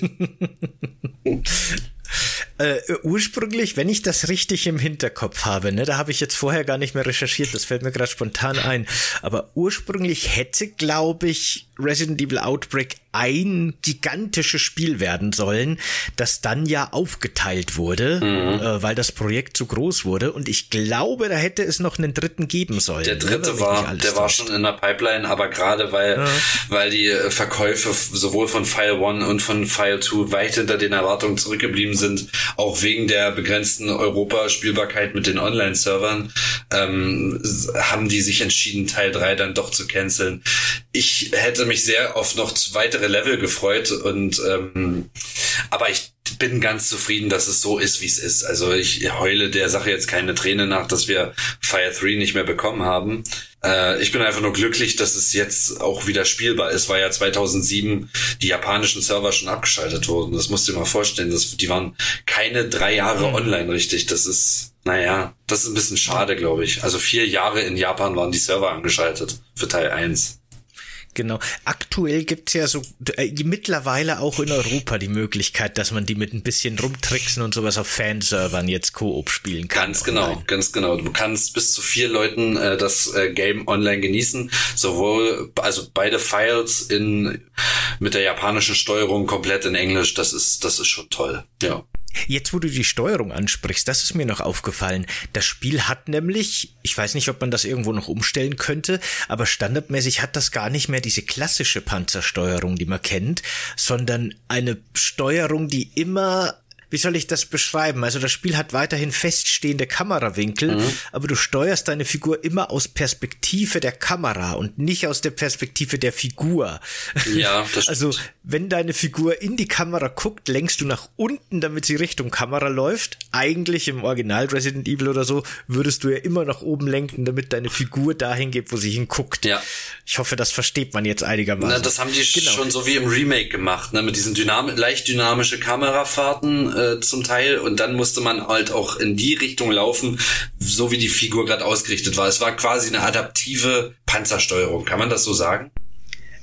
Äh, 2.57 2.79
ursprünglich, 3.03 3.77
wenn 3.77 3.89
ich 3.89 4.03
das 4.03 4.29
richtig 4.29 4.68
im 4.68 4.79
Hinterkopf 4.79 5.45
habe, 5.45 5.73
ne, 5.73 5.85
da 5.85 5.97
habe 5.97 6.12
ich 6.12 6.21
jetzt 6.21 6.37
vorher 6.37 6.62
gar 6.62 6.79
nicht 6.79 6.95
mehr 6.95 7.05
recherchiert, 7.05 7.53
das 7.53 7.64
fällt 7.64 7.83
mir 7.83 7.91
gerade 7.91 8.11
spontan 8.11 8.61
ein, 8.61 8.87
aber 9.23 9.51
ursprünglich 9.57 10.37
hätte, 10.37 10.68
glaube 10.68 11.29
ich, 11.29 11.68
Resident 11.81 12.23
Evil 12.23 12.39
Outbreak 12.39 12.95
ein 13.15 13.75
gigantisches 13.83 14.61
Spiel 14.61 14.99
werden 15.01 15.33
sollen, 15.33 15.79
das 16.17 16.41
dann 16.41 16.67
ja 16.67 16.89
aufgeteilt 16.91 17.77
wurde, 17.77 18.21
mhm. 18.21 18.61
äh, 18.61 18.83
weil 18.83 18.95
das 18.95 19.12
Projekt 19.12 19.57
zu 19.57 19.67
groß 19.67 20.05
wurde. 20.05 20.33
Und 20.33 20.49
ich 20.49 20.71
glaube, 20.71 21.29
da 21.29 21.37
hätte 21.37 21.62
es 21.62 21.79
noch 21.79 21.99
einen 21.99 22.12
dritten 22.12 22.49
geben 22.49 22.81
sollen. 22.81 23.05
Der 23.05 23.17
dritte 23.17 23.61
war, 23.61 23.95
der 23.95 24.17
war 24.17 24.29
schon 24.29 24.49
in 24.49 24.62
der 24.62 24.73
Pipeline, 24.73 25.29
aber 25.29 25.49
gerade 25.49 25.93
weil, 25.93 26.17
ja. 26.19 26.27
weil 26.69 26.91
die 26.91 27.07
äh, 27.07 27.31
Verkäufe 27.31 27.93
sowohl 27.93 28.49
von 28.49 28.65
File 28.65 29.03
1 29.03 29.25
und 29.25 29.41
von 29.41 29.67
File 29.67 30.01
2 30.01 30.33
weit 30.33 30.55
hinter 30.55 30.77
den 30.77 30.93
Erwartungen 30.93 31.39
zurückgeblieben 31.39 31.95
sind, 31.95 32.29
auch 32.57 32.83
wegen 32.83 33.07
der 33.07 33.31
begrenzten 33.31 33.91
Europaspielbarkeit 33.91 35.15
mit 35.15 35.27
den 35.27 35.39
Online-Servern, 35.39 36.33
ähm, 36.73 37.41
haben 37.77 38.09
die 38.09 38.21
sich 38.21 38.41
entschieden, 38.41 38.87
Teil 38.89 39.12
3 39.12 39.37
dann 39.37 39.55
doch 39.55 39.71
zu 39.71 39.87
canceln. 39.87 40.43
Ich 40.93 41.31
hätte 41.33 41.67
mich 41.67 41.85
sehr 41.85 42.17
auf 42.17 42.35
noch 42.35 42.55
weitere 42.73 43.04
Level 43.09 43.39
gefreut 43.39 43.91
und 43.91 44.41
ähm, 44.47 45.11
aber 45.71 45.91
ich 45.91 46.13
bin 46.39 46.61
ganz 46.61 46.89
zufrieden, 46.89 47.29
dass 47.29 47.49
es 47.49 47.61
so 47.61 47.79
ist, 47.79 48.01
wie 48.01 48.07
es 48.07 48.19
ist. 48.19 48.45
Also 48.45 48.73
ich 48.73 49.13
heule 49.19 49.51
der 49.51 49.69
Sache 49.69 49.91
jetzt 49.91 50.09
keine 50.09 50.35
Träne 50.35 50.67
nach, 50.67 50.87
dass 50.87 51.07
wir 51.07 51.35
Fire 51.61 51.91
3 51.91 52.17
nicht 52.17 52.35
mehr 52.35 52.45
bekommen 52.45 52.83
haben. 52.83 53.25
Äh, 53.63 54.03
ich 54.03 54.13
bin 54.13 54.23
einfach 54.23 54.41
nur 54.41 54.53
glücklich, 54.53 54.97
dass 54.97 55.15
es 55.15 55.33
jetzt 55.33 55.81
auch 55.81 56.07
wieder 56.07 56.25
spielbar 56.25 56.71
ist, 56.71 56.89
weil 56.89 57.01
ja 57.01 57.11
2007 57.11 58.11
die 58.43 58.49
japanischen 58.49 59.03
Server 59.03 59.33
schon 59.33 59.49
abgeschaltet 59.49 60.09
wurden. 60.09 60.33
Das 60.33 60.49
musst 60.49 60.67
du 60.67 60.73
dir 60.73 60.79
mal 60.79 60.85
vorstellen. 60.85 61.31
Das, 61.31 61.57
die 61.57 61.69
waren 61.69 61.97
keine 62.27 62.69
drei 62.69 62.95
Jahre 62.95 63.29
mhm. 63.29 63.35
online 63.35 63.73
richtig. 63.73 64.07
Das 64.07 64.27
ist, 64.27 64.73
naja, 64.85 65.35
das 65.47 65.63
ist 65.63 65.69
ein 65.69 65.75
bisschen 65.75 65.97
schade, 65.97 66.37
glaube 66.37 66.65
ich. 66.65 66.83
Also 66.85 66.99
vier 66.99 67.27
Jahre 67.27 67.61
in 67.61 67.77
Japan 67.77 68.17
waren 68.17 68.33
die 68.33 68.39
Server 68.39 68.71
angeschaltet 68.71 69.39
für 69.55 69.69
Teil 69.69 69.91
1. 69.91 70.41
Genau. 71.15 71.39
Aktuell 71.65 72.25
gibt's 72.25 72.53
ja 72.53 72.67
so 72.67 72.83
äh, 73.17 73.33
mittlerweile 73.45 74.21
auch 74.21 74.41
in 74.41 74.51
Europa 74.51 74.99
die 74.99 75.09
Möglichkeit, 75.09 75.79
dass 75.79 75.93
man 75.93 76.07
die 76.07 76.15
mit 76.15 76.33
ein 76.33 76.43
bisschen 76.43 76.79
rumtricksen 76.79 77.43
und 77.43 77.55
sowas 77.55 77.79
auf 77.79 77.87
Fanservern 77.87 78.69
jetzt 78.69 78.93
Koop 78.93 79.31
spielen 79.31 79.69
kann. 79.69 79.87
Ganz 79.87 80.05
genau, 80.05 80.25
online. 80.25 80.45
ganz 80.47 80.73
genau. 80.73 80.97
Du 80.97 81.12
kannst 81.12 81.55
bis 81.55 81.73
zu 81.73 81.81
vier 81.81 82.09
Leuten 82.09 82.57
äh, 82.57 82.77
das 82.77 83.15
äh, 83.15 83.33
Game 83.33 83.67
online 83.69 84.01
genießen. 84.01 84.51
Sowohl, 84.77 85.53
also 85.61 85.87
beide 85.93 86.19
Files 86.19 86.83
in 86.83 87.45
mit 88.01 88.15
der 88.15 88.23
japanischen 88.23 88.75
Steuerung 88.75 89.27
komplett 89.27 89.65
in 89.65 89.75
Englisch. 89.75 90.15
Das 90.15 90.33
ist, 90.33 90.65
das 90.65 90.79
ist 90.79 90.89
schon 90.89 91.09
toll. 91.11 91.45
Ja. 91.62 91.85
Jetzt, 92.27 92.53
wo 92.53 92.59
du 92.59 92.69
die 92.69 92.85
Steuerung 92.85 93.33
ansprichst, 93.33 93.87
das 93.87 94.03
ist 94.03 94.15
mir 94.15 94.27
noch 94.27 94.41
aufgefallen. 94.41 95.07
Das 95.33 95.45
Spiel 95.45 95.83
hat 95.83 96.09
nämlich, 96.09 96.75
ich 96.83 96.97
weiß 96.97 97.15
nicht, 97.15 97.29
ob 97.29 97.41
man 97.41 97.51
das 97.51 97.65
irgendwo 97.65 97.93
noch 97.93 98.09
umstellen 98.09 98.57
könnte, 98.57 99.01
aber 99.29 99.47
standardmäßig 99.47 100.23
hat 100.23 100.37
das 100.37 100.51
gar 100.51 100.71
nicht 100.71 100.89
mehr 100.89 101.01
diese 101.01 101.23
klassische 101.23 101.81
Panzersteuerung, 101.81 102.77
die 102.77 102.87
man 102.87 103.03
kennt, 103.03 103.43
sondern 103.77 104.35
eine 104.49 104.79
Steuerung, 104.95 105.69
die 105.69 105.91
immer 105.95 106.59
wie 106.95 106.99
soll 106.99 107.17
ich 107.17 107.27
das 107.27 107.47
beschreiben? 107.47 108.05
Also 108.05 108.21
das 108.21 108.31
Spiel 108.31 108.57
hat 108.57 108.73
weiterhin 108.73 109.11
feststehende 109.11 109.85
Kamerawinkel, 109.85 110.77
mhm. 110.77 110.93
aber 111.11 111.27
du 111.27 111.35
steuerst 111.35 111.89
deine 111.89 112.05
Figur 112.05 112.45
immer 112.45 112.71
aus 112.71 112.87
Perspektive 112.87 113.81
der 113.81 113.91
Kamera 113.91 114.53
und 114.53 114.79
nicht 114.79 115.09
aus 115.09 115.21
der 115.21 115.33
Perspektive 115.33 115.99
der 115.99 116.12
Figur. 116.12 116.81
Ja, 117.35 117.67
das 117.75 117.89
Also 117.95 118.15
wenn 118.47 118.68
deine 118.68 118.92
Figur 118.92 119.40
in 119.40 119.57
die 119.57 119.66
Kamera 119.66 120.09
guckt, 120.09 120.49
lenkst 120.49 120.82
du 120.82 120.84
nach 120.84 121.09
unten, 121.16 121.62
damit 121.62 121.86
sie 121.86 121.97
Richtung 121.97 122.30
Kamera 122.30 122.68
läuft. 122.68 123.18
Eigentlich 123.32 123.88
im 123.88 124.05
Original 124.05 124.45
Resident 124.45 124.86
Evil 124.86 125.09
oder 125.09 125.24
so 125.24 125.42
würdest 125.66 126.05
du 126.05 126.11
ja 126.11 126.18
immer 126.18 126.45
nach 126.45 126.61
oben 126.61 126.86
lenken, 126.86 127.24
damit 127.24 127.55
deine 127.55 127.70
Figur 127.70 128.14
dahin 128.14 128.51
geht, 128.51 128.70
wo 128.70 128.76
sie 128.76 128.90
hinguckt. 128.90 129.47
Ja. 129.47 129.62
Ich 130.05 130.18
hoffe, 130.18 130.36
das 130.36 130.51
versteht 130.51 130.92
man 130.92 131.07
jetzt 131.07 131.22
einigermaßen. 131.24 131.74
Na, 131.74 131.82
das 131.82 131.99
haben 131.99 132.12
die 132.12 132.22
genau. 132.38 132.51
schon 132.51 132.70
so 132.70 132.86
wie 132.86 132.97
im 132.97 133.07
Remake 133.07 133.49
gemacht, 133.49 133.95
ne? 133.95 134.03
mit 134.03 134.14
diesen 134.14 134.34
dynam 134.34 134.68
leicht 134.76 135.09
dynamische 135.09 135.59
Kamerafahrten 135.59 136.76
äh, 136.76 137.01
zum 137.01 137.24
Teil 137.24 137.57
und 137.59 137.80
dann 137.80 137.95
musste 137.95 138.20
man 138.20 138.47
halt 138.47 138.70
auch 138.70 138.97
in 138.97 139.16
die 139.16 139.34
Richtung 139.34 139.70
laufen, 139.70 140.20
so 140.61 140.90
wie 140.90 140.99
die 140.99 141.09
Figur 141.09 141.47
gerade 141.47 141.64
ausgerichtet 141.64 142.18
war. 142.18 142.28
Es 142.28 142.42
war 142.42 142.55
quasi 142.55 142.88
eine 142.88 143.01
adaptive 143.01 143.95
Panzersteuerung, 144.05 144.84
kann 144.84 144.99
man 144.99 145.09
das 145.09 145.24
so 145.24 145.32
sagen? 145.32 145.70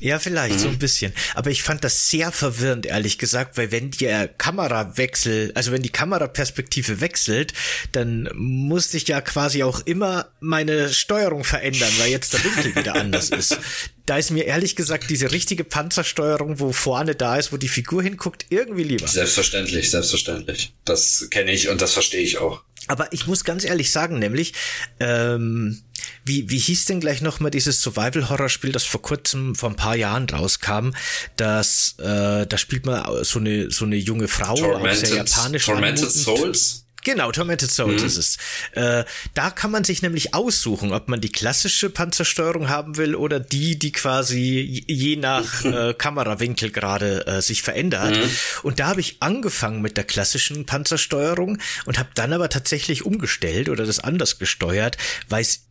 Ja, 0.02 0.18
vielleicht 0.18 0.56
mhm. 0.56 0.60
so 0.60 0.68
ein 0.68 0.80
bisschen. 0.80 1.14
Aber 1.36 1.52
ich 1.52 1.62
fand 1.62 1.84
das 1.84 2.10
sehr 2.10 2.32
verwirrend, 2.32 2.88
ehrlich 2.88 3.20
gesagt, 3.20 3.56
weil 3.56 3.72
wenn 3.72 3.92
der 3.92 4.28
Kamerawechsel, 4.28 5.52
also 5.54 5.72
wenn 5.72 5.84
die 5.84 5.90
Kameraperspektive 5.90 7.02
wechselt, 7.02 7.54
dann 7.92 8.28
musste 8.34 8.98
ich 8.98 9.08
ja 9.08 9.22
quasi 9.22 9.62
auch 9.62 9.80
immer 9.86 10.28
meine 10.40 10.90
Steuerung 10.90 11.44
verändern, 11.44 11.92
weil 12.00 12.10
jetzt 12.10 12.34
der 12.34 12.44
Winkel 12.44 12.76
wieder 12.76 12.96
anders 12.96 13.30
ist. 13.30 13.60
Da 14.08 14.18
ist 14.18 14.32
mir 14.32 14.46
ehrlich 14.46 14.76
gesagt 14.76 15.10
diese 15.12 15.32
richtige 15.32 15.64
Panzersteuerung, 15.64 16.60
wo 16.60 16.72
vorne 16.72 17.14
da 17.14 17.38
ist, 17.38 17.54
wo 17.54 17.58
die 17.58 17.68
Figur 17.68 18.02
hinguckt, 18.02 18.48
irgendwie 18.50 18.84
lieber. 18.84 19.08
Selbstverständlich, 19.08 19.92
selbstverständlich. 19.92 20.74
Das 20.84 21.28
kenne 21.30 21.52
ich 21.52 21.70
und 21.70 21.80
das 21.80 21.94
verstehe 21.94 22.22
ich 22.22 22.40
auch. 22.40 22.64
Aber 22.88 23.14
ich 23.14 23.28
muss 23.28 23.44
ganz 23.44 23.64
ehrlich 23.64 23.92
sagen, 23.92 24.20
nämlich, 24.20 24.54
ähm, 25.00 25.84
wie, 26.24 26.50
wie 26.50 26.58
hieß 26.58 26.86
denn 26.86 27.00
gleich 27.00 27.22
nochmal 27.22 27.52
dieses 27.52 27.82
Survival-Horror-Spiel, 27.82 28.72
das 28.72 28.84
vor 28.84 29.02
kurzem, 29.02 29.56
vor 29.56 29.70
ein 29.70 29.76
paar 29.76 29.96
Jahren 29.96 30.30
rauskam? 30.30 30.92
Das, 31.36 31.96
äh, 32.00 32.46
da 32.46 32.58
spielt 32.58 32.86
man 32.86 33.24
so 33.24 33.40
eine, 33.40 33.72
so 33.72 33.86
eine 33.86 33.96
junge 33.96 34.28
Frau 34.28 34.56
Tormented, 34.56 34.92
aus 34.92 35.10
der 35.10 35.18
japanischen 35.18 35.74
Tormented 35.74 36.04
anmutend. 36.04 36.24
Souls? 36.24 36.86
Genau, 37.04 37.32
Tormented 37.32 37.72
Souls 37.72 38.02
mhm. 38.02 38.08
ist 38.08 38.18
es. 38.18 38.38
Äh, 38.74 39.06
da 39.34 39.50
kann 39.50 39.72
man 39.72 39.84
sich 39.84 40.02
nämlich 40.02 40.34
aussuchen, 40.34 40.94
ob 40.94 41.08
man 41.08 41.20
die 41.20 41.32
klassische 41.32 41.90
Panzersteuerung 41.90 42.70
haben 42.70 42.98
will 42.98 43.16
oder 43.16 43.40
die, 43.40 43.80
die 43.80 43.92
quasi 43.92 44.84
je 44.88 45.16
nach 45.16 45.66
äh, 45.66 45.94
Kamerawinkel 45.96 46.70
gerade 46.72 47.26
äh, 47.26 47.42
sich 47.42 47.64
verändert. 47.64 48.18
Mhm. 48.18 48.30
Und 48.64 48.80
da 48.80 48.88
habe 48.88 49.02
ich 49.02 49.18
angefangen 49.22 49.82
mit 49.82 49.98
der 49.98 50.04
klassischen 50.04 50.66
Panzersteuerung 50.66 51.58
und 51.86 51.98
habe 51.98 52.10
dann 52.14 52.34
aber 52.34 52.50
tatsächlich 52.50 53.04
umgestellt 53.06 53.70
oder 53.70 53.86
das 53.86 54.00
anders 54.00 54.38
gesteuert, 54.38 54.98
weil 55.28 55.42
es 55.42 55.71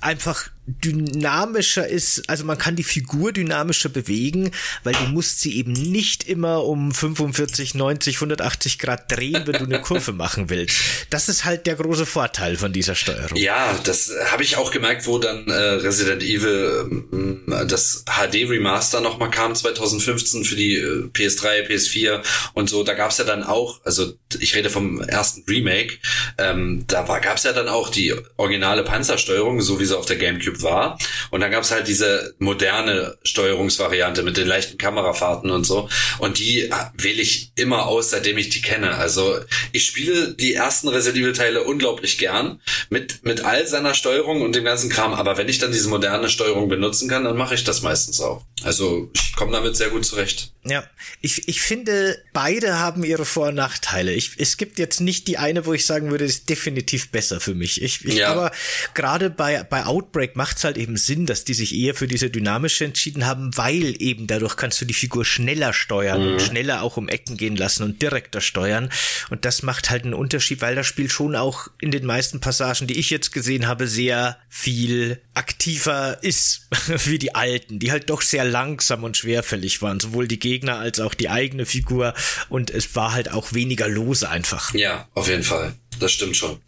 einfach 0.00 0.50
dynamischer 0.68 1.88
ist, 1.88 2.28
also 2.28 2.44
man 2.44 2.58
kann 2.58 2.76
die 2.76 2.82
Figur 2.82 3.32
dynamischer 3.32 3.88
bewegen, 3.88 4.50
weil 4.84 4.92
du 4.92 5.04
musst 5.04 5.40
sie 5.40 5.56
eben 5.56 5.72
nicht 5.72 6.28
immer 6.28 6.64
um 6.64 6.92
45, 6.92 7.74
90, 7.74 8.16
180 8.16 8.78
Grad 8.78 9.10
drehen, 9.10 9.46
wenn 9.46 9.54
du 9.54 9.64
eine 9.64 9.80
Kurve 9.80 10.12
machen 10.12 10.50
willst. 10.50 10.76
Das 11.08 11.28
ist 11.28 11.44
halt 11.46 11.66
der 11.66 11.76
große 11.76 12.04
Vorteil 12.04 12.56
von 12.56 12.72
dieser 12.72 12.94
Steuerung. 12.94 13.36
Ja, 13.36 13.78
das 13.84 14.12
habe 14.30 14.42
ich 14.42 14.56
auch 14.56 14.70
gemerkt, 14.70 15.06
wo 15.06 15.18
dann 15.18 15.48
äh, 15.48 15.52
Resident 15.52 16.22
Evil 16.22 17.02
äh, 17.48 17.66
das 17.66 18.04
HD 18.06 18.48
Remaster 18.48 19.00
nochmal 19.00 19.30
kam 19.30 19.54
2015 19.54 20.44
für 20.44 20.56
die 20.56 20.76
äh, 20.76 21.08
PS3, 21.14 21.66
PS4 21.66 22.22
und 22.52 22.68
so. 22.68 22.82
Da 22.82 22.92
gab's 22.92 23.16
ja 23.16 23.24
dann 23.24 23.42
auch, 23.42 23.80
also 23.84 24.12
ich 24.38 24.54
rede 24.54 24.68
vom 24.68 25.00
ersten 25.00 25.44
Remake, 25.48 25.94
ähm, 26.36 26.84
da 26.86 27.08
war 27.08 27.20
gab's 27.20 27.44
ja 27.44 27.52
dann 27.52 27.68
auch 27.68 27.88
die 27.88 28.14
originale 28.36 28.84
Panzersteuerung, 28.84 29.62
so 29.62 29.80
wie 29.80 29.86
sie 29.86 29.96
auf 29.96 30.06
der 30.06 30.16
GameCube 30.16 30.57
war. 30.62 30.98
Und 31.30 31.40
dann 31.40 31.50
gab's 31.50 31.70
halt 31.70 31.88
diese 31.88 32.34
moderne 32.38 33.16
Steuerungsvariante 33.22 34.22
mit 34.22 34.36
den 34.36 34.46
leichten 34.46 34.78
Kamerafahrten 34.78 35.50
und 35.50 35.64
so. 35.64 35.88
Und 36.18 36.38
die 36.38 36.70
wähle 36.94 37.22
ich 37.22 37.52
immer 37.56 37.86
aus, 37.86 38.10
seitdem 38.10 38.38
ich 38.38 38.48
die 38.48 38.62
kenne. 38.62 38.94
Also 38.94 39.38
ich 39.72 39.84
spiele 39.84 40.34
die 40.34 40.54
ersten 40.54 40.88
Resident 40.88 41.22
Evil 41.22 41.32
Teile 41.32 41.64
unglaublich 41.64 42.18
gern 42.18 42.60
mit, 42.90 43.24
mit 43.24 43.44
all 43.44 43.66
seiner 43.66 43.94
Steuerung 43.94 44.42
und 44.42 44.54
dem 44.54 44.64
ganzen 44.64 44.90
Kram. 44.90 45.14
Aber 45.14 45.36
wenn 45.36 45.48
ich 45.48 45.58
dann 45.58 45.72
diese 45.72 45.88
moderne 45.88 46.28
Steuerung 46.28 46.68
benutzen 46.68 47.08
kann, 47.08 47.24
dann 47.24 47.36
mache 47.36 47.54
ich 47.54 47.64
das 47.64 47.82
meistens 47.82 48.20
auch. 48.20 48.44
Also 48.64 49.10
ich 49.14 49.36
komme 49.36 49.52
damit 49.52 49.76
sehr 49.76 49.90
gut 49.90 50.04
zurecht. 50.04 50.52
Ja, 50.64 50.84
ich, 51.20 51.48
ich 51.48 51.60
finde, 51.60 52.22
beide 52.32 52.78
haben 52.78 53.04
ihre 53.04 53.24
Vor- 53.24 53.48
und 53.48 53.54
Nachteile. 53.54 54.12
Ich, 54.12 54.32
es 54.36 54.56
gibt 54.56 54.78
jetzt 54.78 55.00
nicht 55.00 55.26
die 55.28 55.38
eine, 55.38 55.64
wo 55.64 55.72
ich 55.72 55.86
sagen 55.86 56.10
würde, 56.10 56.24
ist 56.24 56.48
definitiv 56.48 57.10
besser 57.10 57.40
für 57.40 57.54
mich. 57.54 57.80
Ich, 57.80 58.04
ich 58.04 58.14
ja. 58.14 58.28
aber 58.28 58.50
gerade 58.94 59.30
bei, 59.30 59.62
bei 59.62 59.86
Outbreak 59.86 60.36
macht 60.36 60.58
es 60.58 60.64
halt 60.64 60.76
eben 60.76 60.96
Sinn, 60.96 61.26
dass 61.26 61.44
die 61.44 61.54
sich 61.54 61.74
eher 61.74 61.94
für 61.94 62.08
diese 62.08 62.28
dynamische 62.28 62.84
entschieden 62.84 63.24
haben, 63.24 63.56
weil 63.56 63.94
eben 64.02 64.26
dadurch 64.26 64.56
kannst 64.56 64.80
du 64.80 64.84
die 64.84 64.94
Figur 64.94 65.24
schneller 65.24 65.72
steuern 65.72 66.22
mhm. 66.22 66.32
und 66.32 66.42
schneller 66.42 66.82
auch 66.82 66.96
um 66.96 67.08
Ecken 67.08 67.36
gehen 67.36 67.56
lassen 67.56 67.84
und 67.84 68.02
direkter 68.02 68.40
steuern. 68.40 68.90
Und 69.30 69.44
das 69.44 69.62
macht 69.62 69.90
halt 69.90 70.04
einen 70.04 70.14
Unterschied, 70.14 70.60
weil 70.60 70.74
das 70.74 70.86
Spiel 70.86 71.08
schon 71.08 71.34
auch 71.36 71.68
in 71.80 71.90
den 71.90 72.04
meisten 72.04 72.40
Passagen, 72.40 72.86
die 72.86 72.98
ich 72.98 73.10
jetzt 73.10 73.32
gesehen 73.32 73.66
habe, 73.66 73.86
sehr 73.86 74.38
viel 74.48 75.20
aktiver 75.34 76.18
ist 76.22 76.68
wie 77.06 77.18
die 77.18 77.34
alten, 77.34 77.78
die 77.78 77.90
halt 77.90 78.10
doch 78.10 78.22
sehr 78.22 78.44
langsam 78.48 79.04
und 79.04 79.16
schwerfällig 79.16 79.82
waren, 79.82 80.00
sowohl 80.00 80.28
die 80.28 80.38
Gegner 80.38 80.78
als 80.78 81.00
auch 81.00 81.14
die 81.14 81.28
eigene 81.28 81.66
Figur 81.66 82.14
und 82.48 82.70
es 82.70 82.94
war 82.96 83.12
halt 83.12 83.32
auch 83.32 83.52
weniger 83.52 83.88
lose 83.88 84.28
einfach. 84.28 84.74
Ja, 84.74 85.08
auf 85.14 85.28
jeden 85.28 85.44
Fall. 85.44 85.74
Das 86.00 86.12
stimmt 86.12 86.36
schon. 86.36 86.58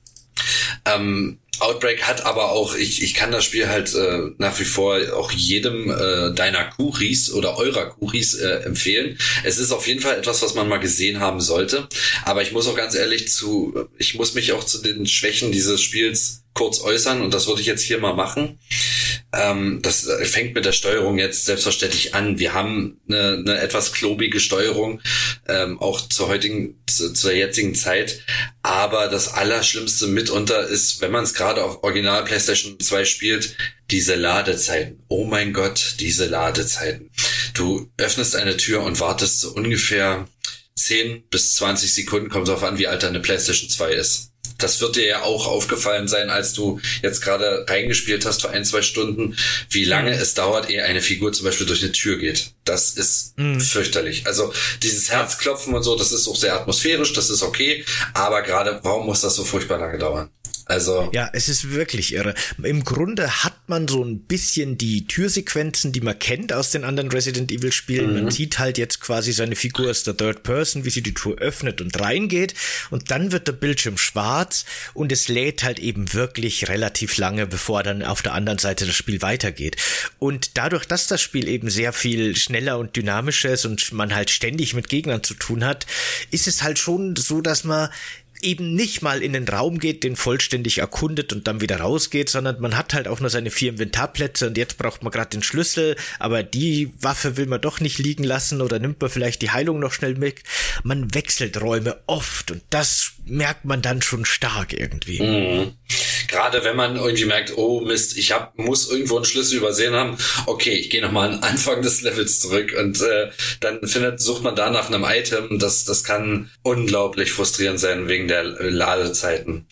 Ähm, 0.85 1.39
Outbreak 1.61 2.05
hat 2.05 2.24
aber 2.24 2.53
auch, 2.53 2.74
ich, 2.74 3.03
ich 3.03 3.14
kann 3.14 3.31
das 3.31 3.45
Spiel 3.45 3.68
halt 3.68 3.95
äh, 3.95 4.31
nach 4.39 4.59
wie 4.59 4.64
vor 4.64 4.99
auch 5.14 5.31
jedem 5.31 5.91
äh, 5.91 6.35
deiner 6.35 6.64
Kuris 6.64 7.31
oder 7.31 7.59
eurer 7.59 7.91
Kuris 7.91 8.35
äh, 8.35 8.62
empfehlen. 8.64 9.18
Es 9.45 9.59
ist 9.59 9.70
auf 9.70 9.87
jeden 9.87 10.01
Fall 10.01 10.18
etwas, 10.18 10.43
was 10.43 10.55
man 10.55 10.68
mal 10.68 10.78
gesehen 10.78 11.20
haben 11.20 11.41
sollte. 11.41 11.89
Aber 12.24 12.43
ich 12.43 12.53
muss 12.53 12.66
auch 12.66 12.76
ganz 12.76 12.95
ehrlich 12.95 13.28
zu, 13.28 13.89
ich 13.99 14.14
muss 14.14 14.35
mich 14.35 14.53
auch 14.53 14.64
zu 14.64 14.78
den 14.78 15.07
Schwächen 15.07 15.53
dieses 15.53 15.83
Spiels 15.83 16.45
kurz 16.55 16.80
äußern 16.80 17.22
und 17.22 17.32
das 17.32 17.46
würde 17.46 17.61
ich 17.61 17.66
jetzt 17.66 17.82
hier 17.82 17.98
mal 17.98 18.14
machen. 18.14 18.59
Ähm, 19.32 19.80
das 19.82 20.09
fängt 20.24 20.55
mit 20.55 20.64
der 20.64 20.72
Steuerung 20.72 21.18
jetzt 21.18 21.44
selbstverständlich 21.44 22.14
an. 22.14 22.38
Wir 22.38 22.53
haben 22.53 23.01
eine, 23.09 23.38
eine 23.38 23.61
etwas 23.61 23.92
klobige 23.92 24.40
Steuerung, 24.40 25.01
ähm, 25.48 25.80
auch 25.80 26.09
zur 26.09 26.28
heutigen, 26.28 26.82
zu, 26.86 27.12
zur 27.12 27.32
jetzigen 27.32 27.74
Zeit. 27.74 28.20
Aber 28.62 29.09
das 29.09 29.32
Allerschlimmste 29.32 30.09
mitunter 30.09 30.66
ist, 30.66 31.01
wenn 31.01 31.12
man 31.12 31.24
es 31.24 31.34
gerade 31.34 31.62
auf 31.62 31.84
Original 31.84 32.24
PlayStation 32.24 32.78
2 32.80 33.05
spielt, 33.05 33.57
diese 33.90 34.16
Ladezeiten. 34.16 35.03
Oh 35.09 35.24
mein 35.24 35.53
Gott, 35.53 35.96
diese 36.01 36.26
Ladezeiten. 36.26 37.11
Du 37.55 37.90
öffnest 37.96 38.34
eine 38.34 38.57
Tür 38.57 38.82
und 38.82 39.01
wartest 39.01 39.40
so 39.40 39.51
ungefähr 39.53 40.28
10 40.74 41.28
bis 41.30 41.55
20 41.55 41.92
Sekunden, 41.92 42.30
kommt 42.30 42.48
drauf 42.48 42.62
an, 42.62 42.78
wie 42.78 42.88
alt 42.88 43.03
deine 43.03 43.20
PlayStation 43.20 43.68
2 43.68 43.92
ist 43.92 44.30
das 44.63 44.81
wird 44.81 44.97
dir 44.97 45.07
ja 45.07 45.23
auch 45.23 45.47
aufgefallen 45.47 46.09
sein, 46.09 46.31
als 46.31 46.53
du 46.53 46.81
jetzt 47.03 47.21
gerade 47.21 47.67
reingespielt 47.69 48.25
hast 48.27 48.43
für 48.43 48.51
ein, 48.51 48.65
zwei 48.65 48.83
Stunden, 48.83 49.37
wie 49.71 49.85
lange 49.85 50.13
es 50.13 50.35
dauert, 50.35 50.71
ehe 50.71 50.85
eine 50.85 51.03
Figur 51.03 51.33
zum 51.33 51.47
Beispiel 51.47 51.67
durch 51.67 51.83
eine 51.83 51.93
Tür 51.93 52.19
geht. 52.19 52.53
Das 52.65 52.91
ist 52.91 53.39
mhm. 53.39 53.61
fürchterlich. 53.61 54.27
Also 54.27 54.53
dieses 54.83 55.11
Herzklopfen 55.11 55.75
und 55.75 55.83
so, 55.83 55.97
das 55.97 56.13
ist 56.13 56.29
auch 56.29 56.37
sehr 56.37 56.55
atmosphärisch, 56.55 57.13
das 57.13 57.31
ist 57.31 57.43
okay. 57.43 57.85
Aber 58.15 58.43
gerade, 58.43 58.81
warum 58.83 59.07
muss 59.07 59.21
das 59.21 59.35
so 59.35 59.45
furchtbar 59.45 59.79
lange 59.79 59.99
dauern? 59.99 60.31
Also. 60.71 61.11
Ja, 61.12 61.29
es 61.33 61.49
ist 61.49 61.71
wirklich 61.71 62.14
irre. 62.14 62.35
Im 62.62 62.85
Grunde 62.85 63.43
hat 63.43 63.68
man 63.68 63.89
so 63.89 64.05
ein 64.05 64.21
bisschen 64.21 64.79
die 64.79 65.05
Türsequenzen, 65.05 65.91
die 65.91 66.01
man 66.01 66.16
kennt 66.16 66.53
aus 66.53 66.71
den 66.71 66.85
anderen 66.85 67.11
Resident 67.11 67.51
Evil 67.51 67.73
Spielen. 67.73 68.14
Mhm. 68.14 68.23
Man 68.23 68.31
sieht 68.31 68.61
halt 68.61 68.79
jetzt 68.79 69.01
quasi 69.01 69.33
seine 69.33 69.57
Figur 69.57 69.91
aus 69.91 70.05
der 70.05 70.16
Third 70.16 70.45
Person, 70.45 70.85
wie 70.85 70.91
sie 70.91 71.03
die 71.03 71.12
Tür 71.12 71.39
öffnet 71.39 71.81
und 71.81 71.99
reingeht. 72.01 72.55
Und 72.91 73.11
dann 73.11 73.33
wird 73.33 73.49
der 73.49 73.53
Bildschirm 73.53 73.99
schwarz 73.99 74.64
und 74.95 75.11
es 75.11 75.27
lädt 75.27 75.64
halt 75.64 75.81
eben 75.81 76.12
wirklich 76.14 76.68
relativ 76.68 77.16
lange, 77.16 77.49
bevor 77.49 77.83
dann 77.83 78.05
auf 78.05 78.23
der 78.23 78.35
anderen 78.35 78.61
Seite 78.61 78.87
das 78.87 78.95
Spiel 78.95 79.23
weitergeht. 79.23 79.77
Und 80.21 80.57
dadurch, 80.57 80.85
dass 80.87 81.09
das 81.09 81.21
Spiel 81.21 81.49
eben 81.49 81.68
sehr 81.68 81.93
viel 81.93 82.37
schneller 82.37 82.79
und 82.79 82.95
dynamischer 82.95 83.51
ist 83.51 83.64
und 83.66 83.93
man 83.93 84.14
halt 84.14 84.31
ständig 84.31 84.75
mit 84.75 84.89
Gegnern 84.89 85.25
zu 85.25 85.35
tun 85.35 85.64
hat, 85.64 85.87
ist 86.31 86.47
es 86.47 86.62
halt 86.62 86.79
schon 86.79 87.16
so, 87.16 87.41
dass 87.41 87.64
man 87.64 87.89
eben 88.43 88.74
nicht 88.74 89.03
mal 89.03 89.22
in 89.22 89.32
den 89.32 89.49
Raum 89.49 89.78
geht, 89.78 90.05
den 90.05 90.16
vollständig 90.16 90.78
erkundet 90.78 91.32
und 91.32 91.47
dann 91.47 91.61
wieder 91.61 91.80
rausgeht, 91.80 92.28
sondern 92.28 92.61
man 92.61 92.76
hat 92.76 92.95
halt 92.95 93.09
auch 93.09 93.20
nur 93.20 93.30
seine 93.30 93.51
vier 93.51 93.70
Inventarplätze 93.70 94.47
und 94.47 94.57
jetzt 94.57 94.78
braucht 94.78 95.03
man 95.03 95.12
gerade 95.12 95.30
den 95.30 95.43
Schlüssel, 95.43 95.97
aber 96.18 96.43
die 96.43 96.93
Waffe 97.01 97.36
will 97.36 97.47
man 97.47 97.61
doch 97.61 97.80
nicht 97.80 97.99
liegen 97.99 98.24
lassen 98.24 98.61
oder 98.61 98.78
nimmt 98.78 99.01
man 99.01 99.11
vielleicht 99.11 99.43
die 99.43 99.51
Heilung 99.51 99.78
noch 99.78 99.93
schnell 99.93 100.14
mit. 100.14 100.43
Man 100.82 101.14
wechselt 101.14 101.61
Räume 101.61 101.99
oft 102.07 102.51
und 102.51 102.62
das 102.70 103.12
merkt 103.26 103.64
man 103.64 103.82
dann 103.82 104.03
schon 104.03 104.24
stark 104.24 104.72
irgendwie. 104.72 105.22
Mhm. 105.22 105.72
Gerade 106.28 106.64
wenn 106.64 106.76
man 106.76 106.97
irgendwie 106.97 107.24
merkt, 107.24 107.57
oh 107.57 107.80
Mist, 107.80 108.16
ich 108.16 108.32
hab, 108.32 108.57
muss 108.57 108.91
irgendwo 108.91 109.16
einen 109.16 109.24
Schlüssel 109.24 109.59
übersehen 109.59 109.95
haben. 109.95 110.16
Okay, 110.47 110.72
ich 110.72 110.91
gehe 110.91 111.03
nochmal 111.03 111.32
an 111.32 111.41
Anfang 111.41 111.82
des 111.82 112.03
Levels 112.03 112.41
zurück 112.41 112.74
und 112.78 113.01
äh, 113.01 113.30
dann 113.61 113.86
findet, 113.86 114.20
sucht 114.20 114.45
man 114.45 114.55
da 114.55 114.70
nach 114.70 114.88
einem 114.88 115.05
Item. 115.05 115.59
Das, 115.59 115.84
das 115.84 116.05
kann 116.05 116.51
unglaublich 116.62 117.32
frustrierend 117.32 117.80
sein 117.80 118.09
wegen 118.09 118.28
der 118.31 118.45
Ladezeiten. 118.45 119.66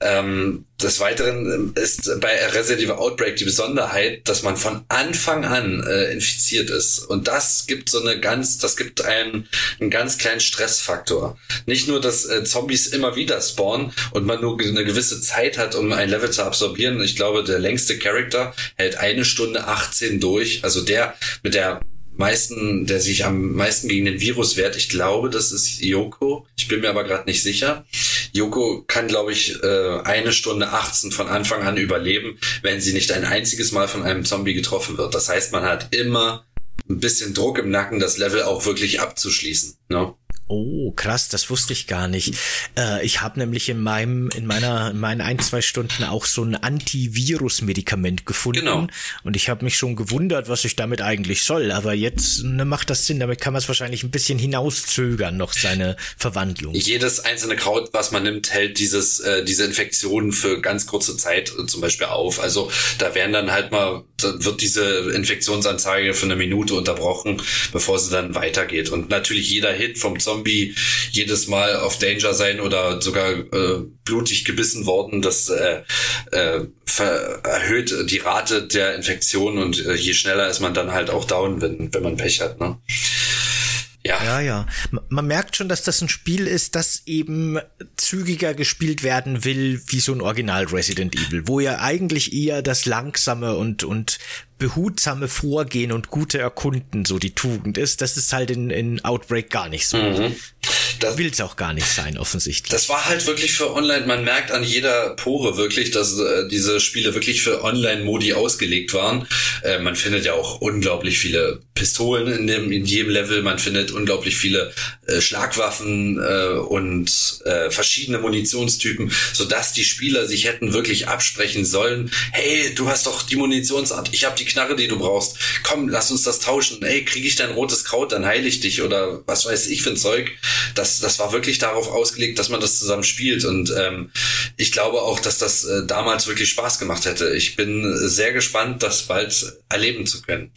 Ähm, 0.00 0.66
des 0.82 1.00
Weiteren 1.00 1.72
ist 1.74 2.20
bei 2.20 2.46
Resident 2.48 2.82
Evil 2.82 2.96
Outbreak 2.96 3.36
die 3.36 3.44
Besonderheit, 3.44 4.28
dass 4.28 4.42
man 4.42 4.58
von 4.58 4.84
Anfang 4.88 5.46
an 5.46 5.82
äh, 5.86 6.12
infiziert 6.12 6.68
ist. 6.68 6.98
Und 6.98 7.28
das 7.28 7.66
gibt 7.66 7.88
so 7.88 8.02
eine 8.02 8.20
ganz, 8.20 8.58
das 8.58 8.76
gibt 8.76 9.02
einen, 9.02 9.48
einen 9.80 9.88
ganz 9.88 10.18
kleinen 10.18 10.40
Stressfaktor. 10.40 11.38
Nicht 11.64 11.88
nur, 11.88 12.00
dass 12.00 12.26
äh, 12.26 12.44
Zombies 12.44 12.88
immer 12.88 13.16
wieder 13.16 13.40
spawnen 13.40 13.92
und 14.10 14.26
man 14.26 14.42
nur 14.42 14.60
eine 14.60 14.84
gewisse 14.84 15.22
Zeit 15.22 15.56
hat, 15.56 15.74
um 15.74 15.92
ein 15.92 16.10
Level 16.10 16.30
zu 16.30 16.42
absorbieren. 16.42 17.00
Ich 17.00 17.16
glaube, 17.16 17.42
der 17.42 17.58
längste 17.58 17.98
Charakter 17.98 18.54
hält 18.76 18.98
eine 18.98 19.24
Stunde 19.24 19.66
18 19.66 20.20
durch. 20.20 20.62
Also 20.62 20.82
der 20.82 21.14
mit 21.42 21.54
der 21.54 21.80
meisten, 22.16 22.86
der 22.86 23.00
sich 23.00 23.24
am 23.24 23.52
meisten 23.52 23.88
gegen 23.88 24.06
den 24.06 24.20
Virus 24.20 24.56
wehrt. 24.56 24.76
Ich 24.76 24.88
glaube, 24.88 25.30
das 25.30 25.52
ist 25.52 25.80
Yoko. 25.80 26.46
Ich 26.56 26.68
bin 26.68 26.80
mir 26.80 26.90
aber 26.90 27.04
gerade 27.04 27.28
nicht 27.28 27.42
sicher. 27.42 27.84
Yoko 28.32 28.84
kann, 28.86 29.08
glaube 29.08 29.32
ich, 29.32 29.62
äh, 29.62 30.00
eine 30.04 30.32
Stunde 30.32 30.68
18 30.68 31.12
von 31.12 31.28
Anfang 31.28 31.62
an 31.62 31.76
überleben, 31.76 32.38
wenn 32.62 32.80
sie 32.80 32.92
nicht 32.92 33.12
ein 33.12 33.24
einziges 33.24 33.72
Mal 33.72 33.88
von 33.88 34.02
einem 34.02 34.24
Zombie 34.24 34.54
getroffen 34.54 34.98
wird. 34.98 35.14
Das 35.14 35.28
heißt, 35.28 35.52
man 35.52 35.64
hat 35.64 35.94
immer 35.94 36.44
ein 36.88 37.00
bisschen 37.00 37.34
Druck 37.34 37.58
im 37.58 37.70
Nacken, 37.70 38.00
das 38.00 38.18
Level 38.18 38.42
auch 38.42 38.64
wirklich 38.64 39.00
abzuschließen. 39.00 39.76
Ne? 39.88 40.14
Oh, 40.48 40.92
krass, 40.92 41.28
das 41.28 41.50
wusste 41.50 41.72
ich 41.72 41.88
gar 41.88 42.06
nicht. 42.06 42.34
Äh, 42.78 43.04
ich 43.04 43.20
habe 43.20 43.40
nämlich 43.40 43.68
in 43.68 43.80
meinem, 43.80 44.28
in 44.36 44.46
meiner, 44.46 44.92
in 44.92 45.00
meinen 45.00 45.20
ein, 45.20 45.40
zwei 45.40 45.60
Stunden 45.60 46.04
auch 46.04 46.24
so 46.24 46.44
ein 46.44 46.54
Antivirus-Medikament 46.54 48.26
gefunden. 48.26 48.60
Genau. 48.60 48.86
Und 49.24 49.34
ich 49.34 49.48
habe 49.48 49.64
mich 49.64 49.76
schon 49.76 49.96
gewundert, 49.96 50.48
was 50.48 50.64
ich 50.64 50.76
damit 50.76 51.02
eigentlich 51.02 51.42
soll. 51.42 51.72
Aber 51.72 51.94
jetzt 51.94 52.44
ne, 52.44 52.64
macht 52.64 52.90
das 52.90 53.06
Sinn. 53.06 53.18
Damit 53.18 53.40
kann 53.40 53.54
man 53.54 53.58
es 53.58 53.66
wahrscheinlich 53.66 54.04
ein 54.04 54.12
bisschen 54.12 54.38
hinauszögern, 54.38 55.36
noch 55.36 55.52
seine 55.52 55.96
Verwandlung. 56.16 56.74
Jedes 56.74 57.18
einzelne 57.20 57.56
Kraut, 57.56 57.88
was 57.92 58.12
man 58.12 58.22
nimmt, 58.22 58.52
hält 58.52 58.78
dieses, 58.78 59.18
äh, 59.18 59.44
diese 59.44 59.64
Infektionen 59.64 60.30
für 60.30 60.60
ganz 60.60 60.86
kurze 60.86 61.16
Zeit 61.16 61.52
äh, 61.58 61.66
zum 61.66 61.80
Beispiel 61.80 62.06
auf. 62.06 62.38
Also 62.38 62.70
da 62.98 63.16
werden 63.16 63.32
dann 63.32 63.50
halt 63.50 63.72
mal, 63.72 64.04
da 64.18 64.32
wird 64.44 64.60
diese 64.60 65.10
Infektionsanzeige 65.12 66.14
für 66.14 66.26
eine 66.26 66.36
Minute 66.36 66.74
unterbrochen, 66.74 67.42
bevor 67.72 67.98
sie 67.98 68.12
dann 68.12 68.36
weitergeht. 68.36 68.90
Und 68.90 69.08
natürlich 69.10 69.50
jeder 69.50 69.72
Hit 69.72 69.98
vom 69.98 70.20
Zombie 70.20 70.35
Zombie 70.36 70.74
jedes 71.10 71.48
Mal 71.48 71.76
auf 71.76 71.98
Danger 71.98 72.34
sein 72.34 72.60
oder 72.60 73.00
sogar 73.00 73.30
äh, 73.32 73.82
blutig 74.04 74.44
gebissen 74.44 74.86
worden. 74.86 75.22
Das 75.22 75.48
äh, 75.48 75.82
äh, 76.32 76.66
erhöht 77.42 78.10
die 78.10 78.18
Rate 78.18 78.66
der 78.66 78.94
Infektion 78.94 79.58
und 79.58 79.84
äh, 79.84 79.94
je 79.94 80.14
schneller 80.14 80.48
ist 80.48 80.60
man 80.60 80.74
dann 80.74 80.92
halt 80.92 81.10
auch 81.10 81.24
down, 81.24 81.60
wenn, 81.60 81.92
wenn 81.92 82.02
man 82.02 82.16
Pech 82.16 82.40
hat. 82.40 82.60
Ne? 82.60 82.76
Ja. 84.04 84.22
ja, 84.22 84.40
ja. 84.40 84.66
Man 85.08 85.26
merkt 85.26 85.56
schon, 85.56 85.68
dass 85.68 85.82
das 85.82 86.00
ein 86.00 86.08
Spiel 86.08 86.46
ist, 86.46 86.76
das 86.76 87.02
eben 87.06 87.58
zügiger 87.96 88.54
gespielt 88.54 89.02
werden 89.02 89.44
will, 89.44 89.82
wie 89.88 89.98
so 89.98 90.12
ein 90.12 90.20
Original 90.20 90.66
Resident 90.66 91.16
Evil, 91.16 91.48
wo 91.48 91.58
ja 91.58 91.80
eigentlich 91.80 92.32
eher 92.32 92.62
das 92.62 92.86
langsame 92.86 93.56
und, 93.56 93.82
und 93.82 94.20
behutsame 94.58 95.28
Vorgehen 95.28 95.92
und 95.92 96.08
gute 96.08 96.38
Erkunden 96.38 97.04
so 97.04 97.18
die 97.18 97.34
Tugend 97.34 97.78
ist. 97.78 98.00
Das 98.00 98.16
ist 98.16 98.32
halt 98.32 98.50
in, 98.50 98.70
in 98.70 99.04
Outbreak 99.04 99.50
gar 99.50 99.68
nicht 99.68 99.88
so. 99.88 99.98
Mhm. 99.98 100.34
Das 101.00 101.18
will 101.18 101.30
es 101.30 101.40
auch 101.40 101.56
gar 101.56 101.74
nicht 101.74 101.86
sein, 101.86 102.16
offensichtlich. 102.16 102.70
Das 102.70 102.88
war 102.88 103.04
halt 103.06 103.26
wirklich 103.26 103.52
für 103.52 103.72
Online, 103.74 104.06
man 104.06 104.24
merkt 104.24 104.50
an 104.50 104.64
jeder 104.64 105.10
Pore 105.10 105.56
wirklich, 105.56 105.90
dass 105.90 106.18
äh, 106.18 106.48
diese 106.48 106.80
Spiele 106.80 107.14
wirklich 107.14 107.42
für 107.42 107.62
Online-Modi 107.62 108.32
ausgelegt 108.32 108.94
waren. 108.94 109.26
Äh, 109.62 109.78
man 109.80 109.94
findet 109.94 110.24
ja 110.24 110.32
auch 110.32 110.60
unglaublich 110.60 111.18
viele 111.18 111.60
Pistolen 111.74 112.32
in, 112.32 112.46
dem, 112.46 112.72
in 112.72 112.86
jedem 112.86 113.10
Level, 113.12 113.42
man 113.42 113.58
findet 113.58 113.90
unglaublich 113.90 114.36
viele 114.36 114.72
äh, 115.06 115.20
Schlagwaffen 115.20 116.18
äh, 116.18 116.58
und 116.58 117.40
äh, 117.44 117.70
verschiedene 117.70 118.18
Munitionstypen, 118.18 119.12
sodass 119.34 119.74
die 119.74 119.84
Spieler 119.84 120.26
sich 120.26 120.46
hätten 120.46 120.72
wirklich 120.72 121.08
absprechen 121.08 121.64
sollen, 121.64 122.10
hey, 122.32 122.74
du 122.74 122.88
hast 122.88 123.06
doch 123.06 123.22
die 123.22 123.36
Munitionsart, 123.36 124.08
ich 124.12 124.24
habe 124.24 124.36
die 124.36 124.45
Knarre, 124.46 124.76
die 124.76 124.88
du 124.88 124.98
brauchst. 124.98 125.38
Komm, 125.62 125.88
lass 125.88 126.10
uns 126.10 126.22
das 126.22 126.40
tauschen. 126.40 126.82
Ey, 126.82 127.04
kriege 127.04 127.26
ich 127.26 127.36
dein 127.36 127.50
rotes 127.50 127.84
Kraut, 127.84 128.12
dann 128.12 128.26
heile 128.26 128.48
ich 128.48 128.60
dich 128.60 128.82
oder 128.82 129.22
was 129.26 129.46
weiß 129.46 129.68
ich 129.68 129.82
für 129.82 129.90
ein 129.90 129.96
Zeug. 129.96 130.30
Das, 130.74 131.00
das 131.00 131.18
war 131.18 131.32
wirklich 131.32 131.58
darauf 131.58 131.88
ausgelegt, 131.88 132.38
dass 132.38 132.48
man 132.48 132.60
das 132.60 132.78
zusammen 132.78 133.04
spielt. 133.04 133.44
Und 133.44 133.72
ähm, 133.76 134.10
ich 134.56 134.72
glaube 134.72 135.02
auch, 135.02 135.20
dass 135.20 135.38
das 135.38 135.64
äh, 135.64 135.86
damals 135.86 136.26
wirklich 136.26 136.48
Spaß 136.50 136.78
gemacht 136.78 137.04
hätte. 137.04 137.34
Ich 137.34 137.56
bin 137.56 137.96
sehr 138.08 138.32
gespannt, 138.32 138.82
das 138.82 139.02
bald 139.02 139.58
erleben 139.68 140.06
zu 140.06 140.22
können. 140.22 140.52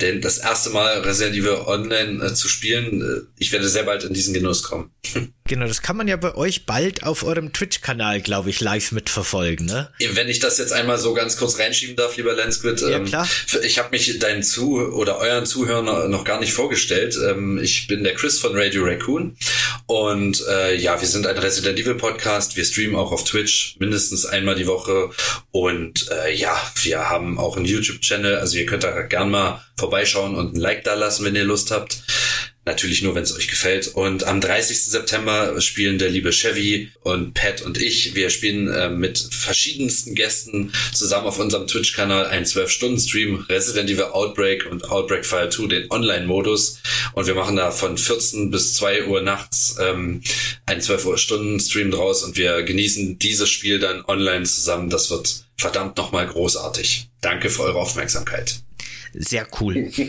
Denn 0.00 0.20
das 0.20 0.38
erste 0.38 0.70
Mal 0.70 1.00
Resident 1.00 1.36
Evil 1.36 1.62
Online 1.66 2.24
äh, 2.24 2.34
zu 2.34 2.48
spielen. 2.48 3.00
Äh, 3.00 3.26
ich 3.38 3.52
werde 3.52 3.68
sehr 3.68 3.84
bald 3.84 4.04
in 4.04 4.12
diesen 4.12 4.34
Genuss 4.34 4.62
kommen. 4.62 4.90
Genau, 5.46 5.66
das 5.66 5.82
kann 5.82 5.98
man 5.98 6.08
ja 6.08 6.16
bei 6.16 6.34
euch 6.36 6.64
bald 6.64 7.02
auf 7.02 7.22
eurem 7.22 7.52
Twitch-Kanal, 7.52 8.22
glaube 8.22 8.48
ich, 8.48 8.62
live 8.62 8.92
mitverfolgen, 8.92 9.66
ne? 9.66 9.90
Wenn 10.12 10.30
ich 10.30 10.38
das 10.38 10.56
jetzt 10.56 10.72
einmal 10.72 10.96
so 10.96 11.12
ganz 11.12 11.36
kurz 11.36 11.58
reinschieben 11.58 11.96
darf, 11.96 12.16
lieber 12.16 12.32
Lensquid. 12.32 12.80
Ja, 12.80 12.88
ähm, 12.88 13.04
klar. 13.04 13.28
Ich 13.62 13.78
habe 13.78 13.90
mich 13.90 14.18
deinen 14.18 14.42
Zu- 14.42 14.78
oder 14.94 15.18
euren 15.18 15.44
Zuhörern 15.44 16.10
noch 16.10 16.24
gar 16.24 16.40
nicht 16.40 16.54
vorgestellt. 16.54 17.18
Ähm, 17.22 17.60
ich 17.62 17.88
bin 17.88 18.04
der 18.04 18.14
Chris 18.14 18.38
von 18.38 18.56
Radio 18.56 18.84
Raccoon 18.84 19.36
und 19.84 20.42
äh, 20.48 20.76
ja, 20.76 20.98
wir 20.98 21.06
sind 21.06 21.26
ein 21.26 21.36
Resident 21.36 21.78
Evil 21.78 21.96
Podcast. 21.96 22.56
Wir 22.56 22.64
streamen 22.64 22.96
auch 22.96 23.12
auf 23.12 23.24
Twitch 23.24 23.76
mindestens 23.78 24.24
einmal 24.24 24.54
die 24.54 24.66
Woche 24.66 25.10
und 25.50 26.10
äh, 26.10 26.34
ja, 26.34 26.58
wir 26.82 27.10
haben 27.10 27.38
auch 27.38 27.58
einen 27.58 27.66
YouTube-Channel. 27.66 28.36
Also 28.36 28.56
ihr 28.56 28.64
könnt 28.64 28.84
da 28.84 29.02
gern 29.02 29.30
mal 29.30 29.62
vorbeischauen 29.84 30.34
und 30.34 30.54
ein 30.54 30.60
Like 30.60 30.82
da 30.84 30.94
lassen, 30.94 31.26
wenn 31.26 31.36
ihr 31.36 31.44
Lust 31.44 31.70
habt. 31.70 31.98
Natürlich 32.66 33.02
nur, 33.02 33.14
wenn 33.14 33.24
es 33.24 33.36
euch 33.36 33.48
gefällt. 33.48 33.88
Und 33.88 34.24
am 34.24 34.40
30. 34.40 34.84
September 34.84 35.60
spielen 35.60 35.98
der 35.98 36.08
liebe 36.08 36.30
Chevy 36.30 36.88
und 37.02 37.34
Pat 37.34 37.60
und 37.60 37.76
ich, 37.76 38.14
wir 38.14 38.30
spielen 38.30 38.68
äh, 38.68 38.88
mit 38.88 39.18
verschiedensten 39.18 40.14
Gästen 40.14 40.72
zusammen 40.94 41.26
auf 41.26 41.38
unserem 41.38 41.66
Twitch-Kanal 41.66 42.24
einen 42.24 42.46
12-Stunden-Stream, 42.46 43.44
Resident 43.50 43.90
Evil 43.90 44.04
Outbreak 44.04 44.64
und 44.70 44.90
Outbreak 44.90 45.26
Fire 45.26 45.50
2, 45.50 45.66
den 45.66 45.90
Online-Modus. 45.90 46.78
Und 47.12 47.26
wir 47.26 47.34
machen 47.34 47.56
da 47.56 47.70
von 47.70 47.98
14 47.98 48.50
bis 48.50 48.72
2 48.76 49.08
Uhr 49.08 49.20
nachts 49.20 49.76
ähm, 49.78 50.22
einen 50.64 50.80
12-Stunden-Stream 50.80 51.90
draus 51.90 52.24
und 52.24 52.38
wir 52.38 52.62
genießen 52.62 53.18
dieses 53.18 53.50
Spiel 53.50 53.78
dann 53.78 54.02
online 54.06 54.44
zusammen. 54.44 54.88
Das 54.88 55.10
wird 55.10 55.44
verdammt 55.58 55.98
nochmal 55.98 56.26
großartig. 56.26 57.10
Danke 57.20 57.50
für 57.50 57.64
eure 57.64 57.78
Aufmerksamkeit. 57.80 58.63
Sehr 59.14 59.46
cool. 59.60 59.90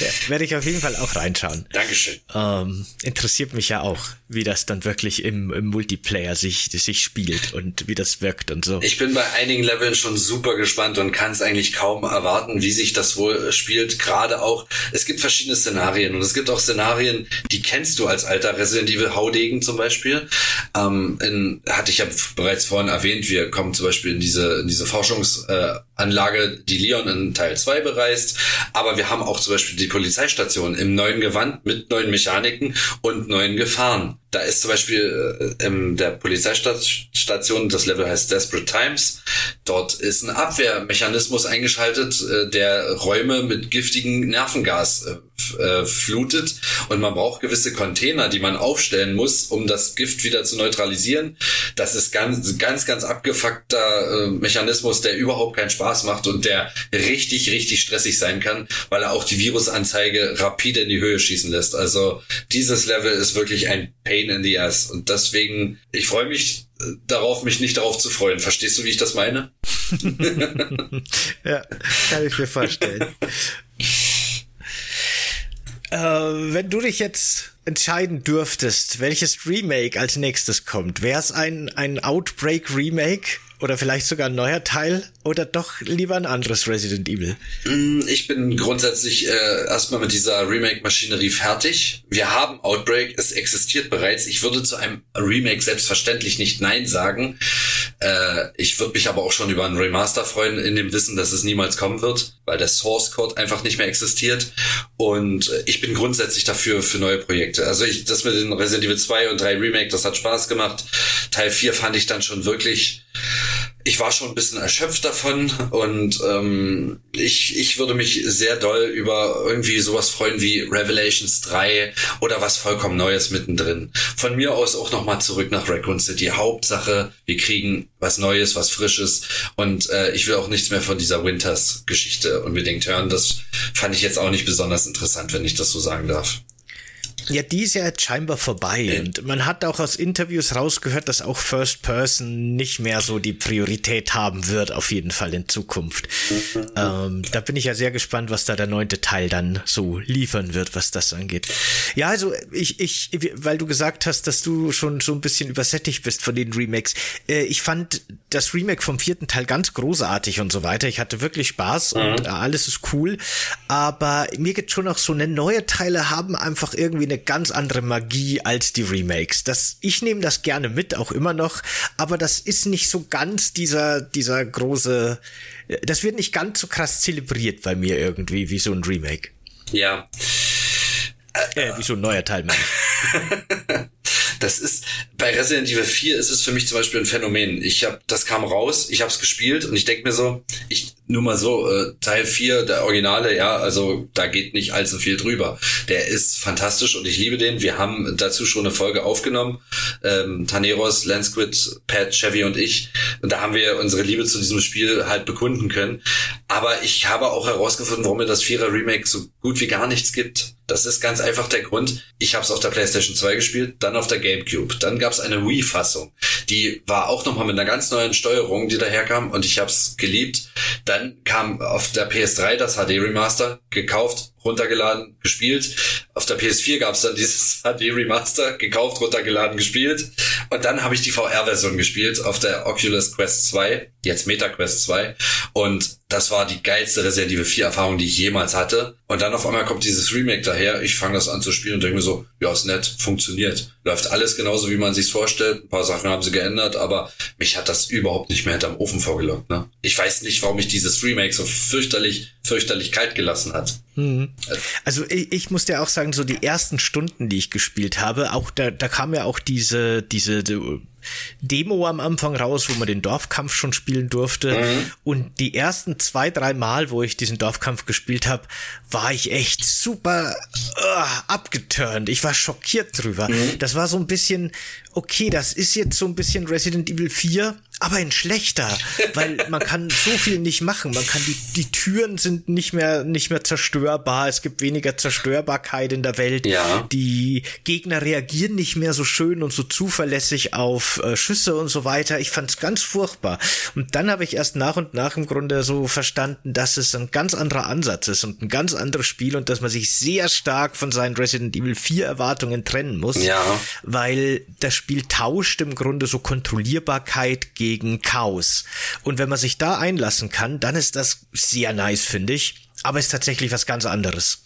Ja, 0.00 0.08
werde 0.28 0.44
ich 0.44 0.56
auf 0.56 0.64
jeden 0.64 0.80
Fall 0.80 0.96
auch 0.96 1.14
reinschauen. 1.16 1.66
Dankeschön. 1.72 2.14
Ähm, 2.34 2.86
interessiert 3.02 3.54
mich 3.54 3.68
ja 3.68 3.80
auch, 3.80 4.00
wie 4.28 4.44
das 4.44 4.66
dann 4.66 4.84
wirklich 4.84 5.24
im, 5.24 5.52
im 5.52 5.66
Multiplayer 5.66 6.34
sich, 6.34 6.68
sich 6.70 7.00
spielt 7.02 7.52
und 7.54 7.86
wie 7.86 7.94
das 7.94 8.20
wirkt 8.20 8.50
und 8.50 8.64
so. 8.64 8.80
Ich 8.82 8.98
bin 8.98 9.14
bei 9.14 9.24
einigen 9.34 9.62
Leveln 9.62 9.94
schon 9.94 10.16
super 10.16 10.56
gespannt 10.56 10.98
und 10.98 11.12
kann 11.12 11.32
es 11.32 11.42
eigentlich 11.42 11.72
kaum 11.72 12.02
erwarten, 12.02 12.62
wie 12.62 12.72
sich 12.72 12.92
das 12.92 13.16
wohl 13.16 13.52
spielt. 13.52 13.98
Gerade 13.98 14.42
auch, 14.42 14.66
es 14.92 15.04
gibt 15.04 15.20
verschiedene 15.20 15.56
Szenarien 15.56 16.14
und 16.14 16.22
es 16.22 16.34
gibt 16.34 16.50
auch 16.50 16.60
Szenarien, 16.60 17.28
die 17.52 17.62
kennst 17.62 17.98
du 17.98 18.06
als 18.06 18.24
alter 18.24 18.56
Resident 18.58 18.90
Evil 18.90 19.14
Haudegen 19.14 19.62
zum 19.62 19.76
Beispiel. 19.76 20.28
Ähm, 20.76 21.18
in, 21.22 21.62
hatte 21.68 21.90
ich 21.90 21.98
ja 21.98 22.06
bereits 22.36 22.64
vorhin 22.64 22.88
erwähnt, 22.88 23.28
wir 23.28 23.50
kommen 23.50 23.74
zum 23.74 23.86
Beispiel 23.86 24.12
in 24.12 24.20
diese, 24.20 24.60
in 24.60 24.66
diese 24.66 24.86
Forschungsanlage, 25.96 26.62
die 26.68 26.78
Leon 26.78 27.08
in 27.08 27.34
Teil 27.34 27.56
2 27.56 27.80
bereist, 27.80 28.38
aber 28.72 28.96
wir 28.96 29.10
haben 29.10 29.22
auch 29.22 29.40
zum 29.40 29.54
Beispiel 29.54 29.76
die 29.76 29.86
Polizeistation 29.86 30.74
im 30.74 30.94
neuen 30.94 31.20
Gewand 31.20 31.64
mit 31.64 31.90
neuen 31.90 32.10
Mechaniken 32.10 32.74
und 33.02 33.28
neuen 33.28 33.56
Gefahren. 33.56 34.18
Da 34.34 34.40
ist 34.40 34.62
zum 34.62 34.70
Beispiel 34.72 35.54
äh, 35.60 35.64
in 35.64 35.96
der 35.96 36.10
Polizeistation, 36.10 37.68
das 37.68 37.86
Level 37.86 38.08
heißt 38.08 38.32
Desperate 38.32 38.64
Times, 38.64 39.20
dort 39.64 39.94
ist 39.94 40.24
ein 40.24 40.30
Abwehrmechanismus 40.30 41.46
eingeschaltet, 41.46 42.20
äh, 42.20 42.50
der 42.50 42.94
Räume 42.94 43.44
mit 43.44 43.70
giftigem 43.70 44.28
Nervengas 44.28 45.06
äh, 45.58 45.84
flutet 45.84 46.52
und 46.88 47.00
man 47.00 47.14
braucht 47.14 47.42
gewisse 47.42 47.72
Container, 47.74 48.28
die 48.28 48.40
man 48.40 48.56
aufstellen 48.56 49.14
muss, 49.14 49.44
um 49.44 49.68
das 49.68 49.94
Gift 49.94 50.24
wieder 50.24 50.42
zu 50.42 50.56
neutralisieren. 50.56 51.36
Das 51.76 51.94
ist 51.94 52.10
ganz, 52.10 52.58
ganz, 52.58 52.86
ganz 52.86 53.04
abgefuckter 53.04 54.30
Mechanismus, 54.30 55.00
der 55.00 55.16
überhaupt 55.16 55.56
keinen 55.56 55.70
Spaß 55.70 56.04
macht 56.04 56.26
und 56.26 56.44
der 56.44 56.72
richtig, 56.92 57.50
richtig 57.50 57.80
stressig 57.82 58.18
sein 58.18 58.40
kann, 58.40 58.68
weil 58.90 59.02
er 59.02 59.12
auch 59.12 59.24
die 59.24 59.38
Virusanzeige 59.38 60.40
rapide 60.40 60.80
in 60.80 60.88
die 60.88 61.00
Höhe 61.00 61.18
schießen 61.18 61.50
lässt. 61.50 61.74
Also 61.74 62.22
dieses 62.52 62.86
Level 62.86 63.12
ist 63.12 63.34
wirklich 63.34 63.68
ein 63.68 63.92
Pain 64.04 64.23
pain 64.24 64.36
in 64.36 64.42
the 64.42 64.58
ass. 64.58 64.90
Und 64.90 65.08
deswegen, 65.08 65.78
ich 65.92 66.06
freue 66.06 66.26
mich 66.26 66.66
äh, 66.80 66.84
darauf, 67.06 67.42
mich 67.42 67.60
nicht 67.60 67.76
darauf 67.76 67.98
zu 67.98 68.10
freuen. 68.10 68.40
Verstehst 68.40 68.78
du, 68.78 68.84
wie 68.84 68.90
ich 68.90 68.96
das 68.96 69.14
meine? 69.14 69.50
ja, 71.44 71.64
kann 72.10 72.26
ich 72.26 72.38
mir 72.38 72.46
vorstellen. 72.46 73.14
äh, 75.90 75.98
wenn 75.98 76.70
du 76.70 76.80
dich 76.80 76.98
jetzt 76.98 77.52
entscheiden 77.64 78.24
dürftest, 78.24 79.00
welches 79.00 79.46
Remake 79.46 79.98
als 79.98 80.16
nächstes 80.16 80.66
kommt, 80.66 81.02
wäre 81.02 81.18
es 81.18 81.32
ein, 81.32 81.70
ein 81.70 81.98
Outbreak 82.02 82.74
Remake 82.74 83.38
oder 83.64 83.78
vielleicht 83.78 84.06
sogar 84.06 84.26
ein 84.26 84.34
neuer 84.34 84.62
Teil 84.62 85.02
oder 85.24 85.46
doch 85.46 85.80
lieber 85.80 86.16
ein 86.16 86.26
anderes 86.26 86.68
Resident 86.68 87.08
Evil? 87.08 87.34
Mm, 87.64 88.02
ich 88.06 88.26
bin 88.26 88.58
grundsätzlich 88.58 89.26
äh, 89.26 89.64
erstmal 89.68 90.00
mit 90.02 90.12
dieser 90.12 90.46
Remake-Maschinerie 90.50 91.30
fertig. 91.30 92.04
Wir 92.10 92.30
haben 92.30 92.60
Outbreak, 92.60 93.18
es 93.18 93.32
existiert 93.32 93.88
bereits. 93.88 94.26
Ich 94.26 94.42
würde 94.42 94.62
zu 94.62 94.76
einem 94.76 95.00
Remake 95.16 95.62
selbstverständlich 95.62 96.38
nicht 96.38 96.60
Nein 96.60 96.86
sagen. 96.86 97.38
Äh, 98.00 98.48
ich 98.58 98.78
würde 98.78 98.92
mich 98.92 99.08
aber 99.08 99.22
auch 99.22 99.32
schon 99.32 99.48
über 99.48 99.64
einen 99.64 99.78
Remaster 99.78 100.26
freuen, 100.26 100.58
in 100.58 100.76
dem 100.76 100.92
Wissen, 100.92 101.16
dass 101.16 101.32
es 101.32 101.42
niemals 101.42 101.78
kommen 101.78 102.02
wird, 102.02 102.36
weil 102.44 102.58
der 102.58 102.68
Source 102.68 103.12
Code 103.12 103.38
einfach 103.38 103.64
nicht 103.64 103.78
mehr 103.78 103.88
existiert. 103.88 104.52
Und 104.98 105.50
ich 105.64 105.80
bin 105.80 105.94
grundsätzlich 105.94 106.44
dafür 106.44 106.82
für 106.82 106.98
neue 106.98 107.16
Projekte. 107.16 107.66
Also 107.66 107.86
ich, 107.86 108.04
das 108.04 108.24
mit 108.24 108.34
den 108.34 108.52
Resident 108.52 108.84
Evil 108.84 108.98
2 108.98 109.30
und 109.30 109.40
3 109.40 109.56
Remake, 109.56 109.88
das 109.88 110.04
hat 110.04 110.18
Spaß 110.18 110.48
gemacht. 110.48 110.84
Teil 111.30 111.50
4 111.50 111.72
fand 111.72 111.96
ich 111.96 112.04
dann 112.04 112.20
schon 112.20 112.44
wirklich 112.44 113.03
ich 113.86 114.00
war 114.00 114.10
schon 114.10 114.28
ein 114.28 114.34
bisschen 114.34 114.58
erschöpft 114.58 115.04
davon 115.04 115.52
und 115.70 116.18
ähm, 116.26 117.00
ich, 117.12 117.58
ich 117.58 117.78
würde 117.78 117.92
mich 117.92 118.22
sehr 118.24 118.56
doll 118.56 118.84
über 118.84 119.44
irgendwie 119.46 119.78
sowas 119.80 120.08
freuen 120.08 120.40
wie 120.40 120.60
Revelations 120.62 121.42
3 121.42 121.92
oder 122.20 122.40
was 122.40 122.56
vollkommen 122.56 122.96
Neues 122.96 123.30
mittendrin. 123.30 123.90
Von 124.16 124.36
mir 124.36 124.54
aus 124.54 124.74
auch 124.74 124.90
nochmal 124.90 125.20
zurück 125.20 125.50
nach 125.50 125.68
Raccoon 125.68 126.00
City. 126.00 126.28
Hauptsache, 126.28 127.12
wir 127.26 127.36
kriegen 127.36 127.90
was 128.00 128.16
Neues, 128.16 128.56
was 128.56 128.70
Frisches 128.70 129.22
und 129.56 129.90
äh, 129.90 130.12
ich 130.12 130.26
will 130.26 130.36
auch 130.36 130.48
nichts 130.48 130.70
mehr 130.70 130.80
von 130.80 130.96
dieser 130.96 131.22
Winters-Geschichte 131.22 132.42
unbedingt 132.42 132.86
hören. 132.86 133.10
Das 133.10 133.42
fand 133.74 133.94
ich 133.94 134.00
jetzt 134.00 134.18
auch 134.18 134.30
nicht 134.30 134.46
besonders 134.46 134.86
interessant, 134.86 135.34
wenn 135.34 135.44
ich 135.44 135.56
das 135.56 135.70
so 135.70 135.78
sagen 135.78 136.08
darf. 136.08 136.40
Ja, 137.28 137.42
die 137.42 137.62
ist 137.62 137.74
ja 137.74 137.84
jetzt 137.84 138.02
scheinbar 138.02 138.36
vorbei. 138.36 139.00
Und 139.00 139.26
man 139.26 139.46
hat 139.46 139.64
auch 139.64 139.80
aus 139.80 139.96
Interviews 139.96 140.54
rausgehört, 140.54 141.08
dass 141.08 141.22
auch 141.22 141.38
First 141.38 141.82
Person 141.82 142.56
nicht 142.56 142.80
mehr 142.80 143.00
so 143.00 143.18
die 143.18 143.32
Priorität 143.32 144.14
haben 144.14 144.48
wird, 144.48 144.72
auf 144.72 144.90
jeden 144.90 145.10
Fall 145.10 145.34
in 145.34 145.48
Zukunft. 145.48 146.08
Ähm, 146.76 147.22
da 147.32 147.40
bin 147.40 147.56
ich 147.56 147.64
ja 147.64 147.74
sehr 147.74 147.90
gespannt, 147.90 148.30
was 148.30 148.44
da 148.44 148.56
der 148.56 148.66
neunte 148.66 149.00
Teil 149.00 149.28
dann 149.28 149.60
so 149.64 149.98
liefern 149.98 150.54
wird, 150.54 150.74
was 150.74 150.90
das 150.90 151.12
angeht. 151.12 151.48
Ja, 151.94 152.08
also 152.08 152.32
ich, 152.50 152.80
ich, 152.80 153.10
weil 153.34 153.58
du 153.58 153.66
gesagt 153.66 154.06
hast, 154.06 154.26
dass 154.26 154.42
du 154.42 154.72
schon 154.72 155.00
so 155.00 155.12
ein 155.12 155.20
bisschen 155.20 155.48
übersättigt 155.48 156.02
bist 156.02 156.22
von 156.22 156.34
den 156.34 156.52
Remakes. 156.52 156.94
Äh, 157.28 157.44
ich 157.44 157.62
fand 157.62 158.02
das 158.30 158.54
Remake 158.54 158.82
vom 158.82 158.98
vierten 158.98 159.28
Teil 159.28 159.46
ganz 159.46 159.74
großartig 159.74 160.40
und 160.40 160.52
so 160.52 160.62
weiter. 160.62 160.88
Ich 160.88 161.00
hatte 161.00 161.20
wirklich 161.20 161.48
Spaß 161.48 161.94
mhm. 161.94 162.00
und 162.00 162.28
alles 162.28 162.68
ist 162.68 162.80
cool. 162.92 163.18
Aber 163.68 164.26
mir 164.38 164.54
geht 164.54 164.70
schon 164.70 164.88
auch 164.88 164.98
so 164.98 165.12
eine 165.12 165.28
neue 165.28 165.66
Teile 165.66 166.10
haben 166.10 166.36
einfach 166.36 166.74
irgendwie 166.74 167.04
eine 167.04 167.13
eine 167.14 167.22
ganz 167.22 167.50
andere 167.50 167.80
Magie 167.82 168.40
als 168.40 168.72
die 168.72 168.82
Remakes. 168.82 169.44
Das, 169.44 169.78
ich 169.80 170.02
nehme 170.02 170.20
das 170.20 170.42
gerne 170.42 170.68
mit, 170.68 170.96
auch 170.96 171.12
immer 171.12 171.32
noch, 171.32 171.62
aber 171.96 172.18
das 172.18 172.40
ist 172.40 172.66
nicht 172.66 172.88
so 172.88 173.06
ganz 173.08 173.52
dieser, 173.52 174.00
dieser 174.00 174.44
große, 174.44 175.20
das 175.82 176.02
wird 176.02 176.16
nicht 176.16 176.32
ganz 176.32 176.60
so 176.60 176.66
krass 176.66 177.00
zelebriert 177.02 177.62
bei 177.62 177.74
mir 177.74 177.98
irgendwie 177.98 178.50
wie 178.50 178.58
so 178.58 178.72
ein 178.72 178.82
Remake. 178.82 179.30
Ja. 179.70 180.08
Äh, 181.54 181.72
wie 181.78 181.82
so 181.82 181.94
ein 181.94 182.00
neuer 182.00 182.24
Teil, 182.24 182.44
meine 182.44 183.90
Das 184.40 184.58
ist 184.58 184.84
bei 185.16 185.30
Resident 185.30 185.70
Evil 185.70 185.84
4 185.84 186.18
ist 186.18 186.30
es 186.30 186.42
für 186.42 186.52
mich 186.52 186.68
zum 186.68 186.76
Beispiel 186.76 187.00
ein 187.00 187.06
Phänomen. 187.06 187.62
Ich 187.62 187.84
habe, 187.84 188.00
das 188.06 188.26
kam 188.26 188.44
raus, 188.44 188.90
ich 188.90 189.00
habe 189.00 189.10
es 189.10 189.18
gespielt 189.18 189.64
und 189.64 189.74
ich 189.74 189.86
denke 189.86 190.02
mir 190.02 190.12
so, 190.12 190.44
ich 190.68 190.83
nur 191.06 191.22
mal 191.22 191.36
so, 191.36 191.70
äh, 191.70 191.92
Teil 192.00 192.24
4, 192.24 192.62
der 192.62 192.84
Originale, 192.84 193.36
ja, 193.36 193.56
also 193.56 194.08
da 194.14 194.26
geht 194.26 194.54
nicht 194.54 194.72
allzu 194.72 194.98
viel 194.98 195.16
drüber. 195.16 195.58
Der 195.88 196.06
ist 196.06 196.38
fantastisch 196.38 196.96
und 196.96 197.06
ich 197.06 197.18
liebe 197.18 197.36
den. 197.36 197.60
Wir 197.60 197.76
haben 197.76 198.16
dazu 198.16 198.46
schon 198.46 198.64
eine 198.64 198.74
Folge 198.74 199.04
aufgenommen. 199.04 199.60
Ähm, 200.02 200.46
Taneros, 200.46 201.04
Lansquid, 201.04 201.80
Pat, 201.86 202.14
Chevy 202.14 202.44
und 202.44 202.56
ich. 202.56 202.88
Und 203.20 203.32
da 203.32 203.40
haben 203.40 203.54
wir 203.54 203.78
unsere 203.78 204.02
Liebe 204.02 204.24
zu 204.24 204.38
diesem 204.38 204.60
Spiel 204.60 205.06
halt 205.06 205.26
bekunden 205.26 205.68
können. 205.68 206.02
Aber 206.48 206.82
ich 206.82 207.06
habe 207.08 207.30
auch 207.32 207.46
herausgefunden, 207.46 208.04
warum 208.04 208.18
mir 208.18 208.26
das 208.26 208.42
Vierer 208.42 208.72
Remake 208.72 209.06
so 209.06 209.26
gut 209.40 209.60
wie 209.60 209.66
gar 209.66 209.86
nichts 209.86 210.12
gibt. 210.12 210.54
Das 210.66 210.86
ist 210.86 211.00
ganz 211.00 211.20
einfach 211.20 211.48
der 211.48 211.62
Grund. 211.62 212.04
Ich 212.18 212.34
habe 212.34 212.44
es 212.44 212.50
auf 212.50 212.60
der 212.60 212.70
PlayStation 212.70 213.16
2 213.16 213.34
gespielt, 213.34 213.76
dann 213.80 213.96
auf 213.96 214.06
der 214.06 214.18
GameCube. 214.18 214.76
Dann 214.80 214.98
gab 214.98 215.12
es 215.12 215.20
eine 215.20 215.46
Wii-Fassung. 215.46 216.12
Die 216.48 216.82
war 216.86 217.08
auch 217.08 217.24
nochmal 217.24 217.46
mit 217.46 217.58
einer 217.58 217.68
ganz 217.68 217.90
neuen 217.90 218.14
Steuerung, 218.14 218.68
die 218.68 218.78
daherkam 218.78 219.30
und 219.30 219.44
ich 219.44 219.58
habe 219.58 219.70
es 219.70 219.96
geliebt. 219.96 220.48
Dann 220.84 221.22
kam 221.24 221.60
auf 221.60 221.92
der 221.92 222.10
PS3 222.10 222.56
das 222.56 222.76
HD 222.76 223.00
Remaster, 223.00 223.60
gekauft, 223.70 224.33
runtergeladen, 224.44 225.16
gespielt. 225.22 225.74
Auf 226.14 226.26
der 226.26 226.38
PS4 226.38 226.78
gab 226.78 226.94
es 226.94 227.02
dann 227.02 227.14
dieses 227.14 227.60
HD 227.62 227.92
Remaster, 227.92 228.56
gekauft, 228.58 229.00
runtergeladen, 229.00 229.56
gespielt. 229.56 230.10
Und 230.50 230.64
dann 230.64 230.82
habe 230.82 230.94
ich 230.94 231.02
die 231.02 231.10
VR-Version 231.10 231.76
gespielt 231.76 232.24
auf 232.24 232.38
der 232.38 232.66
Oculus 232.66 233.16
Quest 233.16 233.48
2. 233.48 233.90
jetzt 234.04 234.26
MetaQuest 234.26 234.82
2. 234.84 235.16
Und 235.52 235.98
das 236.08 236.30
war 236.30 236.46
die 236.46 236.62
geilste 236.62 237.02
Resident 237.02 237.32
Evil 237.32 237.44
4 237.44 237.64
Erfahrung, 237.64 237.98
die 237.98 238.04
ich 238.04 238.18
jemals 238.18 238.54
hatte. 238.54 238.96
Und 239.06 239.20
dann 239.22 239.34
auf 239.34 239.46
einmal 239.46 239.64
kommt 239.64 239.84
dieses 239.84 240.14
Remake 240.14 240.42
daher. 240.42 240.82
Ich 240.82 240.96
fange 240.96 241.14
das 241.14 241.28
an 241.28 241.42
zu 241.42 241.50
spielen 241.50 241.76
und 241.76 241.82
denke 241.82 241.96
mir 241.96 242.02
so, 242.02 242.26
ja, 242.40 242.52
ist 242.52 242.66
nett, 242.66 242.86
funktioniert. 242.98 243.72
Läuft 243.82 244.10
alles 244.10 244.36
genauso, 244.36 244.70
wie 244.70 244.76
man 244.76 244.94
sich's 244.94 245.10
vorstellt. 245.10 245.64
Ein 245.64 245.68
paar 245.68 245.84
Sachen 245.84 246.08
haben 246.08 246.22
sie 246.22 246.30
geändert, 246.30 246.76
aber 246.76 247.12
mich 247.38 247.56
hat 247.56 247.68
das 247.68 247.90
überhaupt 247.90 248.30
nicht 248.30 248.44
mehr 248.44 248.54
hinterm 248.54 248.76
Ofen 248.76 249.00
vorgelockt. 249.00 249.50
Ne? 249.50 249.68
Ich 249.82 249.98
weiß 249.98 250.22
nicht, 250.22 250.42
warum 250.42 250.56
mich 250.56 250.68
dieses 250.68 251.02
Remake 251.02 251.32
so 251.32 251.44
fürchterlich, 251.44 252.32
fürchterlich 252.42 252.92
kalt 252.92 253.14
gelassen 253.14 253.52
hat. 253.52 253.74
Mhm. 253.96 254.33
Also 254.84 255.04
ich, 255.08 255.32
ich 255.32 255.50
muss 255.50 255.64
dir 255.64 255.82
auch 255.82 255.88
sagen, 255.88 256.12
so 256.12 256.24
die 256.24 256.42
ersten 256.42 256.78
Stunden, 256.78 257.28
die 257.28 257.38
ich 257.38 257.50
gespielt 257.50 258.00
habe, 258.00 258.32
auch 258.32 258.50
da, 258.50 258.70
da 258.70 258.88
kam 258.88 259.14
ja 259.14 259.24
auch 259.24 259.38
diese, 259.38 260.02
diese, 260.02 260.42
die 260.42 260.80
Demo 261.40 261.86
am 261.86 262.00
Anfang 262.00 262.36
raus, 262.36 262.68
wo 262.68 262.74
man 262.74 262.86
den 262.86 263.02
Dorfkampf 263.02 263.54
schon 263.54 263.72
spielen 263.72 264.08
durfte. 264.08 264.58
Mhm. 264.58 264.90
Und 265.04 265.40
die 265.40 265.54
ersten 265.54 265.98
zwei, 265.98 266.30
drei 266.30 266.54
Mal, 266.54 266.90
wo 266.90 267.02
ich 267.02 267.16
diesen 267.16 267.38
Dorfkampf 267.38 267.86
gespielt 267.86 268.26
habe, 268.26 268.46
war 268.90 269.12
ich 269.12 269.32
echt 269.32 269.64
super 269.64 270.34
uh, 270.78 271.32
abgeturnt. 271.32 272.08
Ich 272.08 272.24
war 272.24 272.34
schockiert 272.34 273.02
drüber. 273.02 273.28
Mhm. 273.28 273.58
Das 273.58 273.74
war 273.74 273.88
so 273.88 273.96
ein 273.96 274.06
bisschen, 274.06 274.52
okay, 274.94 275.30
das 275.30 275.52
ist 275.52 275.74
jetzt 275.74 275.98
so 275.98 276.06
ein 276.06 276.14
bisschen 276.14 276.46
Resident 276.46 276.90
Evil 276.90 277.10
4, 277.10 277.56
aber 277.80 277.98
in 277.98 278.12
schlechter, 278.12 278.68
weil 279.14 279.36
man 279.50 279.60
kann 279.60 279.90
so 279.90 280.10
viel 280.12 280.38
nicht 280.38 280.62
machen. 280.62 280.92
Man 280.92 281.06
kann 281.06 281.20
die, 281.26 281.36
die 281.56 281.70
Türen 281.72 282.18
sind 282.18 282.48
nicht 282.48 282.72
mehr, 282.72 283.04
nicht 283.04 283.30
mehr 283.30 283.42
zerstörbar. 283.42 284.28
Es 284.28 284.42
gibt 284.42 284.60
weniger 284.60 284.96
Zerstörbarkeit 284.96 285.92
in 285.92 286.02
der 286.02 286.16
Welt. 286.16 286.46
Ja. 286.46 286.86
Die 286.92 287.42
Gegner 287.64 288.00
reagieren 288.00 288.54
nicht 288.54 288.76
mehr 288.76 288.92
so 288.94 289.04
schön 289.04 289.42
und 289.42 289.52
so 289.52 289.64
zuverlässig 289.64 290.54
auf 290.54 291.00
äh, 291.02 291.16
Schüsse 291.16 291.56
und 291.56 291.68
so 291.68 291.84
weiter. 291.84 292.20
Ich 292.20 292.30
fand's 292.30 292.58
ganz 292.58 292.82
furchtbar. 292.82 293.38
Und 293.74 293.94
dann 293.94 294.10
habe 294.10 294.22
ich 294.22 294.36
erst 294.36 294.54
nach 294.54 294.76
und 294.76 294.94
nach 294.94 295.16
im 295.16 295.26
Grunde 295.26 295.64
so 295.64 295.88
verstanden, 295.88 296.52
dass 296.54 296.76
es 296.76 296.94
ein 296.94 297.10
ganz 297.10 297.34
anderer 297.34 297.66
Ansatz 297.66 298.06
ist 298.06 298.22
und 298.22 298.40
ein 298.40 298.48
ganz 298.48 298.74
anderes 298.74 299.06
Spiel 299.06 299.36
und 299.36 299.48
dass 299.48 299.60
man 299.60 299.70
sich 299.70 299.92
sehr 299.92 300.28
stark 300.28 300.76
von 300.76 300.92
seinen 300.92 301.16
Resident 301.16 301.56
Evil 301.56 301.74
4 301.74 302.06
Erwartungen 302.06 302.64
trennen 302.64 302.98
muss. 302.98 303.22
Ja. 303.22 303.42
Weil 303.82 304.42
das 304.60 304.74
Spiel 304.84 305.04
tauscht 305.08 305.62
im 305.62 305.74
Grunde 305.74 306.06
so 306.06 306.18
Kontrollierbarkeit 306.18 307.54
gegen 307.54 308.02
Chaos. 308.02 308.64
Und 309.02 309.16
wenn 309.16 309.30
man 309.30 309.38
sich 309.38 309.56
da 309.56 309.78
einlassen 309.78 310.28
kann, 310.28 310.60
dann 310.60 310.76
ist 310.76 310.94
das 310.94 311.20
sehr 311.32 311.72
nice, 311.72 312.04
finde 312.04 312.34
ich. 312.34 312.68
Aber 312.82 312.98
ist 312.98 313.08
tatsächlich 313.08 313.50
was 313.50 313.64
ganz 313.64 313.86
anderes. 313.86 314.42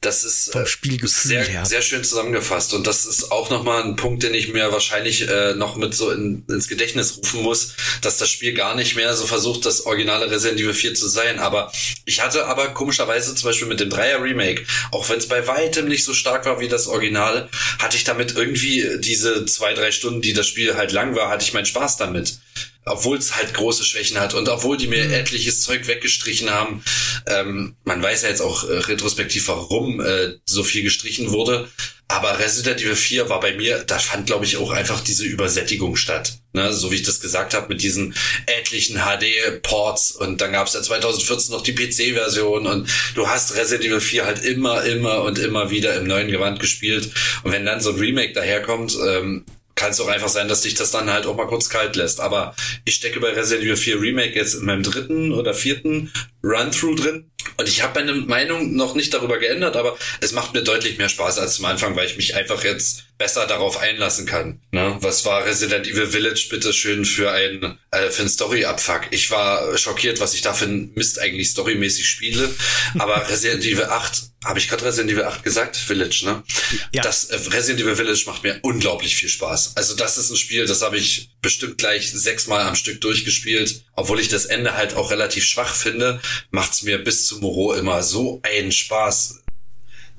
Das 0.00 0.22
ist 0.22 0.52
Vom 0.52 0.62
äh, 0.62 1.06
sehr, 1.06 1.42
her. 1.42 1.64
sehr 1.64 1.82
schön 1.82 2.04
zusammengefasst. 2.04 2.72
Und 2.72 2.86
das 2.86 3.04
ist 3.04 3.32
auch 3.32 3.50
nochmal 3.50 3.82
ein 3.82 3.96
Punkt, 3.96 4.22
den 4.22 4.32
ich 4.32 4.52
mir 4.52 4.70
wahrscheinlich 4.70 5.28
äh, 5.28 5.54
noch 5.54 5.74
mit 5.74 5.92
so 5.92 6.12
in, 6.12 6.44
ins 6.48 6.68
Gedächtnis 6.68 7.18
rufen 7.18 7.42
muss, 7.42 7.74
dass 8.00 8.16
das 8.16 8.30
Spiel 8.30 8.52
gar 8.54 8.76
nicht 8.76 8.94
mehr 8.94 9.14
so 9.14 9.26
versucht, 9.26 9.66
das 9.66 9.86
originale 9.86 10.30
Resident 10.30 10.60
Evil 10.60 10.74
4 10.74 10.94
zu 10.94 11.08
sein. 11.08 11.40
Aber 11.40 11.72
ich 12.04 12.22
hatte 12.22 12.46
aber 12.46 12.68
komischerweise 12.68 13.34
zum 13.34 13.48
Beispiel 13.48 13.66
mit 13.66 13.80
dem 13.80 13.90
Dreier 13.90 14.22
Remake, 14.22 14.64
auch 14.92 15.08
wenn 15.08 15.18
es 15.18 15.26
bei 15.26 15.48
weitem 15.48 15.88
nicht 15.88 16.04
so 16.04 16.14
stark 16.14 16.46
war 16.46 16.60
wie 16.60 16.68
das 16.68 16.86
Original, 16.86 17.48
hatte 17.80 17.96
ich 17.96 18.04
damit 18.04 18.36
irgendwie 18.36 19.00
diese 19.00 19.46
zwei, 19.46 19.74
drei 19.74 19.90
Stunden, 19.90 20.22
die 20.22 20.32
das 20.32 20.46
Spiel 20.46 20.76
halt 20.76 20.92
lang 20.92 21.16
war, 21.16 21.28
hatte 21.28 21.44
ich 21.44 21.54
meinen 21.54 21.66
Spaß 21.66 21.96
damit 21.96 22.38
obwohl 22.88 23.18
es 23.18 23.36
halt 23.36 23.54
große 23.54 23.84
Schwächen 23.84 24.18
hat 24.20 24.34
und 24.34 24.48
obwohl 24.48 24.76
die 24.76 24.88
mir 24.88 25.04
mhm. 25.04 25.12
etliches 25.12 25.60
Zeug 25.60 25.86
weggestrichen 25.86 26.50
haben. 26.50 26.82
Ähm, 27.26 27.76
man 27.84 28.02
weiß 28.02 28.22
ja 28.22 28.28
jetzt 28.28 28.42
auch 28.42 28.68
äh, 28.68 28.78
retrospektiv, 28.78 29.48
warum 29.48 30.00
äh, 30.00 30.34
so 30.46 30.62
viel 30.62 30.82
gestrichen 30.82 31.30
wurde. 31.30 31.68
Aber 32.10 32.38
Resident 32.38 32.80
Evil 32.80 32.96
4 32.96 33.28
war 33.28 33.38
bei 33.38 33.54
mir, 33.54 33.84
da 33.86 33.98
fand, 33.98 34.26
glaube 34.26 34.46
ich, 34.46 34.56
auch 34.56 34.70
einfach 34.70 35.02
diese 35.02 35.24
Übersättigung 35.24 35.94
statt. 35.94 36.38
Ne? 36.54 36.72
So 36.72 36.90
wie 36.90 36.96
ich 36.96 37.02
das 37.02 37.20
gesagt 37.20 37.52
habe, 37.52 37.68
mit 37.68 37.82
diesen 37.82 38.14
etlichen 38.46 38.96
HD-Ports 38.96 40.12
und 40.12 40.40
dann 40.40 40.52
gab 40.52 40.68
es 40.68 40.72
ja 40.72 40.80
2014 40.80 41.52
noch 41.52 41.62
die 41.62 41.74
PC-Version 41.74 42.66
und 42.66 42.88
du 43.14 43.28
hast 43.28 43.54
Resident 43.56 43.84
Evil 43.84 44.00
4 44.00 44.24
halt 44.24 44.42
immer, 44.42 44.84
immer 44.84 45.22
und 45.22 45.38
immer 45.38 45.70
wieder 45.70 45.96
im 45.96 46.06
neuen 46.06 46.30
Gewand 46.30 46.60
gespielt. 46.60 47.10
Und 47.42 47.52
wenn 47.52 47.66
dann 47.66 47.82
so 47.82 47.90
ein 47.90 47.96
Remake 47.96 48.32
daherkommt, 48.32 48.96
ähm, 49.06 49.44
kann 49.78 49.92
es 49.92 50.00
auch 50.00 50.08
einfach 50.08 50.28
sein, 50.28 50.48
dass 50.48 50.62
dich 50.62 50.74
das 50.74 50.90
dann 50.90 51.10
halt 51.10 51.24
auch 51.24 51.36
mal 51.36 51.46
kurz 51.46 51.70
kalt 51.70 51.94
lässt. 51.94 52.20
Aber 52.20 52.54
ich 52.84 52.96
stecke 52.96 53.20
bei 53.20 53.30
Resident 53.30 53.64
Evil 53.64 53.76
4 53.76 54.00
Remake 54.00 54.34
jetzt 54.34 54.54
in 54.54 54.66
meinem 54.66 54.82
dritten 54.82 55.32
oder 55.32 55.54
vierten 55.54 56.12
Run-Through 56.42 56.96
drin. 56.96 57.30
Und 57.56 57.68
ich 57.68 57.82
habe 57.82 58.00
meine 58.00 58.14
Meinung 58.14 58.74
noch 58.74 58.96
nicht 58.96 59.14
darüber 59.14 59.38
geändert, 59.38 59.76
aber 59.76 59.96
es 60.20 60.32
macht 60.32 60.52
mir 60.52 60.62
deutlich 60.62 60.98
mehr 60.98 61.08
Spaß 61.08 61.38
als 61.38 61.54
zum 61.54 61.66
Anfang, 61.66 61.94
weil 61.94 62.06
ich 62.06 62.16
mich 62.16 62.34
einfach 62.34 62.64
jetzt 62.64 63.04
besser 63.18 63.46
darauf 63.46 63.78
einlassen 63.78 64.26
kann. 64.26 64.60
Ne? 64.70 64.96
Was 65.00 65.24
war 65.24 65.44
Resident 65.44 65.86
Evil 65.86 66.06
Village 66.06 66.46
bitte 66.50 66.72
schön 66.72 67.04
für 67.04 67.32
ein 67.32 67.76
äh, 67.90 68.10
für 68.10 68.22
ein 68.22 68.28
Story-Abfuck? 68.28 69.08
Ich 69.10 69.30
war 69.30 69.76
schockiert, 69.76 70.20
was 70.20 70.34
ich 70.34 70.42
da 70.42 70.54
für 70.54 70.66
ein 70.66 70.92
Mist 70.94 71.18
eigentlich 71.20 71.50
storymäßig 71.50 72.08
spiele. 72.08 72.48
Aber 72.98 73.28
Resident 73.28 73.64
Evil 73.64 73.84
8 73.84 74.22
habe 74.44 74.60
ich 74.60 74.68
gerade 74.68 74.84
Resident 74.84 75.10
Evil 75.10 75.24
8 75.24 75.42
gesagt? 75.42 75.76
Village, 75.76 76.22
ne? 76.24 76.44
Ja. 76.92 77.02
Das 77.02 77.24
äh, 77.24 77.36
Resident 77.50 77.80
Evil 77.80 77.96
Village 77.96 78.22
macht 78.26 78.44
mir 78.44 78.60
unglaublich 78.62 79.16
viel 79.16 79.28
Spaß. 79.28 79.76
Also 79.76 79.96
das 79.96 80.16
ist 80.16 80.30
ein 80.30 80.36
Spiel, 80.36 80.64
das 80.66 80.80
habe 80.80 80.96
ich 80.96 81.30
bestimmt 81.42 81.78
gleich 81.78 82.12
sechsmal 82.12 82.62
am 82.62 82.76
Stück 82.76 83.00
durchgespielt. 83.00 83.82
Obwohl 83.94 84.20
ich 84.20 84.28
das 84.28 84.44
Ende 84.44 84.76
halt 84.76 84.94
auch 84.94 85.10
relativ 85.10 85.44
schwach 85.44 85.74
finde, 85.74 86.20
macht's 86.50 86.82
mir 86.82 86.98
bis 86.98 87.26
zu 87.26 87.40
Moreau 87.40 87.74
immer 87.74 88.04
so 88.04 88.40
einen 88.44 88.70
Spaß. 88.70 89.40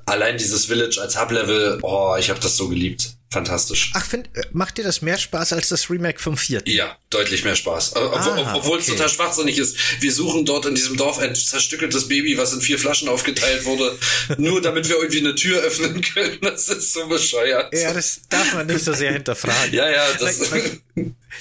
Allein 0.06 0.38
dieses 0.38 0.66
Village 0.66 0.98
als 1.00 1.20
Hub-Level, 1.20 1.78
oh, 1.82 2.16
ich 2.18 2.30
habe 2.30 2.40
das 2.40 2.56
so 2.56 2.68
geliebt 2.68 3.14
fantastisch. 3.32 3.92
Ach, 3.94 4.04
find, 4.04 4.28
äh, 4.36 4.42
macht 4.52 4.76
dir 4.76 4.84
das 4.84 5.02
mehr 5.02 5.16
Spaß 5.16 5.52
als 5.52 5.68
das 5.68 5.88
Remake 5.88 6.18
vom 6.18 6.36
vierten? 6.36 6.68
Ja, 6.68 6.96
deutlich 7.10 7.44
mehr 7.44 7.54
Spaß. 7.54 7.96
Ob, 7.96 8.12
ah, 8.12 8.54
obwohl 8.56 8.72
okay. 8.72 8.80
es 8.80 8.86
total 8.86 9.08
schwachsinnig 9.08 9.58
ist. 9.58 9.76
Wir 10.00 10.12
suchen 10.12 10.44
dort 10.44 10.66
in 10.66 10.74
diesem 10.74 10.96
Dorf 10.96 11.18
ein 11.18 11.34
zerstückeltes 11.34 12.08
Baby, 12.08 12.36
was 12.36 12.52
in 12.52 12.60
vier 12.60 12.78
Flaschen 12.78 13.08
aufgeteilt 13.08 13.64
wurde, 13.64 13.96
nur 14.38 14.60
damit 14.60 14.88
wir 14.88 14.96
irgendwie 14.96 15.20
eine 15.20 15.34
Tür 15.34 15.60
öffnen 15.60 16.00
können. 16.00 16.38
Das 16.42 16.68
ist 16.68 16.92
so 16.92 17.06
bescheuert. 17.06 17.72
Ja, 17.72 17.92
das 17.92 18.20
darf 18.28 18.54
man 18.54 18.66
nicht 18.66 18.84
so 18.84 18.92
sehr 18.92 19.12
hinterfragen. 19.12 19.72
ja, 19.72 19.88
ja, 19.88 20.04
das. 20.18 20.40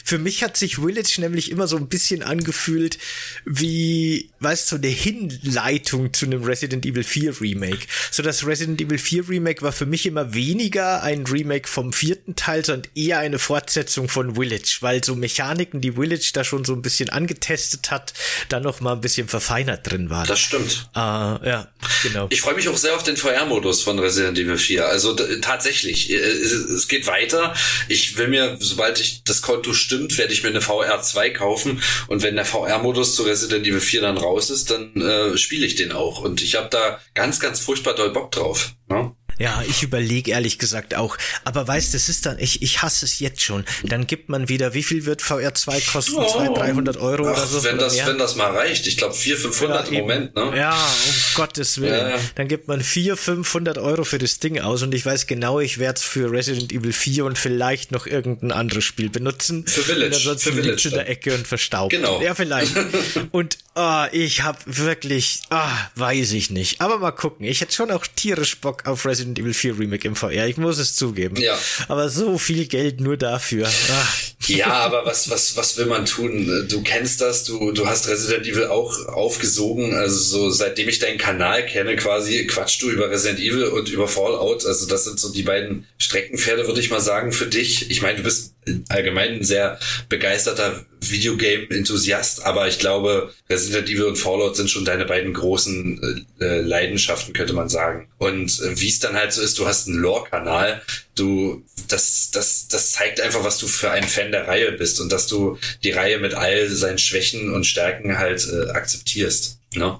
Für 0.04 0.18
mich 0.18 0.44
hat 0.44 0.58
sich 0.58 0.76
Village 0.76 1.16
nämlich 1.20 1.52
immer 1.52 1.68
so 1.68 1.78
ein 1.78 1.88
bisschen 1.88 2.24
angefühlt 2.24 2.98
wie, 3.46 4.30
weißt 4.40 4.72
du, 4.72 4.76
so 4.76 4.82
eine 4.82 4.88
Hinleitung 4.88 6.14
zu 6.14 6.26
einem 6.26 6.44
Resident 6.44 6.86
Evil 6.86 7.04
4 7.04 7.42
Remake. 7.42 7.88
So 8.12 8.24
das 8.24 8.46
Resident 8.46 8.80
Evil 8.82 8.98
4 8.98 9.30
Remake 9.30 9.62
war 9.62 9.72
für 9.72 9.86
mich 9.86 10.06
immer 10.06 10.34
weniger 10.34 11.02
ein 11.04 11.26
Remake 11.26 11.68
vom 11.68 11.94
vierten 11.94 12.36
Teil, 12.36 12.64
sondern 12.64 12.92
eher 12.96 13.20
eine 13.20 13.40
Fortsetzung 13.40 14.10
von 14.10 14.36
Village, 14.36 14.78
weil 14.82 15.04
so 15.04 15.16
Mechaniken, 15.16 15.82
die 15.82 15.94
Village 15.94 16.32
da 16.34 16.44
schon 16.44 16.66
so 16.66 16.74
ein 16.74 16.82
bisschen 16.82 17.10
angetestet 17.10 17.92
hat, 17.92 18.14
da 18.50 18.60
noch 18.60 18.80
mal 18.82 18.94
ein 18.94 19.02
bisschen 19.02 19.28
verfeinert 19.28 19.90
drin 19.90 20.10
waren. 20.10 20.28
Das 20.28 20.40
stimmt. 20.40 20.90
Äh, 20.96 21.00
ja, 21.00 21.68
genau. 22.04 22.28
Ich 22.30 22.42
freue 22.42 22.56
mich 22.56 22.68
auch 22.68 22.78
sehr 22.78 22.96
auf 22.96 23.04
den 23.04 23.18
VR-Modus 23.18 23.82
von 23.82 24.00
Resident 24.00 24.38
Evil 24.38 24.58
4. 24.58 24.86
Also 24.86 25.14
tatsächlich, 25.42 26.10
es, 26.10 26.52
es 26.52 26.88
geht 26.88 27.08
weiter. 27.08 27.54
Ich 27.88 28.18
will 28.18 28.28
mir, 28.28 28.58
sobald 28.60 29.00
ich 29.00 29.24
das 29.24 29.42
Konto 29.42 29.74
stimmt, 29.80 30.18
werde 30.18 30.34
ich 30.34 30.44
mir 30.44 30.50
eine 30.50 30.62
VR 30.62 31.02
2 31.02 31.30
kaufen 31.32 31.82
und 32.08 32.24
wenn 32.24 32.36
der 32.36 32.46
VR-Modus 32.46 33.16
zu 33.16 33.24
Resident 33.24 33.66
Evil 33.66 33.80
4 33.80 34.02
dann 34.02 34.18
raus 34.18 34.50
ist, 34.50 34.70
dann 34.72 34.96
äh, 35.02 35.38
spiele 35.38 35.66
ich 35.66 35.76
den 35.76 35.92
auch 35.92 36.22
und 36.22 36.42
ich 36.42 36.56
habe 36.56 36.70
da 36.70 37.00
ganz, 37.14 37.40
ganz 37.40 37.60
furchtbar 37.60 37.96
doll 37.96 38.12
Bock 38.12 38.32
drauf. 38.32 38.74
Ne? 38.90 39.16
Ja, 39.40 39.64
ich 39.68 39.84
überlege 39.84 40.32
ehrlich 40.32 40.60
gesagt 40.60 40.96
auch. 40.96 41.18
Aber 41.46 41.66
weißt, 41.66 41.94
das 41.94 42.10
ist 42.10 42.26
dann, 42.26 42.38
ich, 42.40 42.62
ich 42.62 42.82
hasse 42.82 43.06
es 43.06 43.20
jetzt 43.20 43.42
schon. 43.42 43.64
Dann 43.84 44.06
gibt 44.06 44.28
man 44.28 44.50
wieder, 44.50 44.74
wie 44.74 44.84
viel 44.84 45.06
wird 45.06 45.22
VR 45.22 45.54
2 45.54 45.80
kosten? 45.80 46.16
Oh. 46.18 46.30
200, 46.30 46.58
300 46.58 46.98
Euro 46.98 47.28
Ach, 47.30 47.38
oder 47.38 47.48
so? 47.48 47.64
Wenn 47.64 47.78
das, 47.78 48.06
wenn 48.06 48.18
das 48.18 48.36
mal 48.36 48.52
reicht. 48.52 48.86
Ich 48.86 48.98
glaube 48.98 49.14
400, 49.14 49.56
500 49.56 49.86
ja, 49.86 49.92
im 49.92 50.02
Moment, 50.02 50.36
ne? 50.36 50.52
Ja, 50.58 50.74
um 50.74 51.14
Gottes 51.36 51.80
Willen. 51.80 52.10
Ja. 52.10 52.20
Dann 52.36 52.50
gibt 52.50 52.68
man 52.68 52.82
400, 52.82 53.18
500 53.18 53.78
Euro 53.78 54.04
für 54.04 54.18
das 54.18 54.40
Ding 54.40 54.60
aus 54.60 54.84
und 54.84 54.94
ich 54.94 55.06
weiß 55.06 55.26
genau, 55.26 55.62
ich 55.62 55.78
werde 55.78 56.00
es 56.00 56.04
für 56.04 56.30
Resident 56.30 56.74
Evil 56.74 56.92
4 56.92 57.24
und 57.24 57.38
vielleicht 57.38 57.94
noch 57.94 58.08
irgendein 58.08 58.52
anderes 58.52 58.84
Spiel 58.84 59.10
benutzen. 59.10 59.66
Für 59.66 59.82
Village. 59.82 60.16
Ansonsten 60.18 60.50
für 60.50 60.56
Village 60.62 60.90
in 60.90 60.96
der 60.96 61.10
Ecke 61.10 61.34
und 61.34 61.48
verstaubt. 61.48 61.92
Genau. 61.92 62.22
Ja, 62.22 62.36
vielleicht. 62.36 62.74
und 63.32 63.58
oh, 63.80 64.06
ich 64.12 64.44
habe 64.44 64.60
wirklich, 64.66 65.42
ah, 65.50 65.72
weiß 65.96 66.34
ich 66.34 66.50
nicht. 66.50 66.82
Aber 66.82 67.00
mal 67.00 67.12
gucken. 67.12 67.46
Ich 67.46 67.62
hätte 67.62 67.74
schon 67.74 67.92
auch 67.92 68.06
tierisch 68.08 68.60
Bock 68.60 68.86
auf 68.86 69.06
Resident 69.06 69.40
Evil 69.40 69.54
4 69.54 69.80
Remake 69.80 70.08
im 70.08 70.16
VR. 70.16 70.48
Ich 70.48 70.58
muss 70.58 70.78
es 70.78 70.96
zugeben. 70.96 71.38
Ja. 71.38 71.58
Aber 71.88 72.10
so 72.10 72.38
viel 72.38 72.68
Geld 72.68 73.00
nur 73.00 73.18
dafür. 73.18 73.68
Ach. 73.68 74.18
Ja, 74.48 74.68
aber 74.68 75.06
was, 75.06 75.30
was, 75.30 75.56
was 75.58 75.78
will 75.78 75.86
man 75.86 76.06
tun? 76.06 76.68
Du 76.70 76.82
kennst 76.82 77.22
das, 77.22 77.44
du, 77.44 77.72
du 77.72 77.86
hast 77.88 78.08
Resident 78.08 78.48
Evil 78.48 78.68
auch 78.68 79.08
aufgesogen. 79.08 79.94
Also 79.94 80.18
so 80.18 80.50
seitdem 80.50 80.90
ich 80.90 81.00
deinen 81.00 81.18
Kanal 81.18 81.66
kenne, 81.66 81.96
quasi 81.96 82.48
quatschst 82.48 82.82
du 82.82 82.90
über 82.90 83.10
Resident 83.10 83.40
Evil 83.40 83.66
und 83.66 83.90
über 83.90 84.08
Fallout. 84.08 84.66
Also 84.66 84.88
das 84.88 85.06
sind 85.06 85.20
so 85.20 85.32
die 85.32 85.44
beiden 85.44 85.86
Streckenpferde, 85.98 86.68
würde 86.68 86.80
ich 86.80 86.90
mal 86.90 87.02
sagen, 87.02 87.32
für 87.32 87.48
dich. 87.48 87.92
Ich 87.92 88.02
meine, 88.02 88.18
du 88.18 88.24
bist 88.24 88.54
allgemein 88.89 89.36
ein 89.36 89.43
sehr 89.43 89.80
begeisterter 90.07 90.86
Videogame-Enthusiast, 91.01 92.45
aber 92.45 92.67
ich 92.67 92.80
glaube, 92.80 93.34
Resident 93.49 93.89
Evil 93.89 94.03
und 94.03 94.17
Fallout 94.17 94.55
sind 94.55 94.70
schon 94.70 94.86
deine 94.86 95.05
beiden 95.05 95.34
großen 95.34 96.28
äh, 96.39 96.43
äh 96.43 96.61
Leidenschaften, 96.61 97.34
könnte 97.34 97.53
man 97.53 97.70
sagen. 97.70 98.09
Und 98.17 98.59
äh, 98.61 98.80
wie 98.80 98.89
es 98.89 98.99
dann 98.99 99.15
halt 99.15 99.32
so 99.32 99.41
ist, 99.41 99.57
du 99.59 99.65
hast 99.65 99.88
einen 99.88 99.97
Lore-Kanal, 99.97 100.82
du, 101.15 101.63
das, 101.88 102.32
das, 102.32 102.67
das 102.67 102.91
zeigt 102.91 103.22
einfach, 103.22 103.43
was 103.43 103.57
du 103.57 103.67
für 103.67 103.91
ein 103.91 104.03
Fan 104.03 104.32
der 104.32 104.47
Reihe 104.47 104.72
bist 104.74 104.99
und 104.99 105.11
dass 105.11 105.28
du 105.28 105.57
die 105.84 105.91
Reihe 105.91 106.20
mit 106.20 106.34
all 106.34 106.67
seinen 106.70 106.97
Schwächen 106.97 107.53
und 107.53 107.65
Stärken 107.65 108.17
halt 108.17 108.47
äh, 108.51 108.70
akzeptierst. 108.72 109.59
Ne? 109.76 109.99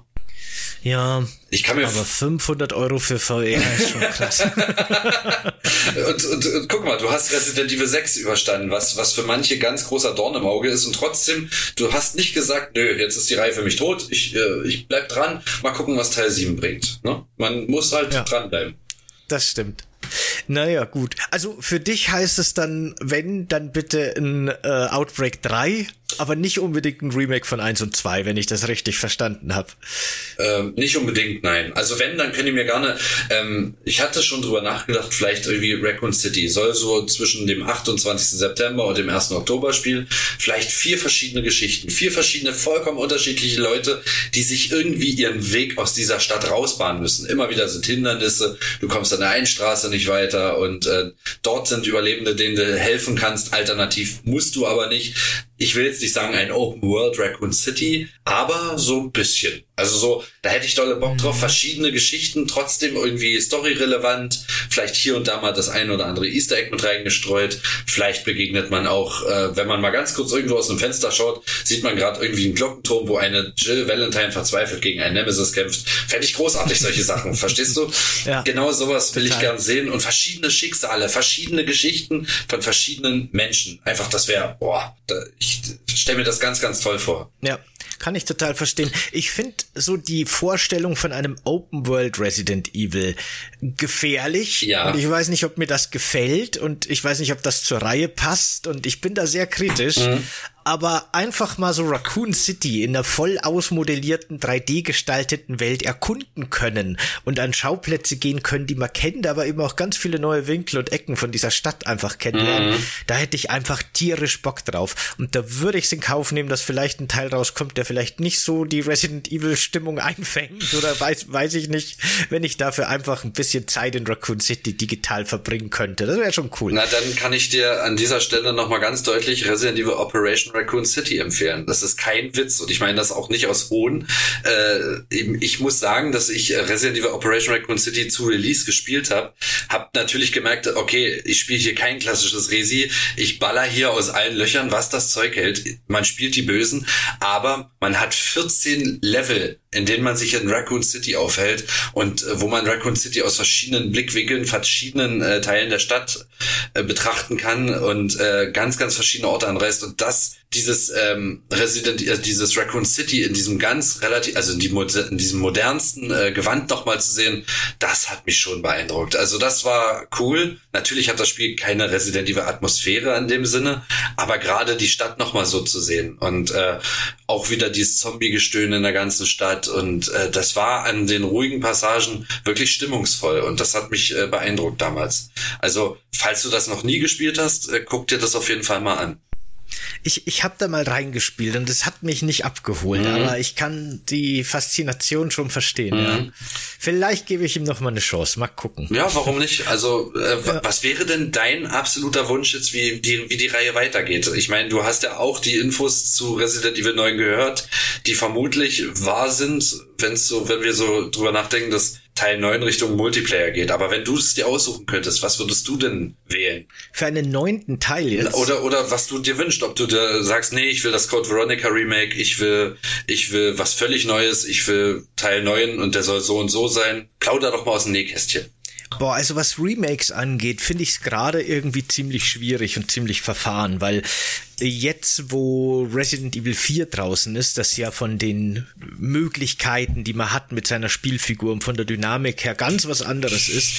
Ja, 0.82 1.26
ich 1.50 1.62
kann 1.62 1.76
mir 1.76 1.86
aber 1.86 2.04
500 2.04 2.72
Euro 2.72 2.98
für 2.98 3.18
VR 3.18 3.42
ist 3.44 3.90
schon 3.90 4.00
krass. 4.12 4.40
und, 4.40 6.24
und, 6.24 6.46
und, 6.46 6.68
guck 6.68 6.84
mal, 6.84 6.96
du 6.96 7.10
hast 7.10 7.32
Resident 7.32 7.70
Evil 7.70 7.86
6 7.86 8.16
überstanden, 8.16 8.70
was, 8.70 8.96
was 8.96 9.12
für 9.12 9.24
manche 9.24 9.58
ganz 9.58 9.86
großer 9.86 10.14
Dorn 10.14 10.34
im 10.36 10.46
Auge 10.46 10.70
ist 10.70 10.86
und 10.86 10.94
trotzdem, 10.94 11.50
du 11.76 11.92
hast 11.92 12.16
nicht 12.16 12.32
gesagt, 12.32 12.76
nö, 12.76 12.98
jetzt 12.98 13.16
ist 13.16 13.28
die 13.28 13.34
Reihe 13.34 13.52
für 13.52 13.62
mich 13.62 13.76
tot, 13.76 14.06
ich, 14.08 14.34
äh, 14.34 14.62
ich 14.66 14.88
bleib 14.88 15.10
dran, 15.10 15.42
mal 15.62 15.72
gucken, 15.72 15.98
was 15.98 16.12
Teil 16.12 16.30
7 16.30 16.56
bringt. 16.56 17.00
Ne? 17.04 17.26
Man 17.36 17.66
muss 17.66 17.92
halt 17.92 18.14
ja. 18.14 18.22
dranbleiben. 18.22 18.76
Das 19.28 19.48
stimmt. 19.48 19.84
Naja, 20.48 20.84
gut. 20.84 21.14
Also 21.30 21.56
für 21.60 21.78
dich 21.78 22.10
heißt 22.10 22.38
es 22.38 22.54
dann, 22.54 22.94
wenn, 23.00 23.48
dann 23.48 23.70
bitte 23.70 24.14
ein 24.16 24.48
äh, 24.48 24.88
Outbreak 24.90 25.42
3 25.42 25.86
aber 26.18 26.36
nicht 26.36 26.58
unbedingt 26.58 27.02
ein 27.02 27.10
Remake 27.10 27.46
von 27.46 27.60
1 27.60 27.82
und 27.82 27.96
2, 27.96 28.24
wenn 28.24 28.36
ich 28.36 28.46
das 28.46 28.68
richtig 28.68 28.98
verstanden 28.98 29.54
habe. 29.54 29.68
Ähm, 30.38 30.74
nicht 30.76 30.96
unbedingt, 30.96 31.42
nein. 31.42 31.72
Also 31.74 31.98
wenn, 31.98 32.18
dann 32.18 32.32
könnt 32.32 32.46
ihr 32.46 32.52
mir 32.52 32.64
gerne, 32.64 32.96
ähm, 33.30 33.74
ich 33.84 34.00
hatte 34.00 34.22
schon 34.22 34.42
drüber 34.42 34.62
nachgedacht, 34.62 35.12
vielleicht 35.12 35.46
irgendwie 35.46 35.74
Raccoon 35.74 36.12
City 36.12 36.48
soll 36.48 36.74
so 36.74 37.04
zwischen 37.06 37.46
dem 37.46 37.62
28. 37.62 38.38
September 38.38 38.86
und 38.86 38.98
dem 38.98 39.08
1. 39.08 39.32
Oktober 39.32 39.72
spielen. 39.72 40.06
Vielleicht 40.38 40.70
vier 40.70 40.98
verschiedene 40.98 41.42
Geschichten, 41.42 41.90
vier 41.90 42.10
verschiedene 42.10 42.52
vollkommen 42.52 42.98
unterschiedliche 42.98 43.60
Leute, 43.60 44.02
die 44.34 44.42
sich 44.42 44.72
irgendwie 44.72 45.10
ihren 45.10 45.52
Weg 45.52 45.78
aus 45.78 45.94
dieser 45.94 46.20
Stadt 46.20 46.50
rausbahnen 46.50 47.02
müssen. 47.02 47.26
Immer 47.26 47.50
wieder 47.50 47.68
sind 47.68 47.86
Hindernisse, 47.86 48.58
du 48.80 48.88
kommst 48.88 49.12
an 49.12 49.20
der 49.20 49.30
einen 49.30 49.46
Straße 49.46 49.90
nicht 49.90 50.08
weiter 50.08 50.58
und 50.58 50.86
äh, 50.86 51.10
dort 51.42 51.68
sind 51.68 51.86
Überlebende, 51.86 52.34
denen 52.34 52.56
du 52.56 52.78
helfen 52.78 53.16
kannst. 53.16 53.52
Alternativ 53.52 54.20
musst 54.24 54.56
du 54.56 54.66
aber 54.66 54.88
nicht 54.88 55.14
ich 55.60 55.76
will 55.76 55.84
jetzt 55.84 56.00
nicht 56.00 56.14
sagen 56.14 56.34
ein 56.34 56.50
Open 56.50 56.80
World 56.82 57.18
Raccoon 57.18 57.52
City, 57.52 58.08
aber 58.24 58.78
so 58.78 58.98
ein 58.98 59.12
bisschen. 59.12 59.62
Also 59.80 59.96
so, 59.96 60.24
da 60.42 60.50
hätte 60.50 60.66
ich 60.66 60.74
dolle 60.74 60.96
Bock 60.96 61.16
drauf, 61.16 61.34
mhm. 61.36 61.40
verschiedene 61.40 61.90
Geschichten, 61.90 62.46
trotzdem 62.46 62.96
irgendwie 62.96 63.40
storyrelevant, 63.40 64.44
vielleicht 64.68 64.94
hier 64.94 65.16
und 65.16 65.26
da 65.26 65.40
mal 65.40 65.52
das 65.52 65.70
ein 65.70 65.90
oder 65.90 66.06
andere 66.06 66.28
Easter 66.28 66.58
Egg 66.58 66.70
mit 66.70 66.84
reingestreut. 66.84 67.58
Vielleicht 67.86 68.24
begegnet 68.24 68.70
man 68.70 68.86
auch, 68.86 69.26
äh, 69.26 69.56
wenn 69.56 69.66
man 69.66 69.80
mal 69.80 69.90
ganz 69.90 70.14
kurz 70.14 70.32
irgendwo 70.32 70.56
aus 70.56 70.68
dem 70.68 70.78
Fenster 70.78 71.10
schaut, 71.10 71.42
sieht 71.64 71.82
man 71.82 71.96
gerade 71.96 72.20
irgendwie 72.22 72.44
einen 72.44 72.54
Glockenturm, 72.54 73.08
wo 73.08 73.16
eine 73.16 73.54
Jill 73.56 73.88
Valentine 73.88 74.32
verzweifelt 74.32 74.82
gegen 74.82 75.00
einen 75.00 75.14
Nemesis 75.14 75.52
kämpft. 75.54 75.88
Fände 75.88 76.26
ich 76.26 76.34
großartig, 76.34 76.78
solche 76.78 77.02
Sachen. 77.02 77.34
Verstehst 77.40 77.76
du? 77.76 77.90
Ja. 78.26 78.42
Genau 78.42 78.70
sowas 78.72 79.14
will 79.14 79.24
Total. 79.24 79.38
ich 79.38 79.40
gern 79.40 79.58
sehen 79.58 79.90
und 79.90 80.00
verschiedene 80.00 80.50
Schicksale, 80.50 81.08
verschiedene 81.08 81.64
Geschichten 81.64 82.26
von 82.48 82.60
verschiedenen 82.60 83.30
Menschen. 83.32 83.80
Einfach, 83.84 84.10
das 84.10 84.28
wäre, 84.28 84.56
boah, 84.60 84.94
da, 85.06 85.14
ich 85.38 85.62
stelle 85.94 86.18
mir 86.18 86.24
das 86.24 86.38
ganz, 86.38 86.60
ganz 86.60 86.80
toll 86.80 86.98
vor. 86.98 87.32
Ja, 87.40 87.58
kann 88.00 88.16
ich 88.16 88.24
total 88.24 88.56
verstehen. 88.56 88.90
Ich 89.12 89.30
finde 89.30 89.54
so 89.74 89.96
die 89.96 90.24
Vorstellung 90.24 90.96
von 90.96 91.12
einem 91.12 91.36
Open 91.44 91.86
World 91.86 92.18
Resident 92.18 92.74
Evil 92.74 93.14
gefährlich. 93.60 94.62
Ja. 94.62 94.90
Und 94.90 94.98
ich 94.98 95.08
weiß 95.08 95.28
nicht, 95.28 95.44
ob 95.44 95.58
mir 95.58 95.66
das 95.66 95.92
gefällt 95.92 96.56
und 96.56 96.90
ich 96.90 97.04
weiß 97.04 97.20
nicht, 97.20 97.30
ob 97.30 97.42
das 97.42 97.62
zur 97.62 97.82
Reihe 97.82 98.08
passt 98.08 98.66
und 98.66 98.86
ich 98.86 99.00
bin 99.00 99.14
da 99.14 99.26
sehr 99.26 99.46
kritisch. 99.46 99.98
Mhm 99.98 100.24
aber 100.64 101.08
einfach 101.12 101.58
mal 101.58 101.72
so 101.72 101.86
Raccoon 101.86 102.32
City 102.32 102.84
in 102.84 102.90
einer 102.90 103.04
voll 103.04 103.38
ausmodellierten, 103.38 104.40
3D 104.40 104.82
gestalteten 104.82 105.60
Welt 105.60 105.82
erkunden 105.82 106.50
können 106.50 106.98
und 107.24 107.40
an 107.40 107.52
Schauplätze 107.52 108.16
gehen 108.16 108.42
können, 108.42 108.66
die 108.66 108.74
man 108.74 108.92
kennt, 108.92 109.26
aber 109.26 109.46
eben 109.46 109.60
auch 109.60 109.76
ganz 109.76 109.96
viele 109.96 110.18
neue 110.18 110.46
Winkel 110.46 110.78
und 110.78 110.92
Ecken 110.92 111.16
von 111.16 111.30
dieser 111.30 111.50
Stadt 111.50 111.86
einfach 111.86 112.18
kennenlernen. 112.18 112.72
Mhm. 112.72 112.84
Da 113.06 113.14
hätte 113.14 113.36
ich 113.36 113.50
einfach 113.50 113.82
tierisch 113.92 114.42
Bock 114.42 114.64
drauf. 114.64 115.14
Und 115.18 115.34
da 115.34 115.42
würde 115.60 115.78
ich 115.78 115.84
es 115.84 115.92
in 115.92 116.00
Kauf 116.00 116.32
nehmen, 116.32 116.48
dass 116.48 116.62
vielleicht 116.62 117.00
ein 117.00 117.08
Teil 117.08 117.28
rauskommt, 117.28 117.76
der 117.76 117.84
vielleicht 117.84 118.20
nicht 118.20 118.40
so 118.40 118.64
die 118.64 118.80
Resident 118.80 119.30
Evil 119.30 119.56
Stimmung 119.56 119.98
einfängt 119.98 120.74
oder 120.74 120.98
weiß, 120.98 121.32
weiß 121.32 121.54
ich 121.54 121.68
nicht, 121.68 121.98
wenn 122.28 122.44
ich 122.44 122.56
dafür 122.56 122.88
einfach 122.88 123.24
ein 123.24 123.32
bisschen 123.32 123.68
Zeit 123.68 123.94
in 123.94 124.06
Raccoon 124.06 124.40
City 124.40 124.76
digital 124.76 125.24
verbringen 125.24 125.70
könnte. 125.70 126.06
Das 126.06 126.18
wäre 126.18 126.32
schon 126.32 126.50
cool. 126.60 126.72
Na, 126.72 126.84
dann 126.86 127.16
kann 127.16 127.32
ich 127.32 127.48
dir 127.48 127.84
an 127.84 127.96
dieser 127.96 128.20
Stelle 128.20 128.52
nochmal 128.52 128.80
ganz 128.80 129.02
deutlich 129.02 129.48
Resident 129.48 129.78
Evil 129.78 129.92
Operation 129.92 130.49
Raccoon 130.54 130.84
City 130.84 131.18
empfehlen. 131.18 131.66
Das 131.66 131.82
ist 131.82 131.96
kein 131.96 132.34
Witz 132.36 132.60
und 132.60 132.70
ich 132.70 132.80
meine 132.80 132.96
das 132.96 133.12
auch 133.12 133.28
nicht 133.28 133.46
aus 133.46 133.70
Hohn. 133.70 134.06
Äh, 134.44 135.36
ich 135.40 135.60
muss 135.60 135.80
sagen, 135.80 136.12
dass 136.12 136.28
ich 136.28 136.56
Resident 136.56 136.98
Evil 136.98 137.10
Operation 137.10 137.54
Raccoon 137.54 137.78
City 137.78 138.08
zu 138.08 138.26
Release 138.26 138.64
gespielt 138.64 139.10
habe. 139.10 139.32
Hab 139.68 139.94
natürlich 139.94 140.32
gemerkt, 140.32 140.66
okay, 140.68 141.20
ich 141.24 141.40
spiele 141.40 141.58
hier 141.58 141.74
kein 141.74 141.98
klassisches 141.98 142.50
Resi. 142.50 142.90
Ich 143.16 143.38
baller 143.38 143.64
hier 143.64 143.90
aus 143.90 144.10
allen 144.10 144.36
Löchern, 144.36 144.70
was 144.70 144.90
das 144.90 145.12
Zeug 145.12 145.36
hält. 145.36 145.64
Man 145.86 146.04
spielt 146.04 146.36
die 146.36 146.42
Bösen, 146.42 146.86
aber 147.20 147.70
man 147.80 148.00
hat 148.00 148.14
14 148.14 148.98
Level 149.02 149.60
in 149.72 149.86
denen 149.86 150.02
man 150.02 150.16
sich 150.16 150.34
in 150.34 150.50
Raccoon 150.50 150.82
City 150.82 151.16
aufhält 151.16 151.64
und 151.92 152.22
äh, 152.24 152.40
wo 152.40 152.48
man 152.48 152.66
Raccoon 152.66 152.96
City 152.96 153.22
aus 153.22 153.36
verschiedenen 153.36 153.92
Blickwinkeln, 153.92 154.44
verschiedenen 154.44 155.22
äh, 155.22 155.40
Teilen 155.40 155.70
der 155.70 155.78
Stadt 155.78 156.26
äh, 156.74 156.82
betrachten 156.82 157.36
kann 157.36 157.72
und 157.72 158.18
äh, 158.18 158.50
ganz, 158.52 158.78
ganz 158.78 158.94
verschiedene 158.94 159.28
Orte 159.28 159.46
anreist. 159.46 159.84
Und 159.84 160.00
das, 160.00 160.36
dieses 160.52 160.90
ähm, 160.90 161.42
Resident, 161.52 162.04
äh, 162.04 162.18
dieses 162.18 162.56
Raccoon 162.56 162.84
City 162.84 163.22
in 163.22 163.34
diesem 163.34 163.58
ganz 163.58 164.02
relativ, 164.02 164.34
also 164.34 164.52
in, 164.52 164.58
die, 164.58 164.66
in 164.68 165.16
diesem 165.16 165.38
modernsten 165.38 166.10
äh, 166.10 166.32
Gewand 166.32 166.70
nochmal 166.70 167.00
zu 167.00 167.12
sehen, 167.12 167.44
das 167.78 168.10
hat 168.10 168.26
mich 168.26 168.38
schon 168.38 168.60
beeindruckt. 168.60 169.14
Also 169.14 169.38
das 169.38 169.64
war 169.64 170.08
cool. 170.18 170.58
Natürlich 170.72 171.08
hat 171.08 171.20
das 171.20 171.28
Spiel 171.28 171.54
keine 171.54 171.92
Resident 171.92 172.28
Evil 172.28 172.42
Atmosphäre 172.42 173.16
in 173.16 173.28
dem 173.28 173.46
Sinne, 173.46 173.82
aber 174.16 174.38
gerade 174.38 174.76
die 174.76 174.88
Stadt 174.88 175.20
nochmal 175.20 175.46
so 175.46 175.60
zu 175.60 175.80
sehen 175.80 176.18
und 176.18 176.50
äh, 176.50 176.78
auch 177.28 177.48
wieder 177.50 177.70
dieses 177.70 177.98
Zombie-Gestöhn 177.98 178.72
in 178.72 178.82
der 178.82 178.92
ganzen 178.92 179.26
Stadt. 179.26 179.68
Und 179.68 180.08
äh, 180.08 180.30
das 180.32 180.56
war 180.56 180.84
an 180.84 181.06
den 181.06 181.22
ruhigen 181.22 181.60
Passagen 181.60 182.26
wirklich 182.44 182.72
stimmungsvoll. 182.72 183.40
Und 183.40 183.60
das 183.60 183.76
hat 183.76 183.92
mich 183.92 184.16
äh, 184.16 184.26
beeindruckt 184.26 184.80
damals. 184.80 185.30
Also, 185.60 185.96
falls 186.12 186.42
du 186.42 186.50
das 186.50 186.66
noch 186.66 186.82
nie 186.82 186.98
gespielt 186.98 187.38
hast, 187.38 187.70
äh, 187.70 187.84
guck 187.86 188.08
dir 188.08 188.18
das 188.18 188.34
auf 188.34 188.48
jeden 188.48 188.64
Fall 188.64 188.80
mal 188.80 188.96
an 188.96 189.20
ich, 190.02 190.26
ich 190.26 190.44
habe 190.44 190.54
da 190.58 190.68
mal 190.68 190.82
reingespielt 190.82 191.56
und 191.56 191.68
es 191.68 191.86
hat 191.86 192.02
mich 192.02 192.22
nicht 192.22 192.44
abgeholt, 192.44 193.02
mhm. 193.02 193.06
aber 193.06 193.38
ich 193.38 193.54
kann 193.54 194.00
die 194.08 194.44
Faszination 194.44 195.30
schon 195.30 195.50
verstehen. 195.50 195.96
Mhm. 195.96 196.04
Ja. 196.04 196.32
Vielleicht 196.78 197.26
gebe 197.26 197.44
ich 197.44 197.56
ihm 197.56 197.64
noch 197.64 197.80
mal 197.80 197.90
eine 197.90 198.00
Chance. 198.00 198.38
Mal 198.38 198.48
gucken. 198.48 198.88
Ja, 198.90 199.14
warum 199.14 199.38
nicht? 199.38 199.68
Also, 199.68 200.12
äh, 200.14 200.40
ja. 200.44 200.64
was 200.64 200.82
wäre 200.82 201.04
denn 201.06 201.32
dein 201.32 201.66
absoluter 201.66 202.28
Wunsch 202.28 202.54
jetzt, 202.54 202.72
wie 202.72 203.00
die, 203.00 203.28
wie 203.28 203.36
die 203.36 203.48
Reihe 203.48 203.74
weitergeht? 203.74 204.30
Ich 204.34 204.48
meine, 204.48 204.68
du 204.68 204.82
hast 204.82 205.02
ja 205.02 205.18
auch 205.18 205.40
die 205.40 205.56
Infos 205.56 206.12
zu 206.12 206.34
Resident 206.34 206.78
Evil 206.78 206.94
9 206.94 207.18
gehört, 207.18 207.68
die 208.06 208.14
vermutlich 208.14 208.84
wahr 209.04 209.30
sind, 209.30 209.76
wenn's 209.98 210.26
so, 210.26 210.48
wenn 210.48 210.62
wir 210.62 210.74
so 210.74 211.10
drüber 211.10 211.32
nachdenken, 211.32 211.70
dass 211.70 211.99
Teil 212.20 212.36
9 212.36 212.62
Richtung 212.62 212.96
Multiplayer 212.96 213.50
geht. 213.50 213.70
Aber 213.70 213.90
wenn 213.90 214.04
du 214.04 214.18
es 214.18 214.34
dir 214.34 214.46
aussuchen 214.46 214.84
könntest, 214.84 215.22
was 215.22 215.38
würdest 215.38 215.66
du 215.66 215.78
denn 215.78 216.16
wählen? 216.28 216.66
Für 216.92 217.06
einen 217.06 217.30
neunten 217.30 217.80
Teil 217.80 218.12
jetzt? 218.12 218.34
Oder, 218.34 218.62
oder 218.62 218.90
was 218.90 219.06
du 219.06 219.20
dir 219.20 219.38
wünschst. 219.38 219.62
Ob 219.62 219.74
du 219.74 219.86
dir 219.86 220.22
sagst, 220.22 220.52
nee, 220.52 220.66
ich 220.66 220.84
will 220.84 220.92
das 220.92 221.08
Code 221.08 221.30
Veronica 221.30 221.68
Remake, 221.68 222.14
ich 222.14 222.38
will, 222.38 222.76
ich 223.06 223.32
will 223.32 223.58
was 223.58 223.72
völlig 223.72 224.04
Neues, 224.04 224.44
ich 224.44 224.68
will 224.68 225.06
Teil 225.16 225.42
9 225.42 225.78
und 225.78 225.94
der 225.94 226.02
soll 226.02 226.20
so 226.20 226.38
und 226.38 226.50
so 226.50 226.68
sein. 226.68 227.08
Plauder 227.20 227.52
doch 227.52 227.64
mal 227.64 227.72
aus 227.72 227.84
dem 227.84 227.92
Nähkästchen. 227.92 228.50
Boah, 228.98 229.14
also 229.14 229.34
was 229.34 229.58
Remakes 229.58 230.10
angeht, 230.12 230.60
finde 230.60 230.82
ich 230.82 230.90
es 230.90 231.00
gerade 231.00 231.40
irgendwie 231.40 231.88
ziemlich 231.88 232.28
schwierig 232.28 232.76
und 232.76 232.90
ziemlich 232.90 233.22
verfahren, 233.22 233.80
weil 233.80 234.02
jetzt, 234.60 235.30
wo 235.30 235.84
Resident 235.84 236.36
Evil 236.36 236.54
4 236.54 236.86
draußen 236.86 237.34
ist, 237.36 237.58
das 237.58 237.76
ja 237.76 237.90
von 237.90 238.18
den 238.18 238.66
Möglichkeiten, 238.98 240.04
die 240.04 240.12
man 240.12 240.32
hat 240.32 240.52
mit 240.52 240.66
seiner 240.66 240.88
Spielfigur 240.88 241.52
und 241.52 241.64
von 241.64 241.76
der 241.76 241.84
Dynamik 241.84 242.44
her 242.44 242.54
ganz 242.54 242.86
was 242.86 243.02
anderes 243.02 243.48
ist, 243.48 243.72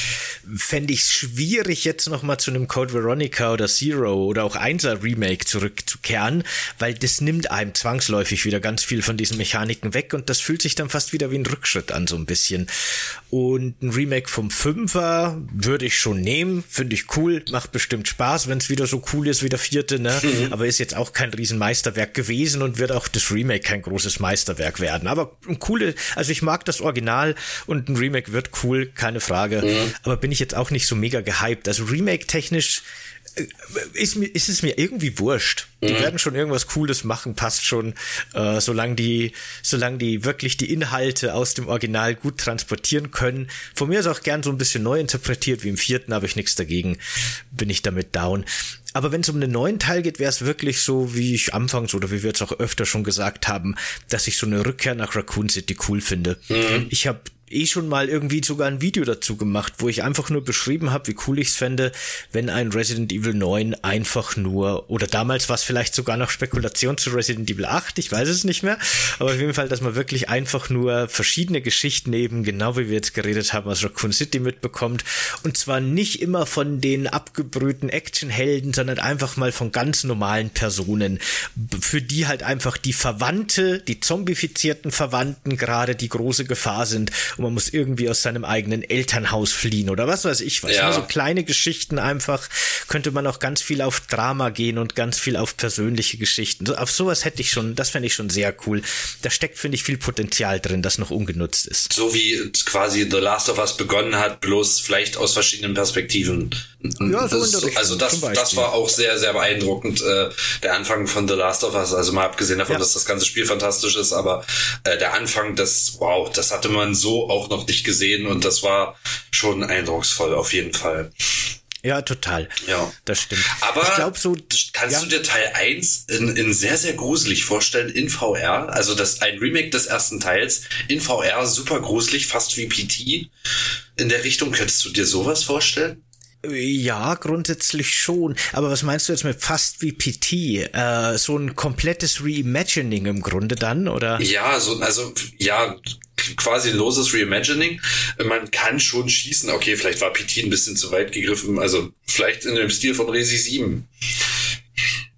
fände 0.56 0.94
ich 0.94 1.02
es 1.02 1.14
schwierig, 1.14 1.84
jetzt 1.84 2.10
nochmal 2.10 2.40
zu 2.40 2.52
einem 2.52 2.68
Code 2.68 2.94
Veronica 2.94 3.54
oder 3.54 3.68
Zero 3.68 4.26
oder 4.26 4.44
auch 4.44 4.56
1er 4.56 5.04
Remake 5.04 5.46
zurückzukehren, 5.46 6.44
weil 6.80 6.94
das 6.94 7.22
nimmt 7.22 7.52
einem 7.52 7.76
zwangsläufig 7.76 8.46
wieder 8.46 8.60
ganz 8.60 8.84
viel 8.84 9.02
von 9.02 9.18
diesen 9.18 9.38
Mechaniken 9.38 9.94
weg 9.94 10.14
und 10.14 10.30
das 10.30 10.40
fühlt 10.40 10.62
sich 10.62 10.76
dann 10.76 10.90
fast 10.90 11.14
wieder 11.14 11.32
wie 11.32 11.38
ein 11.38 11.46
Rückschritt 11.46 11.92
an, 11.92 12.08
so 12.08 12.16
ein 12.16 12.26
bisschen. 12.26 12.68
Und 13.30 13.82
ein 13.82 13.92
Remake 13.92 14.30
vom 14.30 14.50
5er 14.50 15.42
würde 15.54 15.86
ich 15.86 15.98
schon 15.98 16.22
nehmen, 16.22 16.64
finde 16.68 16.96
ich 16.96 17.16
cool, 17.16 17.44
macht 17.52 17.72
bestimmt 17.72 18.08
Spaß, 18.08 18.48
wenn 18.48 18.58
es 18.58 18.70
wieder 18.70 18.88
so 18.88 19.04
cool 19.14 19.28
ist 19.28 19.44
wie 19.44 19.50
der 19.50 19.60
vierte, 19.60 20.00
ne? 20.00 20.20
Mhm. 20.22 20.54
Aber 20.54 20.71
ist 20.72 20.80
jetzt 20.80 20.96
auch 20.96 21.12
kein 21.12 21.34
Riesenmeisterwerk 21.34 22.14
gewesen 22.14 22.62
und 22.62 22.80
wird 22.80 22.92
auch 22.92 23.08
das 23.08 23.30
Remake 23.32 23.60
kein 23.60 23.82
großes 23.82 24.20
Meisterwerk 24.20 24.80
werden. 24.80 25.08
Aber 25.08 25.38
ein 25.48 25.60
coole, 25.60 25.94
also 26.16 26.32
ich 26.32 26.42
mag 26.42 26.64
das 26.66 26.80
Original 26.80 27.36
und 27.68 27.90
ein 27.90 27.98
Remake 27.98 28.32
wird 28.32 28.50
cool, 28.64 28.88
keine 28.88 29.20
Frage. 29.20 29.62
Mhm. 29.62 29.94
Aber 30.04 30.18
bin 30.18 30.32
ich 30.32 30.40
jetzt 30.40 30.56
auch 30.56 30.72
nicht 30.72 30.88
so 30.88 30.96
mega 30.96 31.20
gehypt. 31.22 31.68
Also 31.68 31.84
Remake-technisch 31.84 32.84
ist, 33.94 34.16
mir, 34.16 34.28
ist 34.28 34.50
es 34.50 34.62
mir 34.62 34.78
irgendwie 34.78 35.18
wurscht. 35.20 35.68
Die 35.82 35.94
mhm. 35.94 36.00
werden 36.00 36.20
schon 36.20 36.36
irgendwas 36.36 36.68
Cooles 36.68 37.04
machen, 37.04 37.36
passt 37.36 37.66
schon, 37.66 37.94
äh, 38.34 38.62
solange 38.62 38.96
die, 38.96 39.34
solange 39.64 39.98
die 39.98 40.24
wirklich 40.24 40.58
die 40.58 40.72
Inhalte 40.72 41.34
aus 41.34 41.54
dem 41.54 41.68
Original 41.68 42.16
gut 42.16 42.38
transportieren 42.38 43.12
können. 43.12 43.50
Von 43.74 43.90
mir 43.90 44.00
ist 44.00 44.08
auch 44.08 44.22
gern 44.22 44.44
so 44.44 44.52
ein 44.52 44.58
bisschen 44.58 44.84
neu 44.84 45.00
interpretiert, 45.00 45.64
wie 45.64 45.70
im 45.70 45.78
vierten 45.78 46.14
habe 46.14 46.26
ich 46.26 46.36
nichts 46.36 46.56
dagegen, 46.56 46.98
bin 47.52 47.70
ich 47.70 47.82
damit 47.82 48.16
down. 48.16 48.46
Aber 48.94 49.12
wenn 49.12 49.22
es 49.22 49.30
um 49.30 49.38
einen 49.38 49.52
neuen 49.52 49.80
Teil 49.80 50.02
geht, 50.02 50.20
wäre 50.20 50.30
es 50.30 50.46
wirklich 50.46 50.82
so, 50.82 51.16
wie 51.16 51.34
ich 51.34 51.54
anfangs 51.54 51.94
oder 51.94 52.12
wie 52.12 52.24
wir 52.24 52.30
jetzt 52.30 52.42
auch 52.42 52.60
öfter 52.60 52.86
schon 52.86 53.04
gesagt 53.04 53.48
haben, 53.48 53.76
dass 54.10 54.28
ich 54.28 54.38
so 54.38 54.46
eine 54.46 54.66
Rückkehr 54.66 54.96
nach 54.96 55.16
Raccoon 55.16 55.50
City 55.50 55.78
cool 55.88 56.02
finde. 56.02 56.38
Mhm. 56.50 56.88
Ich 56.90 57.08
habe 57.08 57.22
eh 57.54 57.66
schon 57.66 57.88
mal 57.88 58.10
irgendwie 58.10 58.42
sogar 58.44 58.68
ein 58.68 58.82
Video 58.82 59.04
dazu 59.04 59.38
gemacht, 59.38 59.74
wo 59.80 59.90
ich 59.90 60.04
einfach 60.04 60.30
nur 60.30 60.44
beschrieben 60.44 60.92
habe, 60.92 61.08
wie 61.08 61.16
cool 61.28 61.40
ich 61.40 61.50
es 61.50 61.56
fände, 61.56 61.92
wenn 62.32 62.50
ein 62.50 62.72
Resident 62.72 63.12
Evil 63.12 63.34
9 63.34 63.76
einfach 63.84 64.36
nur, 64.36 64.90
oder 64.90 65.08
damals 65.08 65.50
war 65.50 65.56
es 65.56 65.64
vielleicht 65.64 65.96
sogar 65.96 66.18
noch 66.18 66.30
Spekulation 66.30 66.98
zu 66.98 67.12
Resident 67.12 67.50
Evil 67.50 67.66
8, 67.66 68.00
ich 68.00 68.12
weiß 68.12 68.28
es 68.30 68.44
nicht 68.44 68.64
mehr, 68.64 68.78
aber 69.20 69.32
auf 69.32 69.40
jeden 69.40 69.54
Fall, 69.54 69.68
dass 69.68 69.82
man 69.82 69.96
wirklich 69.96 70.30
einfach 70.30 70.70
nur 70.70 71.08
verschiedene 71.08 71.62
Geschichten 71.62 72.14
eben, 72.14 72.44
genau 72.44 72.78
wie 72.78 72.88
wir 72.88 72.96
jetzt 72.96 73.14
geredet 73.14 73.54
haben, 73.54 73.70
aus 73.70 73.84
Raccoon 73.84 74.12
City 74.12 74.40
mitbekommt. 74.40 75.04
Und 75.44 75.58
zwar 75.58 75.80
nicht 75.80 76.22
immer 76.22 76.46
von 76.46 76.82
den 76.82 77.08
abgebrühten 77.08 77.90
Actionhelden, 77.90 78.74
sondern 78.74 79.00
einfach 79.00 79.38
mal 79.38 79.52
von 79.52 79.72
ganz 79.72 80.04
normalen 80.04 80.50
Personen, 80.50 81.20
für 81.80 82.02
die 82.02 82.28
halt 82.28 82.44
einfach 82.44 82.78
die 82.78 82.94
Verwandte, 82.94 83.80
die 83.80 84.00
zombifizierten 84.00 84.92
Verwandten 84.92 85.58
gerade 85.58 85.96
die 85.96 86.10
große 86.10 86.46
Gefahr 86.46 86.86
sind 86.86 87.12
und 87.42 87.50
man 87.50 87.54
muss 87.56 87.70
irgendwie 87.70 88.10
aus 88.10 88.22
seinem 88.22 88.46
eigenen 88.46 88.84
Elternhaus 88.84 89.52
fliehen 89.52 89.90
oder 89.90 90.08
was 90.08 90.26
weiß 90.26 90.42
ich 90.42 90.64
was. 90.64 90.76
Ja. 90.76 90.94
So 90.94 91.02
kleine 91.04 91.44
Geschichten 91.44 92.00
einfach 92.00 92.48
könnte 92.88 93.12
man 93.12 93.26
auch 93.28 93.40
ganz 93.40 93.62
viel 93.62 93.82
auf 93.82 94.02
Drama 94.02 94.50
gehen 94.50 94.78
und 94.78 94.96
ganz 94.96 95.20
viel 95.20 95.36
auf 95.36 95.58
persönliche 95.58 96.18
Geschichten. 96.18 96.70
Auf 96.74 96.92
sowas 96.92 97.26
hätte 97.26 97.42
ich 97.42 97.52
schon, 97.52 97.76
das 97.76 97.90
fände 97.90 98.08
ich 98.08 98.14
schon 98.14 98.30
sehr 98.30 98.56
cool. 98.66 98.82
Da 99.22 99.30
steckt, 99.30 99.58
finde 99.58 99.76
ich, 99.76 99.84
viel 99.84 99.98
Potenzial 99.98 100.60
drin, 100.60 100.82
das 100.82 100.98
noch 100.98 101.12
ungenutzt 101.12 101.68
ist. 101.68 101.94
So 101.94 102.14
wie 102.14 102.52
quasi 102.66 103.08
The 103.10 103.18
Last 103.18 103.50
of 103.50 103.58
Us 103.58 103.78
begonnen 103.78 104.18
hat, 104.18 104.42
bloß 104.42 104.80
vielleicht 104.80 105.18
aus 105.18 105.34
verschiedenen 105.34 105.74
Perspektiven. 105.74 106.52
Ja, 107.00 107.28
so 107.28 107.40
das, 107.40 107.54
Richtung, 107.54 107.78
also 107.78 107.96
das, 107.96 108.20
das 108.20 108.56
war 108.56 108.74
auch 108.74 108.90
sehr, 108.90 109.20
sehr 109.20 109.34
beeindruckend, 109.34 110.02
äh, 110.02 110.30
der 110.64 110.76
Anfang 110.76 111.06
von 111.06 111.28
The 111.28 111.36
Last 111.36 111.64
of 111.64 111.76
Us. 111.76 111.94
Also 111.94 112.12
mal 112.12 112.26
abgesehen 112.26 112.60
davon, 112.60 112.74
ja. 112.74 112.80
dass 112.80 112.94
das 112.94 113.06
ganze 113.06 113.26
Spiel 113.26 113.46
fantastisch 113.46 113.96
ist, 113.96 114.14
aber 114.14 114.44
äh, 114.84 114.98
der 114.98 115.14
Anfang, 115.14 115.56
das, 115.56 115.98
wow, 116.00 116.32
das 116.32 116.52
hatte 116.52 116.70
man 116.70 116.96
so 116.96 117.30
auch 117.32 117.50
noch 117.50 117.68
nicht 117.68 117.84
gesehen 117.84 118.28
und 118.28 118.46
das 118.46 118.64
war 118.64 118.96
schon 119.32 119.64
eindrucksvoll 119.64 120.36
auf 120.36 120.54
jeden 120.54 120.74
Fall. 120.74 121.12
Ja, 121.84 122.02
total. 122.04 122.48
Ja. 122.68 122.92
Das 123.06 123.22
stimmt. 123.22 123.44
Aber 123.62 123.82
ich 123.82 123.96
glaube 123.96 124.18
so. 124.18 124.38
Kannst 124.72 124.98
ja. 124.98 125.02
du 125.02 125.08
dir 125.08 125.24
Teil 125.24 125.52
1 125.56 126.06
in, 126.10 126.36
in 126.36 126.54
sehr, 126.54 126.78
sehr 126.78 126.94
gruselig 126.94 127.44
vorstellen 127.44 127.90
in 127.90 128.10
VR? 128.10 128.70
Also 128.70 128.94
das 128.94 129.22
ein 129.22 129.40
Remake 129.40 129.72
des 129.72 129.88
ersten 129.88 130.20
Teils 130.20 130.64
in 130.88 131.02
VR, 131.02 131.48
super 131.48 131.80
gruselig, 131.80 132.28
fast 132.28 132.56
wie 132.58 132.68
PT. 132.68 133.32
In 133.98 134.10
der 134.10 134.24
Richtung 134.24 134.52
könntest 134.52 134.86
du 134.86 134.90
dir 134.90 135.06
sowas 135.06 135.44
vorstellen? 135.44 136.04
Ja, 136.50 137.16
grundsätzlich 137.16 137.94
schon. 137.94 138.36
Aber 138.54 138.72
was 138.72 138.82
meinst 138.84 139.08
du 139.08 139.14
jetzt 139.14 139.24
mit 139.24 139.42
fast 139.42 139.82
wie 139.82 139.92
PT? 139.92 140.74
Äh, 140.74 141.18
so 141.18 141.38
ein 141.38 141.56
komplettes 141.56 142.24
Reimagining 142.24 143.06
im 143.06 143.22
Grunde 143.22 143.56
dann, 143.56 143.88
oder? 143.88 144.20
Ja, 144.22 144.60
so, 144.60 144.80
also, 144.80 145.14
ja, 145.38 145.76
quasi 146.38 146.72
loses 146.72 147.14
Reimagining. 147.14 147.80
Man 148.26 148.50
kann 148.50 148.80
schon 148.80 149.08
schießen. 149.08 149.50
Okay, 149.52 149.76
vielleicht 149.76 150.02
war 150.02 150.14
PT 150.14 150.40
ein 150.40 150.50
bisschen 150.50 150.76
zu 150.76 150.92
weit 150.92 151.12
gegriffen. 151.12 151.60
Also, 151.60 151.92
vielleicht 152.08 152.46
in 152.46 152.56
dem 152.56 152.70
Stil 152.70 152.96
von 152.96 153.10
Resi 153.10 153.38
7. 153.38 153.88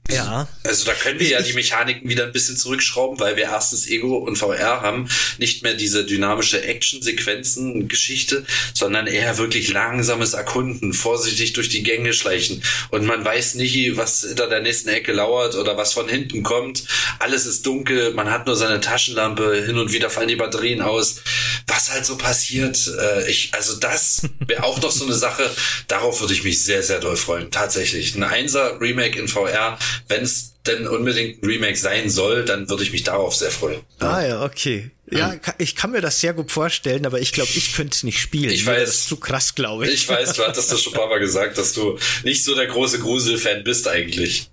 Ja. 0.09 0.49
Also 0.63 0.85
da 0.85 0.93
können 0.93 1.19
wir 1.19 1.27
ja 1.27 1.41
die 1.41 1.53
Mechaniken 1.53 2.09
wieder 2.09 2.25
ein 2.25 2.33
bisschen 2.33 2.57
zurückschrauben, 2.57 3.19
weil 3.21 3.37
wir 3.37 3.45
erstens 3.45 3.87
Ego 3.87 4.17
und 4.17 4.35
VR 4.35 4.81
haben, 4.81 5.07
nicht 5.37 5.63
mehr 5.63 5.75
diese 5.75 6.05
dynamische 6.05 6.61
Action-Sequenzen-Geschichte, 6.61 8.45
sondern 8.73 9.07
eher 9.07 9.37
wirklich 9.37 9.71
langsames 9.71 10.33
Erkunden, 10.33 10.93
vorsichtig 10.93 11.53
durch 11.53 11.69
die 11.69 11.83
Gänge 11.83 12.13
schleichen 12.13 12.61
und 12.89 13.05
man 13.05 13.23
weiß 13.23 13.55
nicht, 13.55 13.95
was 13.95 14.21
hinter 14.21 14.47
der 14.47 14.59
nächsten 14.59 14.89
Ecke 14.89 15.13
lauert 15.13 15.55
oder 15.55 15.77
was 15.77 15.93
von 15.93 16.09
hinten 16.09 16.43
kommt. 16.43 16.83
Alles 17.19 17.45
ist 17.45 17.65
dunkel, 17.65 18.13
man 18.13 18.29
hat 18.29 18.45
nur 18.45 18.57
seine 18.57 18.81
Taschenlampe, 18.81 19.63
hin 19.65 19.77
und 19.77 19.93
wieder 19.93 20.09
fallen 20.09 20.27
die 20.27 20.35
Batterien 20.35 20.81
aus. 20.81 21.21
Was 21.67 21.91
halt 21.91 22.05
so 22.05 22.17
passiert, 22.17 22.91
äh, 22.99 23.29
ich, 23.29 23.53
also 23.53 23.77
das 23.77 24.23
wäre 24.45 24.63
auch 24.63 24.81
noch 24.81 24.91
so 24.91 25.05
eine 25.05 25.15
Sache, 25.15 25.49
darauf 25.87 26.19
würde 26.19 26.33
ich 26.33 26.43
mich 26.43 26.61
sehr, 26.61 26.83
sehr 26.83 26.99
doll 26.99 27.15
freuen. 27.15 27.51
Tatsächlich. 27.51 28.15
Ein 28.15 28.23
Einser 28.23 28.81
Remake 28.81 29.17
in 29.17 29.27
VR 29.29 29.77
wenn 30.07 30.23
es 30.23 30.52
denn 30.65 30.87
unbedingt 30.87 31.43
ein 31.43 31.45
Remake 31.45 31.77
sein 31.77 32.09
soll, 32.09 32.45
dann 32.45 32.69
würde 32.69 32.83
ich 32.83 32.91
mich 32.91 33.03
darauf 33.03 33.35
sehr 33.35 33.51
freuen. 33.51 33.81
Ah 33.99 34.25
ja, 34.25 34.43
okay. 34.43 34.91
Ja, 35.11 35.35
ich 35.57 35.75
kann 35.75 35.91
mir 35.91 36.01
das 36.01 36.21
sehr 36.21 36.33
gut 36.33 36.51
vorstellen, 36.51 37.05
aber 37.05 37.19
ich 37.19 37.33
glaube, 37.33 37.49
ich 37.53 37.73
könnte 37.73 37.93
es 37.93 38.03
nicht 38.03 38.19
spielen. 38.19 38.49
Ich 38.49 38.65
weiß. 38.65 38.79
Das 38.79 38.95
ist 38.95 39.07
zu 39.09 39.17
krass, 39.17 39.53
glaube 39.53 39.85
ich. 39.85 39.93
Ich 39.93 40.09
weiß, 40.09 40.33
du 40.33 40.43
hattest 40.43 40.71
das 40.71 40.81
schon 40.81 40.93
ein 40.93 40.99
paar 40.99 41.09
Mal 41.09 41.19
gesagt, 41.19 41.57
dass 41.57 41.73
du 41.73 41.99
nicht 42.23 42.43
so 42.43 42.55
der 42.55 42.67
große 42.67 42.99
Grusel-Fan 42.99 43.63
bist 43.63 43.87
eigentlich. 43.87 44.49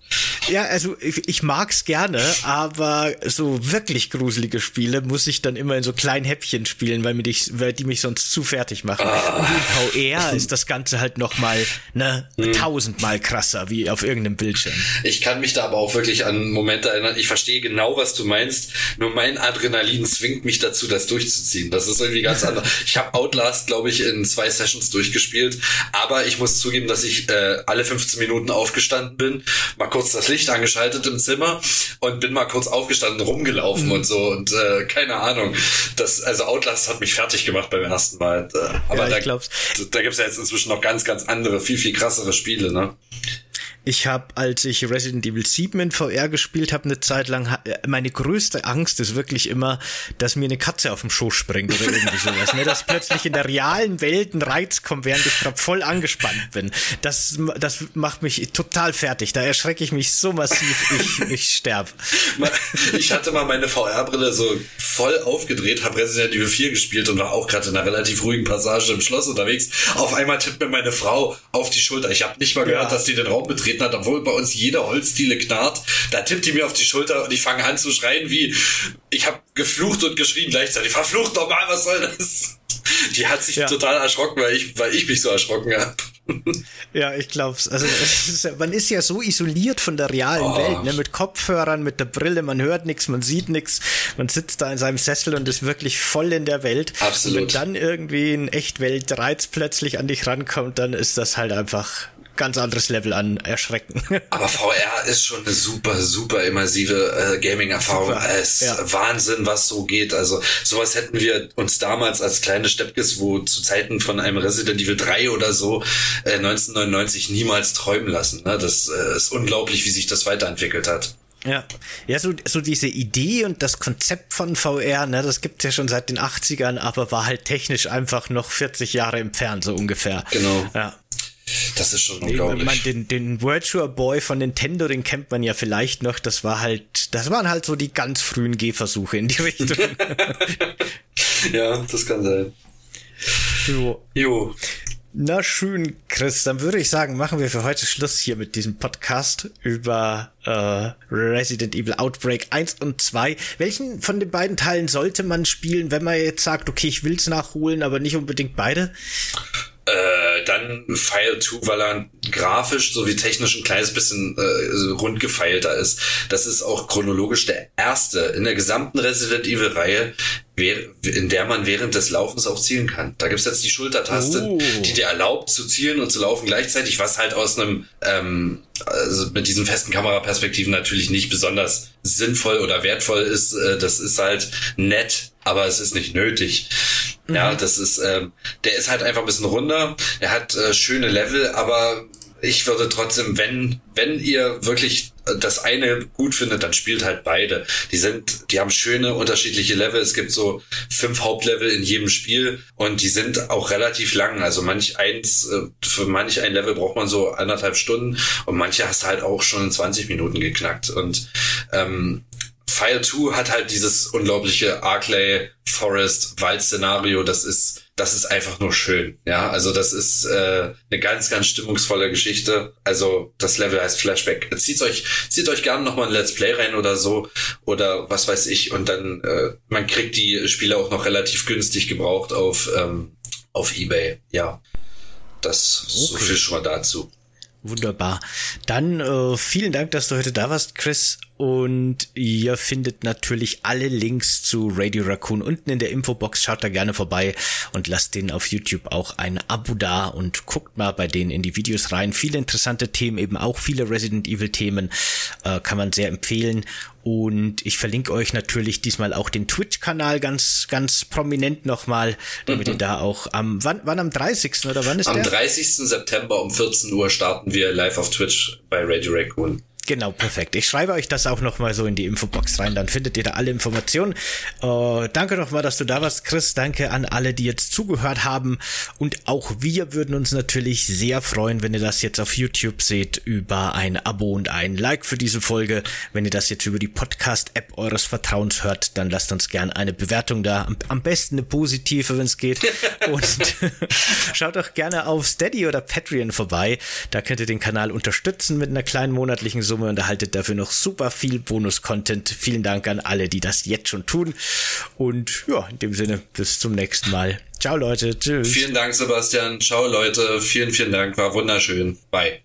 Ja, 0.48 0.64
also 0.64 0.96
ich, 1.00 1.28
ich 1.28 1.42
mag's 1.44 1.84
gerne, 1.84 2.20
aber 2.42 3.14
so 3.24 3.70
wirklich 3.70 4.11
gruselige 4.11 4.61
Spiele 4.61 5.02
muss 5.02 5.28
ich 5.28 5.40
dann 5.40 5.54
immer 5.54 5.76
in 5.76 5.84
so 5.84 5.92
kleinen 5.92 6.24
Häppchen 6.24 6.66
spielen, 6.66 7.04
weil, 7.04 7.14
mir 7.14 7.22
die, 7.22 7.36
weil 7.52 7.72
die 7.72 7.84
mich 7.84 8.00
sonst 8.00 8.32
zu 8.32 8.42
fertig 8.42 8.82
machen. 8.82 9.06
Ah. 9.06 9.36
Und 9.36 9.94
in 9.94 10.11
VR 10.11 10.32
ist 10.32 10.50
das 10.50 10.66
Ganze 10.66 11.00
halt 11.00 11.16
nochmal 11.16 11.64
ne, 11.94 12.28
hm. 12.36 12.52
tausendmal 12.52 13.20
krasser 13.20 13.70
wie 13.70 13.88
auf 13.88 14.02
irgendeinem 14.02 14.36
Bildschirm. 14.36 14.74
Ich 15.04 15.20
kann 15.20 15.40
mich 15.40 15.52
da 15.52 15.64
aber 15.66 15.76
auch 15.76 15.94
wirklich 16.01 16.24
an 16.24 16.51
Momente 16.51 16.88
erinnern. 16.88 17.14
Ich 17.18 17.26
verstehe 17.26 17.61
genau, 17.61 17.96
was 17.96 18.14
du 18.14 18.24
meinst. 18.24 18.72
Nur 18.96 19.11
mein 19.11 19.36
Adrenalin 19.36 20.07
zwingt 20.07 20.46
mich 20.46 20.59
dazu, 20.59 20.88
das 20.88 21.07
durchzuziehen. 21.07 21.70
Das 21.70 21.86
ist 21.88 22.01
irgendwie 22.01 22.22
ganz 22.22 22.42
anders. 22.42 22.66
Ich 22.86 22.96
habe 22.96 23.12
Outlast, 23.12 23.66
glaube 23.66 23.90
ich, 23.90 24.01
in 24.01 24.24
zwei 24.24 24.48
Sessions 24.48 24.88
durchgespielt, 24.90 25.59
aber 25.92 26.26
ich 26.26 26.38
muss 26.38 26.59
zugeben, 26.59 26.88
dass 26.88 27.05
ich 27.05 27.28
äh, 27.28 27.59
alle 27.66 27.84
15 27.84 28.18
Minuten 28.18 28.51
aufgestanden 28.51 29.16
bin, 29.18 29.44
mal 29.76 29.88
kurz 29.88 30.12
das 30.12 30.28
Licht 30.28 30.48
angeschaltet 30.48 31.07
im 31.07 31.18
Zimmer 31.18 31.61
und 32.01 32.20
bin 32.20 32.32
mal 32.32 32.46
kurz 32.46 32.66
aufgestanden, 32.66 33.20
rumgelaufen 33.20 33.86
mhm. 33.86 33.92
und 33.92 34.05
so 34.05 34.30
und 34.30 34.53
äh, 34.53 34.84
keine 34.86 35.16
Ahnung. 35.16 35.55
Das, 35.96 36.22
also 36.22 36.44
Outlast 36.44 36.88
hat 36.88 37.01
mich 37.01 37.12
fertig 37.12 37.44
gemacht 37.44 37.68
beim 37.68 37.82
ersten 37.82 38.18
Mal. 38.18 38.48
Äh, 38.55 38.59
aber 38.88 39.09
ja, 39.09 39.20
da, 39.20 39.40
da 39.90 40.03
gibt's 40.03 40.18
ja 40.18 40.24
jetzt 40.24 40.38
inzwischen 40.38 40.70
noch 40.70 40.80
ganz, 40.80 41.05
ganz 41.05 41.24
andere, 41.24 41.61
viel, 41.61 41.76
viel 41.76 41.92
krassere 41.92 42.32
Spiele, 42.32 42.72
ne? 42.72 42.96
Ich 43.85 44.07
habe, 44.07 44.26
als 44.35 44.64
ich 44.66 44.89
Resident 44.91 45.24
Evil 45.24 45.47
7 45.47 45.81
in 45.81 45.91
VR 45.91 46.28
gespielt 46.28 46.72
habe, 46.72 46.85
eine 46.85 47.01
Zeit 47.01 47.28
lang, 47.28 47.47
äh, 47.64 47.78
meine 47.87 48.11
größte 48.11 48.64
Angst 48.64 49.01
ist 49.01 49.14
wirklich 49.14 49.49
immer, 49.49 49.78
dass 50.18 50.37
mir 50.37 50.45
eine 50.45 50.59
Katze 50.59 50.93
auf 50.93 51.01
dem 51.01 51.11
Schoß 51.11 51.35
springt 51.35 51.72
oder 51.72 51.91
irgendwie 51.91 52.16
sowas. 52.22 52.53
Ne? 52.53 52.64
Dass 52.64 52.85
plötzlich 52.85 53.24
in 53.24 53.33
der 53.33 53.47
realen 53.47 54.01
Welt 54.03 54.35
ein 54.35 54.43
Reiz 54.43 54.83
kommt, 54.83 55.07
während 55.07 55.24
ich 55.24 55.41
gerade 55.41 55.57
voll 55.57 55.83
angespannt 55.83 56.51
bin. 56.53 56.70
Das, 57.01 57.39
das 57.59 57.85
macht 57.95 58.22
mich 58.22 58.51
total 58.53 58.93
fertig. 58.93 59.33
Da 59.33 59.43
erschrecke 59.43 59.83
ich 59.83 59.93
mich 59.93 60.12
so 60.12 60.33
massiv, 60.33 60.93
ich, 61.01 61.31
ich 61.31 61.55
sterbe. 61.55 61.91
Ich 62.99 63.12
hatte 63.12 63.33
mal 63.33 63.45
meine 63.45 63.68
VR-Brille 63.68 64.33
so 64.33 64.61
voll 64.78 65.18
aufgedreht, 65.22 65.85
habe 65.85 65.99
Resident 65.99 66.35
Evil 66.35 66.47
4 66.47 66.70
gespielt 66.70 67.09
und 67.09 67.18
war 67.18 67.33
auch 67.33 67.47
gerade 67.47 67.70
in 67.70 67.76
einer 67.76 67.87
relativ 67.87 68.22
ruhigen 68.24 68.45
Passage 68.45 68.93
im 68.93 69.01
Schloss 69.01 69.26
unterwegs. 69.26 69.70
Auf 69.95 70.12
einmal 70.14 70.39
tippt 70.39 70.61
mir 70.61 70.68
meine 70.68 70.93
Frau 70.93 71.37
auf 71.53 71.70
die 71.70 71.81
Schulter. 71.81 72.11
Ich 72.11 72.22
habe 72.22 72.39
nicht 72.39 72.55
mal 72.57 72.64
gehört, 72.64 72.91
ja. 72.91 72.91
dass 72.91 73.05
die 73.05 73.14
den 73.14 73.26
Raum 73.26 73.47
betreten 73.47 73.69
getreten 73.70 73.82
hat, 73.84 73.94
obwohl 73.94 74.22
bei 74.22 74.32
uns 74.32 74.54
jeder 74.54 74.86
Holzdiele 74.86 75.38
knarrt. 75.38 75.80
Da 76.10 76.22
tippt 76.22 76.46
die 76.46 76.52
mir 76.52 76.66
auf 76.66 76.72
die 76.72 76.84
Schulter 76.84 77.24
und 77.24 77.32
ich 77.32 77.42
fange 77.42 77.64
an 77.64 77.78
zu 77.78 77.90
schreien 77.90 78.30
wie, 78.30 78.54
ich 79.10 79.26
habe 79.26 79.38
geflucht 79.54 80.04
und 80.04 80.16
geschrien 80.16 80.50
gleichzeitig. 80.50 80.92
Verflucht 80.92 81.36
doch 81.36 81.48
mal, 81.48 81.68
was 81.68 81.84
soll 81.84 82.00
das? 82.00 82.56
Die 83.16 83.26
hat 83.26 83.42
sich 83.42 83.56
ja. 83.56 83.66
total 83.66 83.96
erschrocken, 83.96 84.42
weil 84.42 84.54
ich, 84.54 84.78
weil 84.78 84.94
ich 84.94 85.06
mich 85.06 85.20
so 85.20 85.28
erschrocken 85.28 85.72
habe. 85.76 85.94
Ja, 86.92 87.14
ich 87.14 87.28
glaub's. 87.28 87.66
Also 87.66 87.86
ist, 87.86 88.58
man 88.58 88.72
ist 88.72 88.88
ja 88.88 89.02
so 89.02 89.20
isoliert 89.20 89.80
von 89.80 89.96
der 89.96 90.10
realen 90.10 90.44
oh. 90.44 90.56
Welt, 90.56 90.84
ne? 90.84 90.92
mit 90.92 91.10
Kopfhörern, 91.10 91.82
mit 91.82 91.98
der 91.98 92.04
Brille, 92.04 92.42
man 92.42 92.62
hört 92.62 92.86
nichts, 92.86 93.08
man 93.08 93.22
sieht 93.22 93.48
nichts, 93.48 93.80
man 94.16 94.28
sitzt 94.28 94.60
da 94.60 94.70
in 94.70 94.78
seinem 94.78 94.98
Sessel 94.98 95.34
und 95.34 95.48
ist 95.48 95.64
wirklich 95.64 95.98
voll 95.98 96.32
in 96.32 96.44
der 96.44 96.62
Welt. 96.62 96.92
Absolut. 97.00 97.42
Und 97.42 97.54
wenn 97.54 97.60
dann 97.60 97.74
irgendwie 97.74 98.32
ein 98.32 98.48
Echtweltreiz 98.48 99.48
plötzlich 99.48 99.98
an 99.98 100.06
dich 100.06 100.26
rankommt, 100.26 100.78
dann 100.78 100.92
ist 100.92 101.18
das 101.18 101.36
halt 101.36 101.50
einfach 101.52 102.08
ganz 102.41 102.57
anderes 102.57 102.88
Level 102.88 103.12
an 103.12 103.36
Erschrecken. 103.36 104.03
Aber 104.30 104.49
VR 104.49 105.05
ist 105.07 105.26
schon 105.26 105.45
eine 105.45 105.55
super, 105.55 106.01
super 106.01 106.43
immersive 106.43 107.34
äh, 107.34 107.38
Gaming-Erfahrung. 107.38 108.14
Es 108.41 108.62
ist 108.62 108.68
ja. 108.68 108.93
Wahnsinn, 108.93 109.45
was 109.45 109.68
so 109.68 109.84
geht. 109.84 110.14
Also 110.14 110.43
sowas 110.64 110.95
hätten 110.95 111.20
wir 111.20 111.51
uns 111.57 111.78
damals 111.78 112.22
als 112.22 112.41
kleine 112.41 112.70
Steppkes, 112.70 113.20
wo 113.20 113.41
zu 113.41 113.62
Zeiten 113.62 114.01
von 114.01 114.20
einem 114.20 114.38
Resident 114.38 114.80
Evil 114.80 114.97
3 114.97 115.30
oder 115.30 115.53
so 115.53 115.82
äh, 116.24 116.36
1999 116.36 117.28
niemals 117.28 117.74
träumen 117.74 118.09
lassen. 118.09 118.43
Ne? 118.45 118.57
Das 118.57 118.88
äh, 118.88 119.16
ist 119.16 119.32
unglaublich, 119.32 119.84
wie 119.84 119.91
sich 119.91 120.07
das 120.07 120.24
weiterentwickelt 120.24 120.88
hat. 120.88 121.14
Ja, 121.45 121.64
ja, 122.07 122.18
so, 122.18 122.32
so 122.47 122.62
diese 122.62 122.86
Idee 122.86 123.45
und 123.45 123.62
das 123.62 123.78
Konzept 123.78 124.32
von 124.32 124.57
VR, 124.57 125.07
ne, 125.07 125.22
das 125.22 125.41
gibt's 125.41 125.64
ja 125.64 125.72
schon 125.72 125.88
seit 125.88 126.11
den 126.11 126.18
80ern, 126.18 126.78
aber 126.78 127.12
war 127.12 127.24
halt 127.24 127.47
technisch 127.47 127.86
einfach 127.86 128.28
noch 128.28 128.51
40 128.51 128.93
Jahre 128.93 129.20
entfernt, 129.20 129.64
so 129.64 129.74
ungefähr. 129.74 130.24
Genau. 130.30 130.66
Ja. 130.74 130.95
Das 131.76 131.92
ist 131.92 132.03
schon 132.03 132.18
unglaublich. 132.18 132.64
Man, 132.64 132.82
den, 132.84 133.09
den 133.09 133.42
Virtual 133.42 133.88
Boy 133.88 134.20
von 134.20 134.38
Nintendo, 134.38 134.88
den 134.88 135.05
kennt 135.05 135.30
man 135.30 135.42
ja 135.42 135.55
vielleicht 135.55 136.03
noch. 136.03 136.18
Das 136.18 136.44
war 136.44 136.61
halt, 136.61 137.14
das 137.14 137.30
waren 137.30 137.48
halt 137.48 137.64
so 137.64 137.76
die 137.76 137.92
ganz 137.92 138.20
frühen 138.20 138.57
Gehversuche 138.57 139.18
in 139.18 139.28
die 139.28 139.42
Richtung. 139.42 139.68
ja, 141.53 141.78
das 141.90 142.07
kann 142.07 142.22
sein. 142.22 142.53
Jo. 143.66 144.03
jo. 144.14 144.55
Na 145.12 145.42
schön, 145.42 145.96
Chris, 146.07 146.44
dann 146.44 146.61
würde 146.61 146.78
ich 146.78 146.88
sagen, 146.88 147.16
machen 147.16 147.40
wir 147.40 147.51
für 147.51 147.64
heute 147.64 147.84
Schluss 147.84 148.20
hier 148.20 148.36
mit 148.36 148.55
diesem 148.55 148.76
Podcast 148.76 149.51
über 149.61 150.30
äh, 150.44 150.92
Resident 151.12 151.74
Evil 151.74 151.94
Outbreak 151.94 152.46
1 152.51 152.76
und 152.78 153.03
2. 153.03 153.36
Welchen 153.59 154.01
von 154.01 154.20
den 154.20 154.30
beiden 154.30 154.57
Teilen 154.57 154.86
sollte 154.86 155.24
man 155.24 155.46
spielen, 155.46 155.90
wenn 155.90 156.05
man 156.05 156.14
jetzt 156.14 156.44
sagt, 156.44 156.68
okay, 156.68 156.86
ich 156.86 157.03
will's 157.03 157.26
nachholen, 157.26 157.82
aber 157.82 157.98
nicht 157.98 158.14
unbedingt 158.14 158.55
beide? 158.55 158.92
Äh, 159.91 160.45
dann 160.45 160.84
File 160.95 161.38
2, 161.38 161.66
weil 161.66 161.80
er 161.80 162.11
grafisch 162.30 162.95
sowie 162.95 163.16
technisch 163.16 163.57
ein 163.57 163.64
kleines 163.64 163.93
bisschen 163.93 164.36
äh, 164.38 164.91
rund 164.93 165.20
gefeilter 165.20 165.76
ist. 165.76 166.01
Das 166.28 166.47
ist 166.47 166.62
auch 166.62 166.86
chronologisch 166.88 167.47
der 167.47 167.68
erste 167.76 168.20
in 168.20 168.45
der 168.45 168.55
gesamten 168.55 168.99
Resident 168.99 169.47
Evil 169.47 169.68
Reihe, 169.68 170.14
in 171.03 171.28
der 171.28 171.47
man 171.47 171.66
während 171.66 171.95
des 171.95 172.11
Laufens 172.11 172.47
auch 172.47 172.61
zielen 172.61 172.86
kann. 172.86 173.14
Da 173.18 173.28
gibt's 173.28 173.47
jetzt 173.47 173.64
die 173.64 173.70
Schultertaste, 173.70 174.43
oh. 174.43 174.59
die 174.84 174.93
dir 174.93 175.07
erlaubt 175.07 175.51
zu 175.51 175.66
zielen 175.66 176.01
und 176.01 176.11
zu 176.11 176.20
laufen 176.20 176.47
gleichzeitig, 176.47 176.99
was 176.99 177.18
halt 177.18 177.34
aus 177.34 177.59
einem 177.59 177.86
ähm, 178.03 178.62
also 178.86 179.30
mit 179.32 179.49
diesen 179.49 179.66
festen 179.66 179.91
Kameraperspektiven 179.91 180.70
natürlich 180.70 181.11
nicht 181.11 181.30
besonders 181.30 181.91
sinnvoll 182.03 182.59
oder 182.59 182.82
wertvoll 182.82 183.22
ist. 183.22 183.53
Äh, 183.55 183.78
das 183.78 184.01
ist 184.01 184.18
halt 184.18 184.51
nett, 184.76 185.32
aber 185.45 185.66
es 185.66 185.80
ist 185.80 185.95
nicht 185.95 186.14
nötig. 186.14 186.68
Mhm. 187.31 187.37
Ja, 187.37 187.55
das 187.55 187.78
ist, 187.78 187.99
ähm, 187.99 188.33
der 188.64 188.76
ist 188.76 188.91
halt 188.91 189.03
einfach 189.03 189.20
ein 189.20 189.26
bisschen 189.26 189.47
runder. 189.47 189.97
Er 190.20 190.31
hat 190.31 190.55
äh, 190.55 190.74
schöne 190.74 191.09
Level, 191.09 191.49
aber 191.49 192.05
ich 192.43 192.66
würde 192.66 192.89
trotzdem, 192.89 193.37
wenn, 193.37 193.81
wenn 193.95 194.18
ihr 194.18 194.64
wirklich 194.64 195.12
das 195.39 195.62
eine 195.64 196.07
gut 196.07 196.35
findet, 196.35 196.62
dann 196.62 196.72
spielt 196.72 197.05
halt 197.05 197.22
beide. 197.24 197.66
Die 197.93 197.99
sind, 197.99 198.51
die 198.51 198.59
haben 198.59 198.70
schöne 198.70 199.14
unterschiedliche 199.14 199.74
Level. 199.74 200.01
Es 200.01 200.14
gibt 200.14 200.33
so 200.33 200.62
fünf 200.89 201.20
Hauptlevel 201.20 201.68
in 201.70 201.83
jedem 201.83 202.09
Spiel 202.09 202.61
und 202.76 203.03
die 203.03 203.09
sind 203.09 203.51
auch 203.51 203.70
relativ 203.70 204.14
lang. 204.14 204.43
Also 204.43 204.62
manch 204.62 204.99
eins, 204.99 205.49
äh, 205.49 205.68
für 205.85 206.07
manch 206.07 206.41
ein 206.41 206.53
Level 206.53 206.74
braucht 206.74 206.97
man 206.97 207.09
so 207.09 207.31
anderthalb 207.33 207.76
Stunden 207.76 208.16
und 208.47 208.57
manche 208.57 208.89
hast 208.89 209.03
du 209.03 209.07
halt 209.07 209.22
auch 209.22 209.43
schon 209.43 209.64
in 209.64 209.70
20 209.70 210.09
Minuten 210.09 210.41
geknackt. 210.41 210.91
Und 210.91 211.28
ähm, 211.72 212.24
File 212.81 213.03
2 213.03 213.37
hat 213.37 213.51
halt 213.51 213.70
dieses 213.70 214.07
unglaubliche 214.07 214.83
Arclay 214.83 215.51
Forest 215.66 216.41
Wald 216.41 216.62
Szenario. 216.62 217.22
Das 217.22 217.45
ist 217.45 217.83
das 217.95 218.14
ist 218.14 218.24
einfach 218.24 218.59
nur 218.61 218.72
schön. 218.72 219.18
Ja, 219.26 219.51
also 219.51 219.74
das 219.74 219.93
ist 219.93 220.24
äh, 220.24 220.72
eine 220.91 221.01
ganz, 221.01 221.28
ganz 221.28 221.49
stimmungsvolle 221.49 222.09
Geschichte. 222.09 222.72
Also 222.83 223.35
das 223.37 223.59
Level 223.59 223.78
heißt 223.78 224.01
Flashback. 224.01 224.49
Zieht 224.59 224.81
euch, 224.81 225.05
zieht 225.28 225.51
euch 225.51 225.62
gerne 225.62 225.85
nochmal 225.85 226.07
ein 226.07 226.12
Let's 226.14 226.35
Play 226.35 226.55
rein 226.55 226.74
oder 226.74 226.97
so 226.97 227.28
oder 227.66 228.09
was 228.09 228.26
weiß 228.26 228.47
ich. 228.47 228.72
Und 228.72 228.89
dann, 228.89 229.22
äh, 229.24 229.51
man 229.68 229.87
kriegt 229.87 230.16
die 230.16 230.49
Spiele 230.49 230.78
auch 230.78 230.91
noch 230.91 231.05
relativ 231.05 231.45
günstig 231.45 231.89
gebraucht 231.89 232.33
auf, 232.33 232.70
ähm, 232.78 233.18
auf 233.53 233.76
Ebay. 233.76 234.22
Ja, 234.33 234.62
das 235.43 235.83
okay. 235.83 235.93
so 235.93 236.16
viel 236.16 236.37
schon 236.37 236.62
mal 236.62 236.62
dazu. 236.62 237.12
Wunderbar. 237.62 238.20
Dann 238.66 239.00
äh, 239.00 239.36
vielen 239.36 239.72
Dank, 239.72 239.90
dass 239.90 240.08
du 240.08 240.16
heute 240.16 240.32
da 240.32 240.48
warst, 240.48 240.74
Chris. 240.74 241.18
Und 241.36 242.08
ihr 242.12 242.58
findet 242.58 243.02
natürlich 243.02 243.61
alle 243.62 243.88
Links 243.88 244.42
zu 244.42 244.70
Radio 244.74 245.04
Raccoon 245.04 245.40
unten 245.40 245.70
in 245.70 245.78
der 245.78 245.90
Infobox. 245.90 246.42
Schaut 246.42 246.62
da 246.62 246.68
gerne 246.68 246.92
vorbei 246.92 247.34
und 247.72 247.88
lasst 247.88 248.14
denen 248.14 248.30
auf 248.30 248.46
YouTube 248.48 248.92
auch 248.92 249.16
ein 249.16 249.40
Abo 249.48 249.72
da 249.72 250.06
und 250.06 250.44
guckt 250.44 250.76
mal 250.76 250.92
bei 250.92 251.06
denen 251.06 251.30
in 251.30 251.40
die 251.40 251.56
Videos 251.56 251.92
rein. 251.92 252.12
Viele 252.12 252.36
interessante 252.36 252.92
Themen, 252.92 253.16
eben 253.16 253.38
auch 253.38 253.56
viele 253.56 253.88
Resident 253.88 254.28
Evil 254.28 254.50
Themen, 254.50 254.90
äh, 255.44 255.61
kann 255.61 255.78
man 255.78 255.92
sehr 255.92 256.08
empfehlen. 256.08 256.66
Und 257.03 257.64
ich 257.64 257.78
verlinke 257.78 258.12
euch 258.12 258.32
natürlich 258.32 258.82
diesmal 258.82 259.14
auch 259.14 259.30
den 259.30 259.48
Twitch-Kanal 259.48 260.20
ganz, 260.20 260.66
ganz 260.68 261.05
prominent 261.05 261.64
nochmal, 261.64 262.16
damit 262.46 262.66
mhm. 262.66 262.74
ihr 262.74 262.78
da 262.78 263.01
auch 263.01 263.26
am, 263.32 263.62
wann, 263.64 263.80
wann 263.84 263.98
am 263.98 264.11
30. 264.11 264.66
oder 264.66 264.84
wann 264.84 264.98
ist 264.98 265.07
am 265.07 265.14
der? 265.14 265.24
Am 265.24 265.30
30. 265.30 265.76
September 265.76 266.42
um 266.42 266.51
14 266.51 266.92
Uhr 266.92 267.09
starten 267.09 267.55
wir 267.55 267.72
live 267.72 267.96
auf 267.96 268.11
Twitch 268.11 268.61
bei 268.68 268.82
Radio 268.84 269.12
Raccoon. 269.12 269.62
Genau, 269.87 270.12
perfekt. 270.12 270.55
Ich 270.57 270.66
schreibe 270.66 270.93
euch 270.93 271.09
das 271.09 271.26
auch 271.26 271.41
nochmal 271.41 271.74
so 271.74 271.87
in 271.87 271.95
die 271.95 272.05
Infobox 272.05 272.59
rein, 272.61 272.74
dann 272.74 272.87
findet 272.87 273.16
ihr 273.16 273.24
da 273.24 273.31
alle 273.33 273.51
Informationen. 273.51 274.12
Äh, 274.62 275.09
danke 275.12 275.37
nochmal, 275.37 275.62
dass 275.62 275.78
du 275.78 275.85
da 275.85 276.01
warst, 276.01 276.24
Chris. 276.24 276.55
Danke 276.55 276.91
an 276.91 277.05
alle, 277.05 277.35
die 277.35 277.45
jetzt 277.45 277.72
zugehört 277.72 278.24
haben. 278.24 278.59
Und 278.99 279.16
auch 279.26 279.51
wir 279.59 279.93
würden 279.93 280.14
uns 280.14 280.33
natürlich 280.33 280.87
sehr 280.87 281.22
freuen, 281.22 281.62
wenn 281.62 281.74
ihr 281.74 281.81
das 281.81 282.03
jetzt 282.03 282.20
auf 282.20 282.37
YouTube 282.37 282.83
seht, 282.83 283.20
über 283.24 283.74
ein 283.74 283.97
Abo 283.97 284.33
und 284.33 284.49
ein 284.49 284.76
Like 284.76 285.05
für 285.05 285.16
diese 285.16 285.41
Folge. 285.41 285.83
Wenn 286.12 286.24
ihr 286.24 286.31
das 286.31 286.51
jetzt 286.51 286.66
über 286.66 286.78
die 286.78 286.89
Podcast-App 286.89 287.76
eures 287.76 288.05
Vertrauens 288.05 288.62
hört, 288.62 288.97
dann 288.97 289.11
lasst 289.11 289.33
uns 289.33 289.49
gerne 289.49 289.74
eine 289.74 289.93
Bewertung 289.93 290.43
da. 290.43 290.68
Am 290.89 291.03
besten 291.03 291.37
eine 291.37 291.43
positive, 291.43 292.16
wenn 292.16 292.26
es 292.26 292.37
geht. 292.37 292.61
und 293.11 293.24
schaut 294.35 294.57
doch 294.57 294.74
gerne 294.74 295.07
auf 295.07 295.26
Steady 295.26 295.66
oder 295.66 295.81
Patreon 295.81 296.33
vorbei. 296.33 296.78
Da 297.11 297.22
könnt 297.22 297.41
ihr 297.41 297.47
den 297.47 297.61
Kanal 297.61 297.91
unterstützen 297.91 298.59
mit 298.59 298.70
einer 298.70 298.83
kleinen 298.83 299.12
monatlichen 299.12 299.62
Summe 299.70 299.88
und 299.88 299.98
erhaltet 299.98 300.34
dafür 300.34 300.56
noch 300.56 300.72
super 300.72 301.12
viel 301.12 301.38
Bonus-Content. 301.38 302.28
Vielen 302.28 302.64
Dank 302.64 302.88
an 302.88 302.98
alle, 302.98 303.28
die 303.28 303.38
das 303.38 303.66
jetzt 303.66 303.88
schon 303.88 304.04
tun. 304.04 304.34
Und 304.96 305.44
ja, 305.46 305.68
in 305.68 305.78
dem 305.78 305.94
Sinne, 305.94 306.20
bis 306.32 306.58
zum 306.58 306.72
nächsten 306.72 307.10
Mal. 307.12 307.40
Ciao 307.60 307.76
Leute, 307.76 308.18
tschüss. 308.18 308.48
Vielen 308.48 308.74
Dank, 308.74 308.94
Sebastian. 308.94 309.60
Ciao 309.60 309.86
Leute, 309.86 310.40
vielen, 310.40 310.72
vielen 310.72 310.90
Dank. 310.90 311.16
War 311.16 311.32
wunderschön. 311.34 311.98
Bye. 312.10 312.40